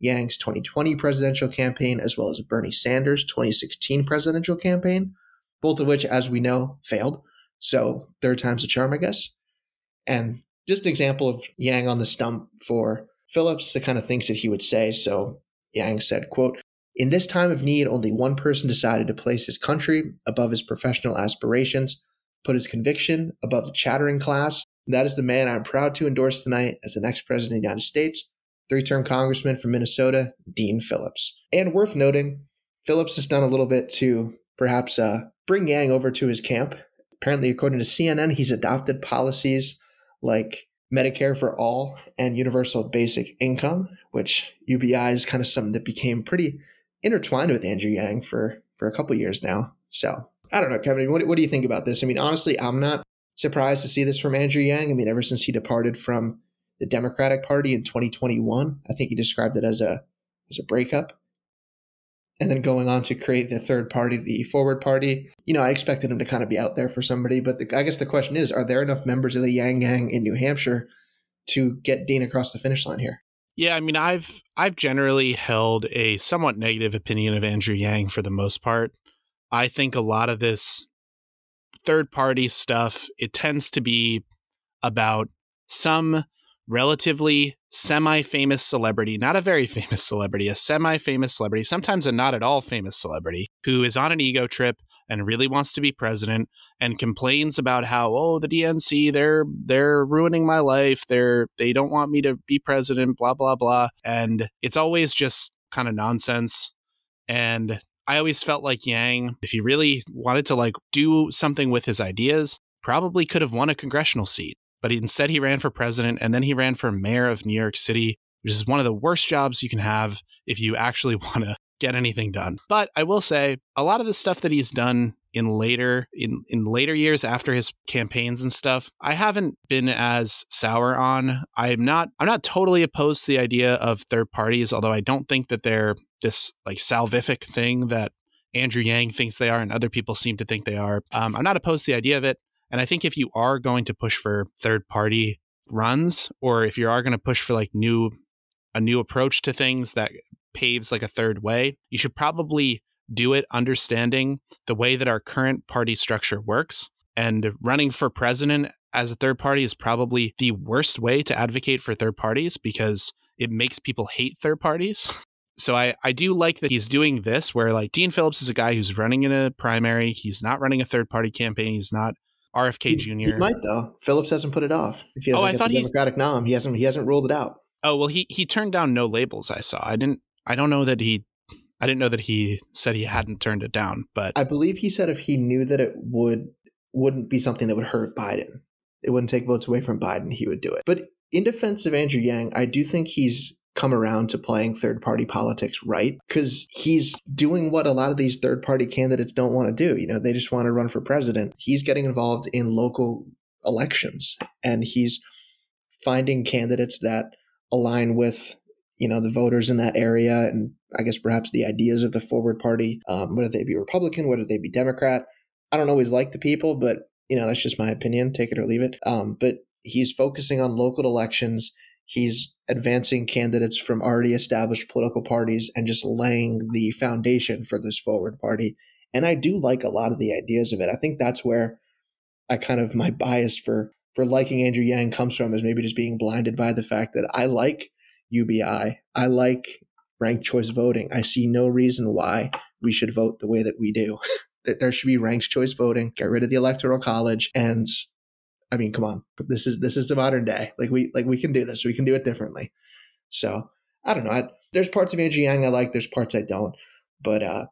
Yang's 0.00 0.36
2020 0.38 0.96
presidential 0.96 1.46
campaign, 1.46 2.00
as 2.00 2.18
well 2.18 2.30
as 2.30 2.40
Bernie 2.40 2.72
Sanders' 2.72 3.24
2016 3.26 4.04
presidential 4.04 4.56
campaign, 4.56 5.14
both 5.62 5.78
of 5.78 5.86
which, 5.86 6.04
as 6.04 6.28
we 6.28 6.40
know, 6.40 6.78
failed. 6.84 7.22
So 7.60 8.08
third 8.20 8.40
time's 8.40 8.64
a 8.64 8.66
charm, 8.66 8.92
I 8.92 8.96
guess. 8.96 9.36
And 10.04 10.42
just 10.68 10.84
an 10.84 10.90
example 10.90 11.28
of 11.28 11.42
Yang 11.56 11.88
on 11.88 11.98
the 11.98 12.06
stump 12.06 12.48
for 12.64 13.06
Phillips, 13.28 13.72
the 13.72 13.80
kind 13.80 13.98
of 13.98 14.06
things 14.06 14.28
that 14.28 14.36
he 14.36 14.48
would 14.48 14.62
say. 14.62 14.92
So 14.92 15.40
Yang 15.72 16.00
said, 16.00 16.30
quote, 16.30 16.60
in 16.94 17.10
this 17.10 17.26
time 17.26 17.50
of 17.50 17.62
need, 17.62 17.86
only 17.86 18.12
one 18.12 18.36
person 18.36 18.68
decided 18.68 19.06
to 19.06 19.14
place 19.14 19.46
his 19.46 19.56
country 19.56 20.14
above 20.26 20.50
his 20.50 20.62
professional 20.62 21.16
aspirations, 21.16 22.04
put 22.44 22.54
his 22.54 22.66
conviction 22.66 23.32
above 23.42 23.66
the 23.66 23.72
chattering 23.72 24.18
class. 24.18 24.62
That 24.88 25.06
is 25.06 25.16
the 25.16 25.22
man 25.22 25.48
I'm 25.48 25.62
proud 25.62 25.94
to 25.96 26.06
endorse 26.06 26.42
tonight 26.42 26.78
as 26.84 26.94
the 26.94 27.00
next 27.00 27.22
president 27.22 27.58
of 27.58 27.62
the 27.62 27.68
United 27.68 27.82
States, 27.82 28.32
three 28.68 28.82
term 28.82 29.04
congressman 29.04 29.56
from 29.56 29.70
Minnesota, 29.70 30.32
Dean 30.52 30.80
Phillips. 30.80 31.38
And 31.52 31.72
worth 31.72 31.94
noting, 31.94 32.40
Phillips 32.84 33.14
has 33.16 33.26
done 33.26 33.42
a 33.42 33.48
little 33.48 33.66
bit 33.66 33.88
to 33.94 34.34
perhaps 34.56 34.98
uh, 34.98 35.20
bring 35.46 35.68
Yang 35.68 35.92
over 35.92 36.10
to 36.10 36.26
his 36.26 36.40
camp. 36.40 36.74
Apparently, 37.14 37.50
according 37.50 37.78
to 37.78 37.84
CNN, 37.84 38.32
he's 38.32 38.50
adopted 38.50 39.02
policies 39.02 39.80
like 40.22 40.68
Medicare 40.92 41.36
for 41.36 41.58
all 41.58 41.98
and 42.18 42.36
universal 42.36 42.84
basic 42.84 43.36
income, 43.40 43.88
which 44.12 44.54
UBI 44.66 45.10
is 45.10 45.24
kind 45.24 45.40
of 45.40 45.46
something 45.46 45.72
that 45.72 45.84
became 45.84 46.22
pretty 46.22 46.60
intertwined 47.02 47.50
with 47.52 47.64
Andrew 47.64 47.90
Yang 47.90 48.22
for 48.22 48.62
for 48.76 48.88
a 48.88 48.92
couple 48.92 49.14
years 49.16 49.42
now. 49.42 49.72
So 49.90 50.28
I 50.52 50.60
don't 50.60 50.70
know, 50.70 50.78
Kevin. 50.78 51.12
What, 51.12 51.26
what 51.26 51.36
do 51.36 51.42
you 51.42 51.48
think 51.48 51.64
about 51.64 51.84
this? 51.84 52.02
I 52.02 52.06
mean, 52.06 52.18
honestly, 52.18 52.58
I'm 52.58 52.80
not 52.80 53.02
surprised 53.34 53.82
to 53.82 53.88
see 53.88 54.04
this 54.04 54.18
from 54.18 54.34
Andrew 54.34 54.62
Yang. 54.62 54.90
I 54.90 54.94
mean, 54.94 55.08
ever 55.08 55.22
since 55.22 55.42
he 55.42 55.52
departed 55.52 55.98
from 55.98 56.40
the 56.80 56.86
Democratic 56.86 57.42
Party 57.42 57.74
in 57.74 57.82
2021, 57.82 58.80
I 58.88 58.92
think 58.94 59.10
he 59.10 59.14
described 59.14 59.56
it 59.56 59.64
as 59.64 59.80
a 59.80 60.02
as 60.50 60.58
a 60.58 60.64
breakup. 60.64 61.20
And 62.40 62.50
then 62.50 62.62
going 62.62 62.88
on 62.88 63.02
to 63.02 63.16
create 63.16 63.48
the 63.48 63.58
third 63.58 63.90
party, 63.90 64.16
the 64.16 64.44
Forward 64.44 64.80
Party. 64.80 65.28
You 65.44 65.54
know, 65.54 65.62
I 65.62 65.70
expected 65.70 66.10
him 66.10 66.20
to 66.20 66.24
kind 66.24 66.42
of 66.42 66.48
be 66.48 66.58
out 66.58 66.76
there 66.76 66.88
for 66.88 67.02
somebody, 67.02 67.40
but 67.40 67.58
the, 67.58 67.76
I 67.76 67.82
guess 67.82 67.96
the 67.96 68.06
question 68.06 68.36
is: 68.36 68.52
Are 68.52 68.64
there 68.64 68.80
enough 68.80 69.04
members 69.04 69.34
of 69.34 69.42
the 69.42 69.50
Yang 69.50 69.80
Gang 69.80 70.10
in 70.10 70.22
New 70.22 70.34
Hampshire 70.34 70.88
to 71.48 71.76
get 71.82 72.06
Dean 72.06 72.22
across 72.22 72.52
the 72.52 72.60
finish 72.60 72.86
line 72.86 73.00
here? 73.00 73.22
Yeah, 73.56 73.74
I 73.74 73.80
mean, 73.80 73.96
I've 73.96 74.40
I've 74.56 74.76
generally 74.76 75.32
held 75.32 75.86
a 75.86 76.16
somewhat 76.18 76.56
negative 76.56 76.94
opinion 76.94 77.34
of 77.34 77.42
Andrew 77.42 77.74
Yang 77.74 78.10
for 78.10 78.22
the 78.22 78.30
most 78.30 78.62
part. 78.62 78.92
I 79.50 79.66
think 79.66 79.96
a 79.96 80.00
lot 80.00 80.28
of 80.28 80.38
this 80.38 80.86
third 81.84 82.12
party 82.12 82.46
stuff 82.46 83.08
it 83.18 83.32
tends 83.32 83.68
to 83.72 83.80
be 83.80 84.22
about 84.82 85.28
some 85.66 86.24
relatively 86.68 87.56
semi 87.70 88.22
famous 88.22 88.62
celebrity, 88.62 89.18
not 89.18 89.36
a 89.36 89.40
very 89.40 89.66
famous 89.78 90.02
celebrity, 90.02 90.48
a 90.48 90.54
semi 90.54 90.98
famous 90.98 91.36
celebrity, 91.36 91.64
sometimes 91.64 92.06
a 92.06 92.12
not 92.12 92.34
at 92.34 92.42
all 92.42 92.60
famous 92.60 92.96
celebrity, 92.96 93.48
who 93.64 93.82
is 93.82 93.96
on 93.96 94.12
an 94.12 94.20
ego 94.20 94.46
trip 94.46 94.76
and 95.08 95.26
really 95.26 95.48
wants 95.48 95.72
to 95.72 95.80
be 95.80 95.90
president 95.90 96.48
and 96.80 96.98
complains 96.98 97.58
about 97.58 97.86
how 97.86 98.14
oh 98.14 98.38
the 98.38 98.48
DNC 98.48 99.12
they're 99.12 99.44
they're 99.64 100.04
ruining 100.04 100.46
my 100.46 100.58
life. 100.58 101.04
They're 101.08 101.48
they 101.56 101.72
don't 101.72 101.90
want 101.90 102.10
me 102.10 102.22
to 102.22 102.36
be 102.46 102.58
president 102.58 103.16
blah 103.16 103.34
blah 103.34 103.56
blah. 103.56 103.88
And 104.04 104.48
it's 104.62 104.76
always 104.76 105.14
just 105.14 105.52
kind 105.70 105.88
of 105.88 105.94
nonsense. 105.94 106.72
And 107.26 107.80
I 108.06 108.18
always 108.18 108.42
felt 108.42 108.62
like 108.62 108.86
Yang 108.86 109.36
if 109.42 109.50
he 109.50 109.60
really 109.60 110.02
wanted 110.12 110.46
to 110.46 110.54
like 110.54 110.74
do 110.92 111.30
something 111.30 111.70
with 111.70 111.84
his 111.84 112.00
ideas 112.00 112.58
probably 112.82 113.26
could 113.26 113.42
have 113.42 113.52
won 113.52 113.68
a 113.68 113.74
congressional 113.74 114.26
seat 114.26 114.56
but 114.80 114.92
instead 114.92 115.30
he 115.30 115.40
ran 115.40 115.58
for 115.58 115.70
president 115.70 116.18
and 116.20 116.32
then 116.32 116.42
he 116.42 116.54
ran 116.54 116.74
for 116.74 116.92
mayor 116.92 117.26
of 117.26 117.44
New 117.44 117.58
York 117.58 117.76
City 117.76 118.18
which 118.42 118.52
is 118.52 118.66
one 118.66 118.78
of 118.78 118.84
the 118.84 118.94
worst 118.94 119.28
jobs 119.28 119.62
you 119.62 119.68
can 119.68 119.78
have 119.78 120.22
if 120.46 120.60
you 120.60 120.76
actually 120.76 121.16
want 121.34 121.44
to 121.44 121.56
get 121.80 121.94
anything 121.94 122.32
done. 122.32 122.58
But 122.68 122.90
I 122.96 123.04
will 123.04 123.20
say 123.20 123.58
a 123.76 123.84
lot 123.84 124.00
of 124.00 124.06
the 124.06 124.14
stuff 124.14 124.40
that 124.40 124.52
he's 124.52 124.70
done 124.70 125.14
in 125.34 125.46
later 125.46 126.08
in 126.12 126.42
in 126.48 126.64
later 126.64 126.94
years 126.94 127.22
after 127.22 127.52
his 127.52 127.70
campaigns 127.86 128.40
and 128.40 128.50
stuff 128.50 128.90
i 128.98 129.12
haven't 129.12 129.58
been 129.68 129.86
as 129.86 130.46
sour 130.48 130.96
on. 130.96 131.42
I'm 131.54 131.84
not 131.84 132.08
i'm 132.18 132.26
not 132.26 132.42
totally 132.42 132.82
opposed 132.82 133.26
to 133.26 133.32
the 133.32 133.38
idea 133.38 133.74
of 133.74 134.00
third 134.00 134.30
parties 134.30 134.72
although 134.72 134.90
i 134.90 135.00
don't 135.02 135.28
think 135.28 135.48
that 135.48 135.62
they're 135.62 135.96
this 136.22 136.50
like 136.64 136.78
salvific 136.78 137.44
thing 137.44 137.88
that 137.88 138.12
andrew 138.54 138.82
yang 138.82 139.10
thinks 139.10 139.36
they 139.36 139.50
are 139.50 139.60
and 139.60 139.70
other 139.70 139.90
people 139.90 140.14
seem 140.14 140.38
to 140.38 140.46
think 140.46 140.64
they 140.64 140.78
are. 140.78 141.02
Um, 141.12 141.36
i'm 141.36 141.44
not 141.44 141.58
opposed 141.58 141.84
to 141.84 141.92
the 141.92 141.96
idea 141.98 142.16
of 142.16 142.24
it 142.24 142.38
and 142.70 142.80
i 142.80 142.84
think 142.84 143.04
if 143.04 143.16
you 143.16 143.30
are 143.34 143.58
going 143.58 143.84
to 143.84 143.94
push 143.94 144.16
for 144.16 144.46
third 144.58 144.86
party 144.88 145.40
runs 145.70 146.32
or 146.40 146.64
if 146.64 146.78
you 146.78 146.88
are 146.88 147.02
going 147.02 147.12
to 147.12 147.18
push 147.18 147.40
for 147.40 147.54
like 147.54 147.70
new 147.74 148.10
a 148.74 148.80
new 148.80 149.00
approach 149.00 149.42
to 149.42 149.52
things 149.52 149.94
that 149.94 150.12
paves 150.54 150.90
like 150.92 151.02
a 151.02 151.08
third 151.08 151.42
way, 151.42 151.76
you 151.90 151.98
should 151.98 152.14
probably 152.14 152.82
do 153.12 153.32
it 153.32 153.44
understanding 153.50 154.40
the 154.66 154.74
way 154.74 154.96
that 154.96 155.08
our 155.08 155.20
current 155.20 155.66
party 155.66 155.94
structure 155.94 156.40
works. 156.40 156.90
And 157.16 157.52
running 157.60 157.90
for 157.90 158.10
president 158.10 158.70
as 158.92 159.10
a 159.10 159.16
third 159.16 159.38
party 159.38 159.64
is 159.64 159.74
probably 159.74 160.34
the 160.38 160.52
worst 160.52 160.98
way 160.98 161.22
to 161.22 161.38
advocate 161.38 161.80
for 161.80 161.94
third 161.94 162.16
parties 162.16 162.56
because 162.56 163.12
it 163.38 163.50
makes 163.50 163.78
people 163.78 164.06
hate 164.06 164.38
third 164.38 164.60
parties. 164.60 165.08
So 165.56 165.74
I, 165.74 165.94
I 166.04 166.12
do 166.12 166.34
like 166.34 166.60
that 166.60 166.70
he's 166.70 166.86
doing 166.86 167.22
this 167.22 167.52
where 167.52 167.72
like 167.72 167.90
Dean 167.90 168.12
Phillips 168.12 168.40
is 168.40 168.48
a 168.48 168.54
guy 168.54 168.74
who's 168.74 168.96
running 168.96 169.24
in 169.24 169.32
a 169.32 169.50
primary. 169.50 170.12
He's 170.12 170.40
not 170.40 170.60
running 170.60 170.80
a 170.80 170.84
third 170.84 171.10
party 171.10 171.32
campaign. 171.32 171.72
He's 171.74 171.92
not 171.92 172.14
RFK 172.58 172.98
Jr. 172.98 173.12
He, 173.12 173.32
might 173.34 173.62
though. 173.62 173.94
Phillips 174.00 174.30
hasn't 174.30 174.52
put 174.52 174.62
it 174.62 174.72
off. 174.72 175.04
If 175.14 175.24
he 175.24 175.30
hasn't 175.30 175.44
oh, 175.44 175.48
I 175.48 175.56
thought 175.56 175.68
the 175.68 175.80
Democratic 175.80 176.16
nom, 176.16 176.44
he 176.44 176.52
hasn't 176.52 176.76
he 176.76 176.84
hasn't 176.84 177.06
ruled 177.06 177.26
it 177.26 177.32
out. 177.32 177.56
Oh 177.82 177.96
well, 177.96 178.08
he 178.08 178.26
he 178.28 178.44
turned 178.44 178.72
down 178.72 178.92
no 178.92 179.06
labels. 179.06 179.50
I 179.50 179.60
saw. 179.60 179.80
I 179.82 179.96
didn't. 179.96 180.20
I 180.46 180.54
don't 180.54 180.70
know 180.70 180.84
that 180.84 181.00
he. 181.00 181.24
I 181.80 181.86
didn't 181.86 182.00
know 182.00 182.08
that 182.08 182.20
he 182.20 182.60
said 182.74 182.96
he 182.96 183.04
hadn't 183.04 183.40
turned 183.40 183.62
it 183.62 183.70
down. 183.70 184.06
But 184.14 184.32
I 184.36 184.44
believe 184.44 184.78
he 184.78 184.90
said 184.90 185.08
if 185.08 185.20
he 185.20 185.36
knew 185.36 185.64
that 185.64 185.80
it 185.80 185.92
would 185.96 186.48
wouldn't 186.92 187.30
be 187.30 187.38
something 187.38 187.68
that 187.68 187.76
would 187.76 187.86
hurt 187.86 188.16
Biden, 188.16 188.60
it 189.02 189.10
wouldn't 189.10 189.30
take 189.30 189.46
votes 189.46 189.68
away 189.68 189.80
from 189.80 190.00
Biden, 190.00 190.32
he 190.32 190.48
would 190.48 190.60
do 190.60 190.72
it. 190.72 190.82
But 190.86 191.02
in 191.30 191.44
defense 191.44 191.86
of 191.86 191.94
Andrew 191.94 192.20
Yang, 192.20 192.52
I 192.54 192.66
do 192.66 192.82
think 192.84 193.08
he's 193.08 193.57
come 193.78 193.94
around 193.94 194.28
to 194.28 194.36
playing 194.36 194.74
third 194.74 195.00
party 195.00 195.24
politics 195.24 195.84
right 195.84 196.18
because 196.26 196.66
he's 196.70 197.14
doing 197.32 197.70
what 197.70 197.86
a 197.86 197.92
lot 197.92 198.10
of 198.10 198.16
these 198.16 198.40
third 198.40 198.60
party 198.60 198.84
candidates 198.84 199.30
don't 199.30 199.52
want 199.52 199.68
to 199.68 199.72
do. 199.72 199.98
You 199.98 200.08
know, 200.08 200.18
they 200.18 200.32
just 200.32 200.50
want 200.50 200.66
to 200.66 200.72
run 200.72 200.88
for 200.88 201.00
president. 201.00 201.54
He's 201.56 201.84
getting 201.84 202.04
involved 202.04 202.50
in 202.52 202.74
local 202.74 203.24
elections 203.64 204.36
and 204.64 204.82
he's 204.82 205.20
finding 206.04 206.44
candidates 206.44 206.98
that 207.00 207.26
align 207.72 208.16
with 208.16 208.56
you 208.96 209.08
know 209.08 209.20
the 209.20 209.30
voters 209.30 209.70
in 209.70 209.76
that 209.76 209.96
area 209.96 210.48
and 210.48 210.72
i 210.98 211.02
guess 211.02 211.18
perhaps 211.18 211.50
the 211.50 211.64
ideas 211.64 212.02
of 212.02 212.12
the 212.12 212.20
forward 212.20 212.58
party 212.58 213.00
um, 213.08 213.36
whether 213.36 213.48
they 213.48 213.64
be 213.64 213.76
republican 213.76 214.28
whether 214.28 214.44
they 214.44 214.58
be 214.58 214.70
democrat 214.70 215.26
i 215.70 215.76
don't 215.76 215.90
always 215.90 216.12
like 216.12 216.32
the 216.32 216.38
people 216.38 216.76
but 216.76 217.10
you 217.28 217.36
know 217.36 217.46
that's 217.46 217.62
just 217.62 217.78
my 217.78 217.90
opinion 217.90 218.32
take 218.32 218.50
it 218.52 218.58
or 218.58 218.64
leave 218.64 218.80
it 218.80 218.96
um, 219.06 219.36
but 219.38 219.56
he's 219.82 220.12
focusing 220.12 220.60
on 220.60 220.76
local 220.76 221.04
elections 221.04 221.76
he's 222.08 222.56
advancing 222.68 223.26
candidates 223.26 223.78
from 223.78 224.02
already 224.02 224.34
established 224.34 224.90
political 224.90 225.22
parties 225.22 225.70
and 225.76 225.86
just 225.86 226.04
laying 226.04 226.68
the 226.72 226.90
foundation 226.92 227.64
for 227.64 227.78
this 227.78 227.98
forward 227.98 228.38
party 228.38 228.76
and 229.14 229.24
i 229.24 229.34
do 229.34 229.56
like 229.58 229.84
a 229.84 229.90
lot 229.90 230.12
of 230.12 230.18
the 230.18 230.34
ideas 230.34 230.72
of 230.72 230.80
it 230.80 230.88
i 230.88 230.96
think 230.96 231.18
that's 231.18 231.44
where 231.44 231.78
i 232.50 232.56
kind 232.56 232.80
of 232.80 232.94
my 232.94 233.10
bias 233.10 233.58
for 233.58 233.92
for 234.14 234.24
liking 234.24 234.62
andrew 234.62 234.82
yang 234.82 235.10
comes 235.10 235.36
from 235.36 235.54
is 235.54 235.62
maybe 235.62 235.82
just 235.82 235.96
being 235.96 236.18
blinded 236.18 236.56
by 236.56 236.72
the 236.72 236.82
fact 236.82 237.14
that 237.14 237.28
i 237.34 237.46
like 237.46 237.90
UBI. 238.30 239.00
I 239.14 239.26
like 239.26 239.66
ranked 240.20 240.44
choice 240.44 240.68
voting. 240.68 241.10
I 241.12 241.22
see 241.22 241.46
no 241.46 241.68
reason 241.68 242.12
why 242.12 242.50
we 242.82 242.92
should 242.92 243.14
vote 243.14 243.38
the 243.38 243.48
way 243.48 243.62
that 243.62 243.78
we 243.78 243.92
do. 243.92 244.18
there 244.64 244.92
should 244.92 245.06
be 245.06 245.16
ranked 245.16 245.50
choice 245.50 245.72
voting. 245.72 246.12
Get 246.16 246.28
rid 246.28 246.42
of 246.42 246.50
the 246.50 246.56
electoral 246.56 246.98
college, 246.98 247.50
and 247.54 247.86
I 248.70 248.76
mean, 248.76 248.92
come 248.92 249.04
on, 249.04 249.22
this 249.48 249.66
is 249.66 249.80
this 249.80 249.96
is 249.96 250.08
the 250.08 250.14
modern 250.14 250.44
day. 250.44 250.72
Like 250.78 250.90
we 250.90 251.10
like 251.14 251.26
we 251.26 251.40
can 251.40 251.52
do 251.52 251.64
this. 251.64 251.84
We 251.84 251.94
can 251.94 252.04
do 252.04 252.14
it 252.14 252.24
differently. 252.24 252.70
So 253.30 253.70
I 254.04 254.14
don't 254.14 254.24
know. 254.24 254.30
I, 254.30 254.48
there's 254.72 254.88
parts 254.88 255.12
of 255.12 255.20
Andrew 255.20 255.42
Yang 255.42 255.64
I 255.64 255.68
like. 255.68 255.92
There's 255.92 256.06
parts 256.06 256.34
I 256.34 256.42
don't. 256.42 256.74
But 257.22 257.42
uh, 257.42 257.66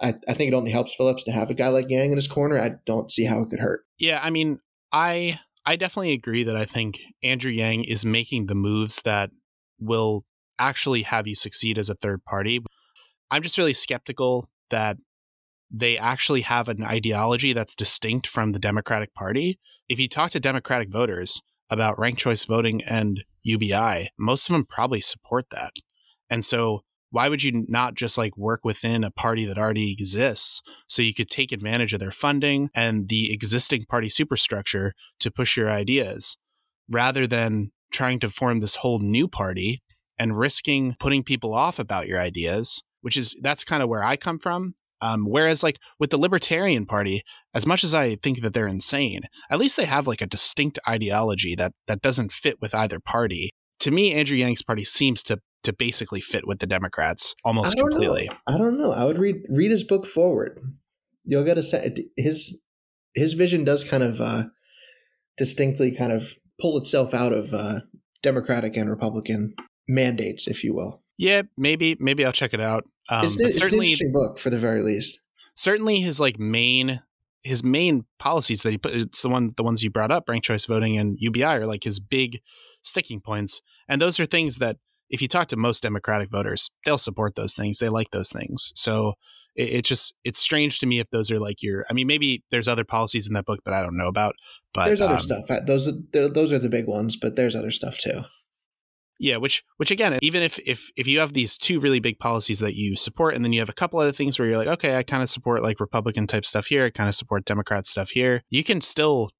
I 0.00 0.14
I 0.28 0.34
think 0.34 0.52
it 0.52 0.54
only 0.54 0.70
helps 0.70 0.94
Phillips 0.94 1.24
to 1.24 1.32
have 1.32 1.50
a 1.50 1.54
guy 1.54 1.68
like 1.68 1.88
Yang 1.88 2.12
in 2.12 2.16
his 2.16 2.28
corner. 2.28 2.58
I 2.58 2.72
don't 2.84 3.10
see 3.10 3.24
how 3.24 3.40
it 3.40 3.48
could 3.48 3.60
hurt. 3.60 3.84
Yeah, 3.98 4.20
I 4.22 4.30
mean, 4.30 4.60
I 4.92 5.40
I 5.64 5.76
definitely 5.76 6.12
agree 6.12 6.44
that 6.44 6.56
I 6.56 6.64
think 6.64 7.00
Andrew 7.22 7.50
Yang 7.50 7.84
is 7.84 8.04
making 8.04 8.46
the 8.46 8.54
moves 8.54 9.02
that 9.02 9.30
will 9.80 10.24
actually 10.58 11.02
have 11.02 11.26
you 11.26 11.34
succeed 11.34 11.78
as 11.78 11.88
a 11.88 11.94
third 11.94 12.24
party. 12.24 12.62
I'm 13.30 13.42
just 13.42 13.58
really 13.58 13.72
skeptical 13.72 14.48
that 14.70 14.98
they 15.72 15.96
actually 15.96 16.42
have 16.42 16.68
an 16.68 16.84
ideology 16.84 17.54
that's 17.54 17.74
distinct 17.74 18.26
from 18.26 18.52
the 18.52 18.58
Democratic 18.58 19.14
Party. 19.14 19.58
If 19.88 19.98
you 19.98 20.08
talk 20.08 20.30
to 20.32 20.40
Democratic 20.40 20.90
voters 20.90 21.40
about 21.70 21.98
ranked 21.98 22.20
choice 22.20 22.44
voting 22.44 22.82
and 22.84 23.24
UBI, 23.42 24.10
most 24.18 24.48
of 24.48 24.52
them 24.52 24.66
probably 24.66 25.00
support 25.00 25.46
that. 25.50 25.72
And 26.28 26.44
so 26.44 26.82
why 27.10 27.28
would 27.28 27.42
you 27.42 27.64
not 27.68 27.94
just 27.94 28.18
like 28.18 28.36
work 28.36 28.64
within 28.64 29.04
a 29.04 29.10
party 29.10 29.44
that 29.44 29.58
already 29.58 29.92
exists 29.92 30.62
so 30.88 31.02
you 31.02 31.14
could 31.14 31.30
take 31.30 31.52
advantage 31.52 31.92
of 31.92 32.00
their 32.00 32.10
funding 32.10 32.70
and 32.74 33.08
the 33.08 33.32
existing 33.32 33.84
party 33.84 34.08
superstructure 34.08 34.94
to 35.20 35.30
push 35.30 35.56
your 35.56 35.70
ideas 35.70 36.36
rather 36.90 37.26
than 37.26 37.70
trying 37.92 38.18
to 38.18 38.30
form 38.30 38.60
this 38.60 38.76
whole 38.76 38.98
new 38.98 39.28
party 39.28 39.82
and 40.18 40.38
risking 40.38 40.96
putting 40.98 41.22
people 41.22 41.54
off 41.54 41.78
about 41.78 42.08
your 42.08 42.18
ideas 42.18 42.82
which 43.02 43.16
is 43.16 43.36
that's 43.42 43.64
kind 43.64 43.82
of 43.82 43.88
where 43.88 44.02
i 44.02 44.16
come 44.16 44.38
from 44.38 44.74
um, 45.02 45.24
whereas 45.26 45.62
like 45.62 45.78
with 45.98 46.08
the 46.08 46.18
libertarian 46.18 46.86
party 46.86 47.22
as 47.52 47.66
much 47.66 47.84
as 47.84 47.92
i 47.92 48.14
think 48.16 48.40
that 48.40 48.54
they're 48.54 48.66
insane 48.66 49.20
at 49.50 49.58
least 49.58 49.76
they 49.76 49.84
have 49.84 50.06
like 50.06 50.22
a 50.22 50.26
distinct 50.26 50.78
ideology 50.88 51.54
that 51.54 51.72
that 51.86 52.00
doesn't 52.00 52.32
fit 52.32 52.56
with 52.62 52.74
either 52.74 52.98
party 52.98 53.50
to 53.78 53.90
me 53.90 54.14
andrew 54.14 54.36
yang's 54.36 54.62
party 54.62 54.84
seems 54.84 55.22
to 55.22 55.38
to 55.62 55.72
basically 55.72 56.20
fit 56.20 56.46
with 56.46 56.58
the 56.58 56.66
Democrats 56.66 57.34
almost 57.44 57.78
I 57.78 57.82
completely. 57.82 58.26
Know. 58.26 58.54
I 58.54 58.58
don't 58.58 58.78
know. 58.78 58.92
I 58.92 59.04
would 59.04 59.18
read 59.18 59.36
read 59.48 59.70
his 59.70 59.84
book 59.84 60.06
forward. 60.06 60.60
You'll 61.24 61.44
get 61.44 61.58
a 61.58 61.62
set. 61.62 61.98
His 62.16 62.62
his 63.14 63.34
vision 63.34 63.64
does 63.64 63.84
kind 63.84 64.02
of 64.02 64.20
uh, 64.20 64.44
distinctly 65.36 65.92
kind 65.92 66.12
of 66.12 66.34
pull 66.60 66.78
itself 66.78 67.14
out 67.14 67.32
of 67.32 67.52
uh, 67.52 67.80
Democratic 68.22 68.76
and 68.76 68.90
Republican 68.90 69.54
mandates, 69.88 70.46
if 70.48 70.64
you 70.64 70.74
will. 70.74 71.01
Yeah, 71.22 71.42
maybe 71.56 71.96
maybe 72.00 72.24
I'll 72.24 72.32
check 72.32 72.52
it 72.52 72.60
out. 72.60 72.84
Um, 73.08 73.24
it's, 73.24 73.40
it's 73.40 73.56
certainly, 73.56 73.86
an 73.86 73.92
interesting 73.92 74.12
book 74.12 74.38
for 74.38 74.50
the 74.50 74.58
very 74.58 74.82
least. 74.82 75.20
Certainly, 75.54 76.00
his 76.00 76.18
like 76.18 76.40
main 76.40 77.00
his 77.42 77.62
main 77.62 78.04
policies 78.18 78.62
that 78.62 78.70
he 78.70 78.78
put 78.78 78.92
it's 78.92 79.22
the 79.22 79.28
one 79.28 79.52
the 79.56 79.62
ones 79.62 79.84
you 79.84 79.90
brought 79.90 80.10
up 80.10 80.28
ranked 80.28 80.46
choice 80.46 80.64
voting 80.64 80.96
and 80.96 81.16
ubi 81.20 81.42
are 81.42 81.66
like 81.66 81.82
his 81.82 81.98
big 81.98 82.40
sticking 82.82 83.20
points 83.20 83.60
and 83.88 84.00
those 84.00 84.20
are 84.20 84.26
things 84.26 84.58
that 84.58 84.76
if 85.10 85.20
you 85.20 85.28
talk 85.28 85.48
to 85.48 85.56
most 85.56 85.82
Democratic 85.82 86.30
voters, 86.30 86.70
they'll 86.86 86.96
support 86.98 87.36
those 87.36 87.54
things. 87.54 87.78
They 87.78 87.90
like 87.90 88.10
those 88.12 88.30
things. 88.30 88.72
So 88.74 89.12
it, 89.54 89.68
it, 89.68 89.84
just 89.84 90.14
it's 90.24 90.38
strange 90.38 90.78
to 90.78 90.86
me 90.86 91.00
if 91.00 91.10
those 91.10 91.30
are 91.30 91.38
like 91.38 91.62
your. 91.62 91.84
I 91.90 91.92
mean, 91.92 92.06
maybe 92.06 92.42
there's 92.50 92.66
other 92.66 92.84
policies 92.84 93.28
in 93.28 93.34
that 93.34 93.44
book 93.44 93.60
that 93.64 93.74
I 93.74 93.82
don't 93.82 93.96
know 93.96 94.08
about, 94.08 94.34
but 94.72 94.86
there's 94.86 95.02
other 95.02 95.14
um, 95.14 95.20
stuff. 95.20 95.44
Those 95.66 95.92
those 96.12 96.50
are 96.50 96.58
the 96.58 96.70
big 96.70 96.86
ones, 96.86 97.16
but 97.16 97.36
there's 97.36 97.54
other 97.54 97.70
stuff 97.70 97.98
too. 97.98 98.22
Yeah, 99.22 99.36
which 99.36 99.62
which 99.76 99.92
again, 99.92 100.18
even 100.20 100.42
if 100.42 100.58
if 100.66 100.90
if 100.96 101.06
you 101.06 101.20
have 101.20 101.32
these 101.32 101.56
two 101.56 101.78
really 101.78 102.00
big 102.00 102.18
policies 102.18 102.58
that 102.58 102.74
you 102.74 102.96
support, 102.96 103.36
and 103.36 103.44
then 103.44 103.52
you 103.52 103.60
have 103.60 103.68
a 103.68 103.72
couple 103.72 104.00
other 104.00 104.10
things 104.10 104.36
where 104.36 104.48
you're 104.48 104.58
like, 104.58 104.66
okay, 104.66 104.96
I 104.96 105.04
kind 105.04 105.22
of 105.22 105.30
support 105.30 105.62
like 105.62 105.78
Republican 105.78 106.26
type 106.26 106.44
stuff 106.44 106.66
here, 106.66 106.86
I 106.86 106.90
kind 106.90 107.08
of 107.08 107.14
support 107.14 107.44
Democrat 107.44 107.86
stuff 107.86 108.10
here, 108.10 108.42
you 108.50 108.64
can 108.64 108.80
still 108.80 109.30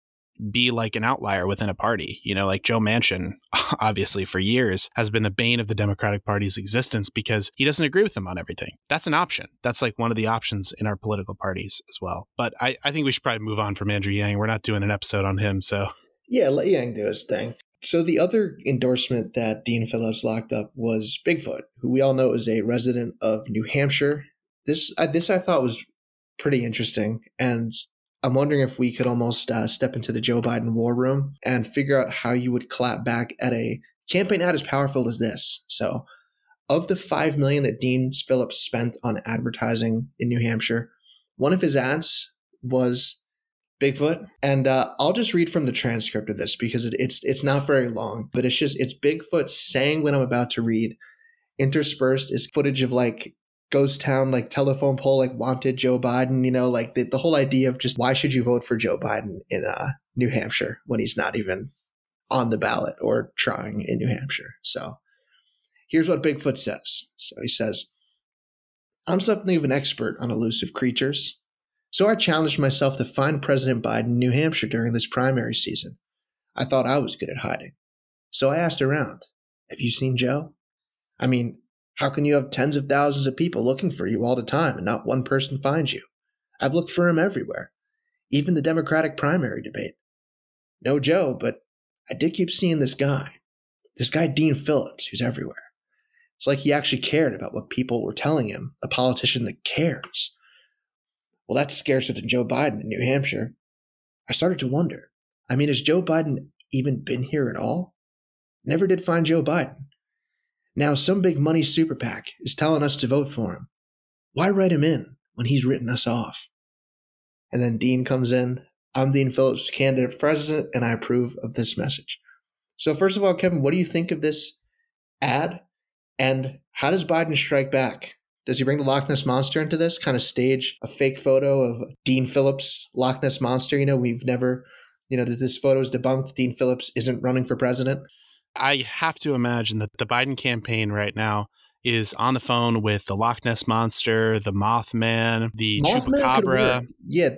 be 0.52 0.70
like 0.70 0.94
an 0.94 1.02
outlier 1.02 1.48
within 1.48 1.68
a 1.68 1.74
party. 1.74 2.20
You 2.22 2.36
know, 2.36 2.46
like 2.46 2.62
Joe 2.62 2.78
Manchin, 2.78 3.32
obviously 3.80 4.24
for 4.24 4.38
years 4.38 4.88
has 4.94 5.10
been 5.10 5.24
the 5.24 5.32
bane 5.32 5.58
of 5.58 5.66
the 5.66 5.74
Democratic 5.74 6.24
Party's 6.24 6.56
existence 6.56 7.10
because 7.10 7.50
he 7.56 7.64
doesn't 7.64 7.84
agree 7.84 8.04
with 8.04 8.14
them 8.14 8.28
on 8.28 8.38
everything. 8.38 8.70
That's 8.88 9.08
an 9.08 9.14
option. 9.14 9.46
That's 9.64 9.82
like 9.82 9.98
one 9.98 10.12
of 10.12 10.16
the 10.16 10.28
options 10.28 10.72
in 10.78 10.86
our 10.86 10.96
political 10.96 11.34
parties 11.34 11.82
as 11.88 11.98
well. 12.00 12.28
But 12.36 12.54
I, 12.60 12.76
I 12.84 12.92
think 12.92 13.04
we 13.04 13.10
should 13.10 13.24
probably 13.24 13.44
move 13.44 13.58
on 13.58 13.74
from 13.74 13.90
Andrew 13.90 14.12
Yang. 14.12 14.38
We're 14.38 14.46
not 14.46 14.62
doing 14.62 14.84
an 14.84 14.92
episode 14.92 15.24
on 15.24 15.38
him. 15.38 15.60
So 15.60 15.88
yeah, 16.28 16.50
let 16.50 16.68
Yang 16.68 16.94
do 16.94 17.06
his 17.06 17.24
thing. 17.24 17.54
So 17.84 18.02
the 18.02 18.18
other 18.18 18.56
endorsement 18.64 19.34
that 19.34 19.64
Dean 19.64 19.86
Phillips 19.86 20.22
locked 20.22 20.52
up 20.52 20.72
was 20.76 21.20
Bigfoot, 21.26 21.62
who 21.80 21.90
we 21.90 22.00
all 22.00 22.14
know 22.14 22.32
is 22.32 22.48
a 22.48 22.60
resident 22.62 23.16
of 23.20 23.48
New 23.48 23.64
Hampshire. 23.64 24.24
This 24.66 24.94
I, 24.98 25.06
this 25.06 25.30
I 25.30 25.38
thought 25.38 25.62
was 25.62 25.84
pretty 26.38 26.64
interesting, 26.64 27.20
and 27.38 27.72
I'm 28.22 28.34
wondering 28.34 28.60
if 28.60 28.78
we 28.78 28.92
could 28.92 29.08
almost 29.08 29.50
uh, 29.50 29.66
step 29.66 29.96
into 29.96 30.12
the 30.12 30.20
Joe 30.20 30.40
Biden 30.40 30.74
war 30.74 30.94
room 30.94 31.34
and 31.44 31.66
figure 31.66 32.00
out 32.00 32.12
how 32.12 32.30
you 32.30 32.52
would 32.52 32.70
clap 32.70 33.04
back 33.04 33.34
at 33.40 33.52
a 33.52 33.80
campaign 34.08 34.42
ad 34.42 34.54
as 34.54 34.62
powerful 34.62 35.08
as 35.08 35.18
this. 35.18 35.64
So, 35.66 36.04
of 36.68 36.86
the 36.86 36.96
five 36.96 37.36
million 37.36 37.64
that 37.64 37.80
Dean 37.80 38.12
Phillips 38.12 38.58
spent 38.58 38.96
on 39.02 39.20
advertising 39.26 40.08
in 40.20 40.28
New 40.28 40.40
Hampshire, 40.40 40.90
one 41.36 41.52
of 41.52 41.60
his 41.60 41.76
ads 41.76 42.32
was 42.62 43.21
Bigfoot, 43.82 44.26
and 44.42 44.68
uh, 44.68 44.94
I'll 45.00 45.12
just 45.12 45.34
read 45.34 45.50
from 45.50 45.66
the 45.66 45.72
transcript 45.72 46.30
of 46.30 46.38
this 46.38 46.54
because 46.54 46.84
it, 46.84 46.94
it's 46.98 47.24
it's 47.24 47.42
not 47.42 47.66
very 47.66 47.88
long, 47.88 48.30
but 48.32 48.44
it's 48.44 48.56
just 48.56 48.78
it's 48.78 48.94
Bigfoot 48.94 49.48
saying 49.48 50.02
what 50.02 50.14
I'm 50.14 50.20
about 50.20 50.50
to 50.50 50.62
read. 50.62 50.96
Interspersed 51.58 52.32
is 52.32 52.48
footage 52.54 52.82
of 52.82 52.92
like 52.92 53.34
ghost 53.70 54.02
town 54.02 54.30
like 54.30 54.50
telephone 54.50 54.96
pole 54.96 55.18
like 55.18 55.34
wanted 55.34 55.78
Joe 55.78 55.98
Biden, 55.98 56.44
you 56.44 56.50
know, 56.50 56.68
like 56.68 56.94
the, 56.94 57.04
the 57.04 57.18
whole 57.18 57.34
idea 57.34 57.68
of 57.68 57.78
just 57.78 57.98
why 57.98 58.12
should 58.12 58.34
you 58.34 58.44
vote 58.44 58.62
for 58.62 58.76
Joe 58.76 58.98
Biden 58.98 59.38
in 59.50 59.64
uh, 59.64 59.88
New 60.14 60.28
Hampshire 60.28 60.80
when 60.86 61.00
he's 61.00 61.16
not 61.16 61.36
even 61.36 61.70
on 62.30 62.50
the 62.50 62.58
ballot 62.58 62.94
or 63.00 63.32
trying 63.36 63.82
in 63.86 63.98
New 63.98 64.08
Hampshire. 64.08 64.54
So 64.62 64.98
here's 65.88 66.08
what 66.08 66.22
Bigfoot 66.22 66.56
says. 66.56 67.04
So 67.16 67.36
he 67.42 67.48
says, 67.48 67.92
I'm 69.06 69.20
something 69.20 69.56
of 69.56 69.64
an 69.64 69.72
expert 69.72 70.16
on 70.20 70.30
elusive 70.30 70.72
creatures. 70.72 71.40
So 71.92 72.08
I 72.08 72.14
challenged 72.14 72.58
myself 72.58 72.96
to 72.96 73.04
find 73.04 73.42
President 73.42 73.84
Biden 73.84 74.06
in 74.06 74.18
New 74.18 74.30
Hampshire 74.30 74.66
during 74.66 74.94
this 74.94 75.06
primary 75.06 75.54
season. 75.54 75.98
I 76.56 76.64
thought 76.64 76.86
I 76.86 76.98
was 76.98 77.16
good 77.16 77.28
at 77.28 77.38
hiding. 77.38 77.72
So 78.30 78.48
I 78.48 78.56
asked 78.56 78.80
around, 78.80 79.26
Have 79.68 79.78
you 79.78 79.90
seen 79.90 80.16
Joe? 80.16 80.54
I 81.20 81.26
mean, 81.26 81.58
how 81.96 82.08
can 82.08 82.24
you 82.24 82.34
have 82.34 82.48
tens 82.48 82.76
of 82.76 82.86
thousands 82.86 83.26
of 83.26 83.36
people 83.36 83.62
looking 83.62 83.90
for 83.90 84.06
you 84.06 84.24
all 84.24 84.34
the 84.34 84.42
time 84.42 84.76
and 84.76 84.86
not 84.86 85.04
one 85.04 85.22
person 85.22 85.60
finds 85.60 85.92
you? 85.92 86.02
I've 86.58 86.72
looked 86.72 86.90
for 86.90 87.10
him 87.10 87.18
everywhere, 87.18 87.72
even 88.30 88.54
the 88.54 88.62
Democratic 88.62 89.18
primary 89.18 89.60
debate. 89.60 89.92
No 90.82 90.98
Joe, 90.98 91.36
but 91.38 91.58
I 92.10 92.14
did 92.14 92.32
keep 92.32 92.50
seeing 92.50 92.78
this 92.78 92.94
guy. 92.94 93.34
This 93.98 94.08
guy, 94.08 94.28
Dean 94.28 94.54
Phillips, 94.54 95.06
who's 95.06 95.20
everywhere. 95.20 95.56
It's 96.36 96.46
like 96.46 96.60
he 96.60 96.72
actually 96.72 97.02
cared 97.02 97.34
about 97.34 97.52
what 97.52 97.68
people 97.68 98.02
were 98.02 98.14
telling 98.14 98.48
him, 98.48 98.76
a 98.82 98.88
politician 98.88 99.44
that 99.44 99.62
cares. 99.64 100.34
Well, 101.48 101.56
that's 101.56 101.76
scarcer 101.76 102.12
than 102.12 102.28
Joe 102.28 102.44
Biden 102.44 102.80
in 102.80 102.88
New 102.88 103.04
Hampshire. 103.04 103.54
I 104.28 104.32
started 104.32 104.58
to 104.60 104.68
wonder. 104.68 105.10
I 105.50 105.56
mean, 105.56 105.68
has 105.68 105.82
Joe 105.82 106.02
Biden 106.02 106.46
even 106.72 107.02
been 107.02 107.22
here 107.22 107.48
at 107.48 107.56
all? 107.56 107.94
Never 108.64 108.86
did 108.86 109.04
find 109.04 109.26
Joe 109.26 109.42
Biden. 109.42 109.76
Now, 110.74 110.94
some 110.94 111.20
big 111.20 111.38
money 111.38 111.62
super 111.62 111.94
PAC 111.94 112.28
is 112.40 112.54
telling 112.54 112.82
us 112.82 112.96
to 112.96 113.06
vote 113.06 113.28
for 113.28 113.54
him. 113.54 113.68
Why 114.32 114.48
write 114.48 114.72
him 114.72 114.84
in 114.84 115.16
when 115.34 115.46
he's 115.46 115.64
written 115.64 115.90
us 115.90 116.06
off? 116.06 116.48
And 117.52 117.62
then 117.62 117.76
Dean 117.76 118.04
comes 118.04 118.32
in. 118.32 118.62
I'm 118.94 119.12
Dean 119.12 119.30
Phillips, 119.30 119.68
candidate 119.68 120.12
for 120.12 120.18
president, 120.18 120.70
and 120.74 120.84
I 120.84 120.92
approve 120.92 121.36
of 121.42 121.54
this 121.54 121.76
message. 121.76 122.18
So, 122.76 122.94
first 122.94 123.16
of 123.16 123.24
all, 123.24 123.34
Kevin, 123.34 123.60
what 123.60 123.72
do 123.72 123.78
you 123.78 123.84
think 123.84 124.10
of 124.10 124.22
this 124.22 124.60
ad? 125.20 125.60
And 126.18 126.60
how 126.72 126.90
does 126.90 127.04
Biden 127.04 127.36
strike 127.36 127.70
back? 127.70 128.14
Does 128.44 128.58
he 128.58 128.64
bring 128.64 128.78
the 128.78 128.84
Loch 128.84 129.08
Ness 129.08 129.24
Monster 129.24 129.60
into 129.60 129.76
this? 129.76 129.98
Kind 129.98 130.16
of 130.16 130.22
stage 130.22 130.78
a 130.82 130.88
fake 130.88 131.18
photo 131.18 131.62
of 131.62 131.82
Dean 132.04 132.26
Phillips, 132.26 132.90
Loch 132.94 133.22
Ness 133.22 133.40
Monster? 133.40 133.78
You 133.78 133.86
know, 133.86 133.96
we've 133.96 134.24
never, 134.24 134.64
you 135.08 135.16
know, 135.16 135.24
this 135.24 135.58
photo 135.58 135.80
is 135.80 135.90
debunked. 135.90 136.34
Dean 136.34 136.52
Phillips 136.52 136.90
isn't 136.96 137.22
running 137.22 137.44
for 137.44 137.56
president. 137.56 138.00
I 138.56 138.78
have 138.88 139.16
to 139.20 139.34
imagine 139.34 139.78
that 139.78 139.90
the 139.98 140.06
Biden 140.06 140.36
campaign 140.36 140.92
right 140.92 141.14
now 141.14 141.46
is 141.84 142.14
on 142.14 142.34
the 142.34 142.40
phone 142.40 142.82
with 142.82 143.06
the 143.06 143.16
Loch 143.16 143.44
Ness 143.44 143.66
Monster, 143.66 144.38
the 144.38 144.52
Mothman, 144.52 145.50
the 145.54 145.80
Mothman 145.82 146.22
Chupacabra. 146.22 146.86
Yeah, 147.06 147.30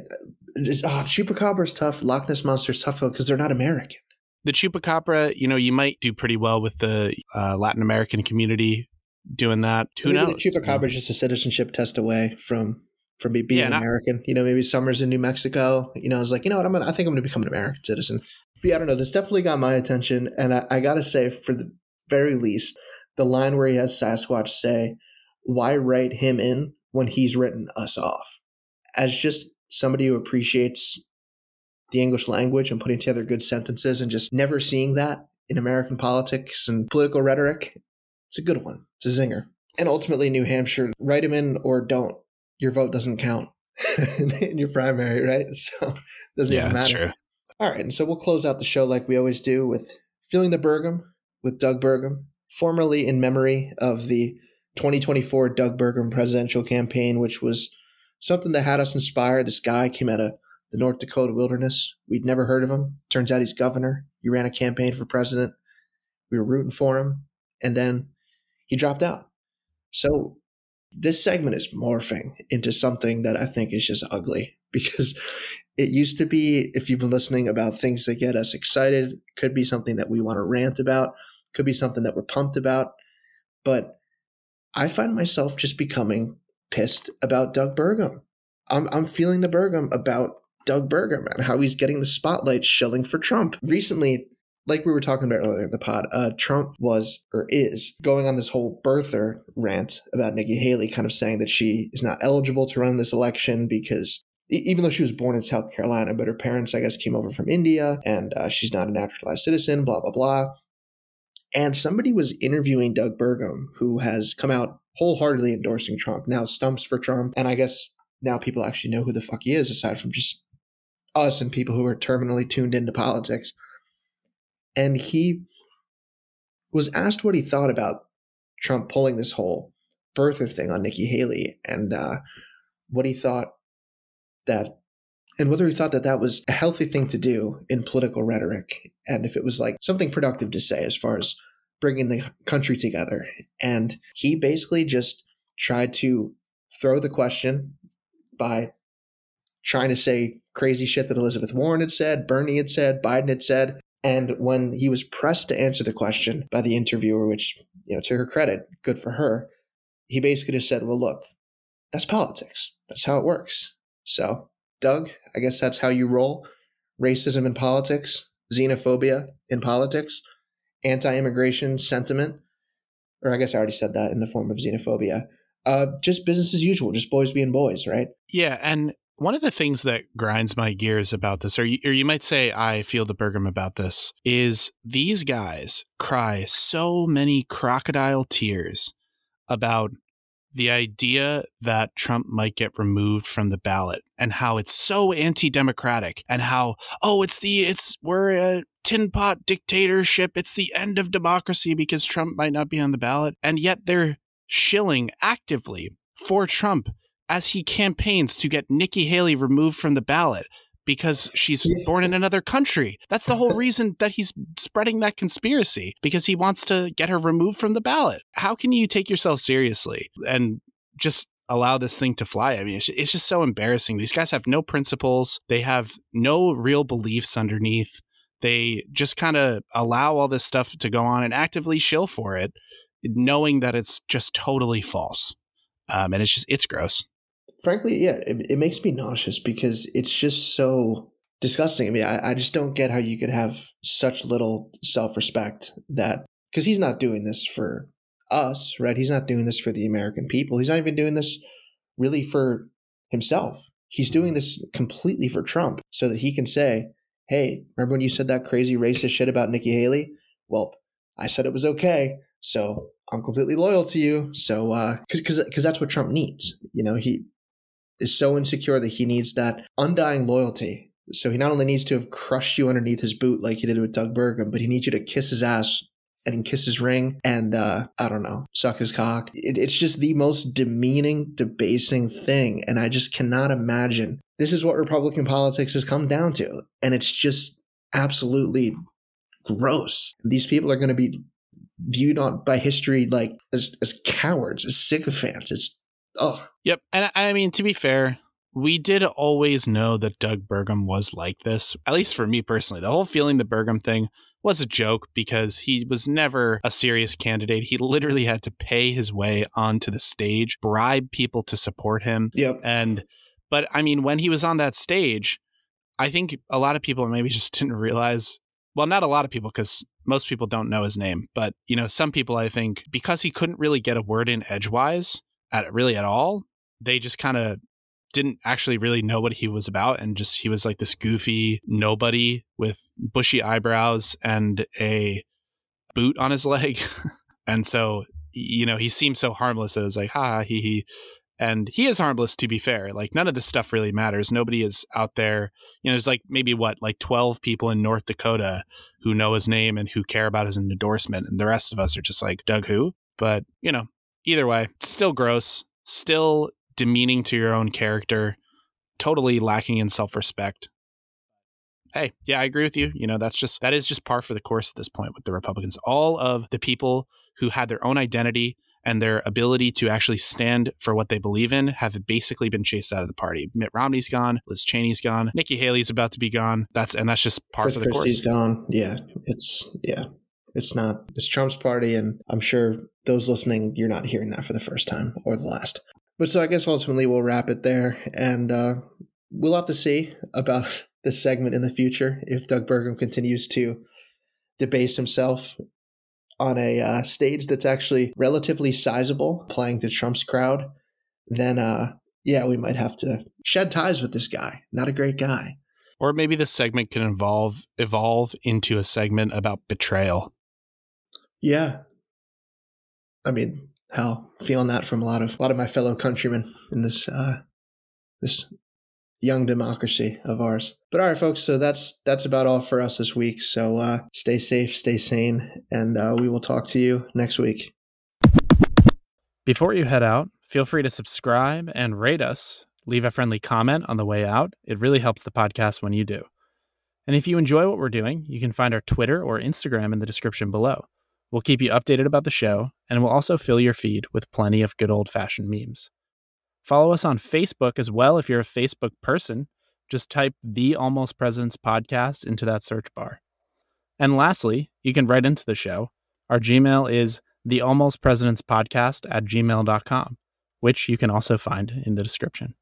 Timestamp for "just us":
120.13-121.41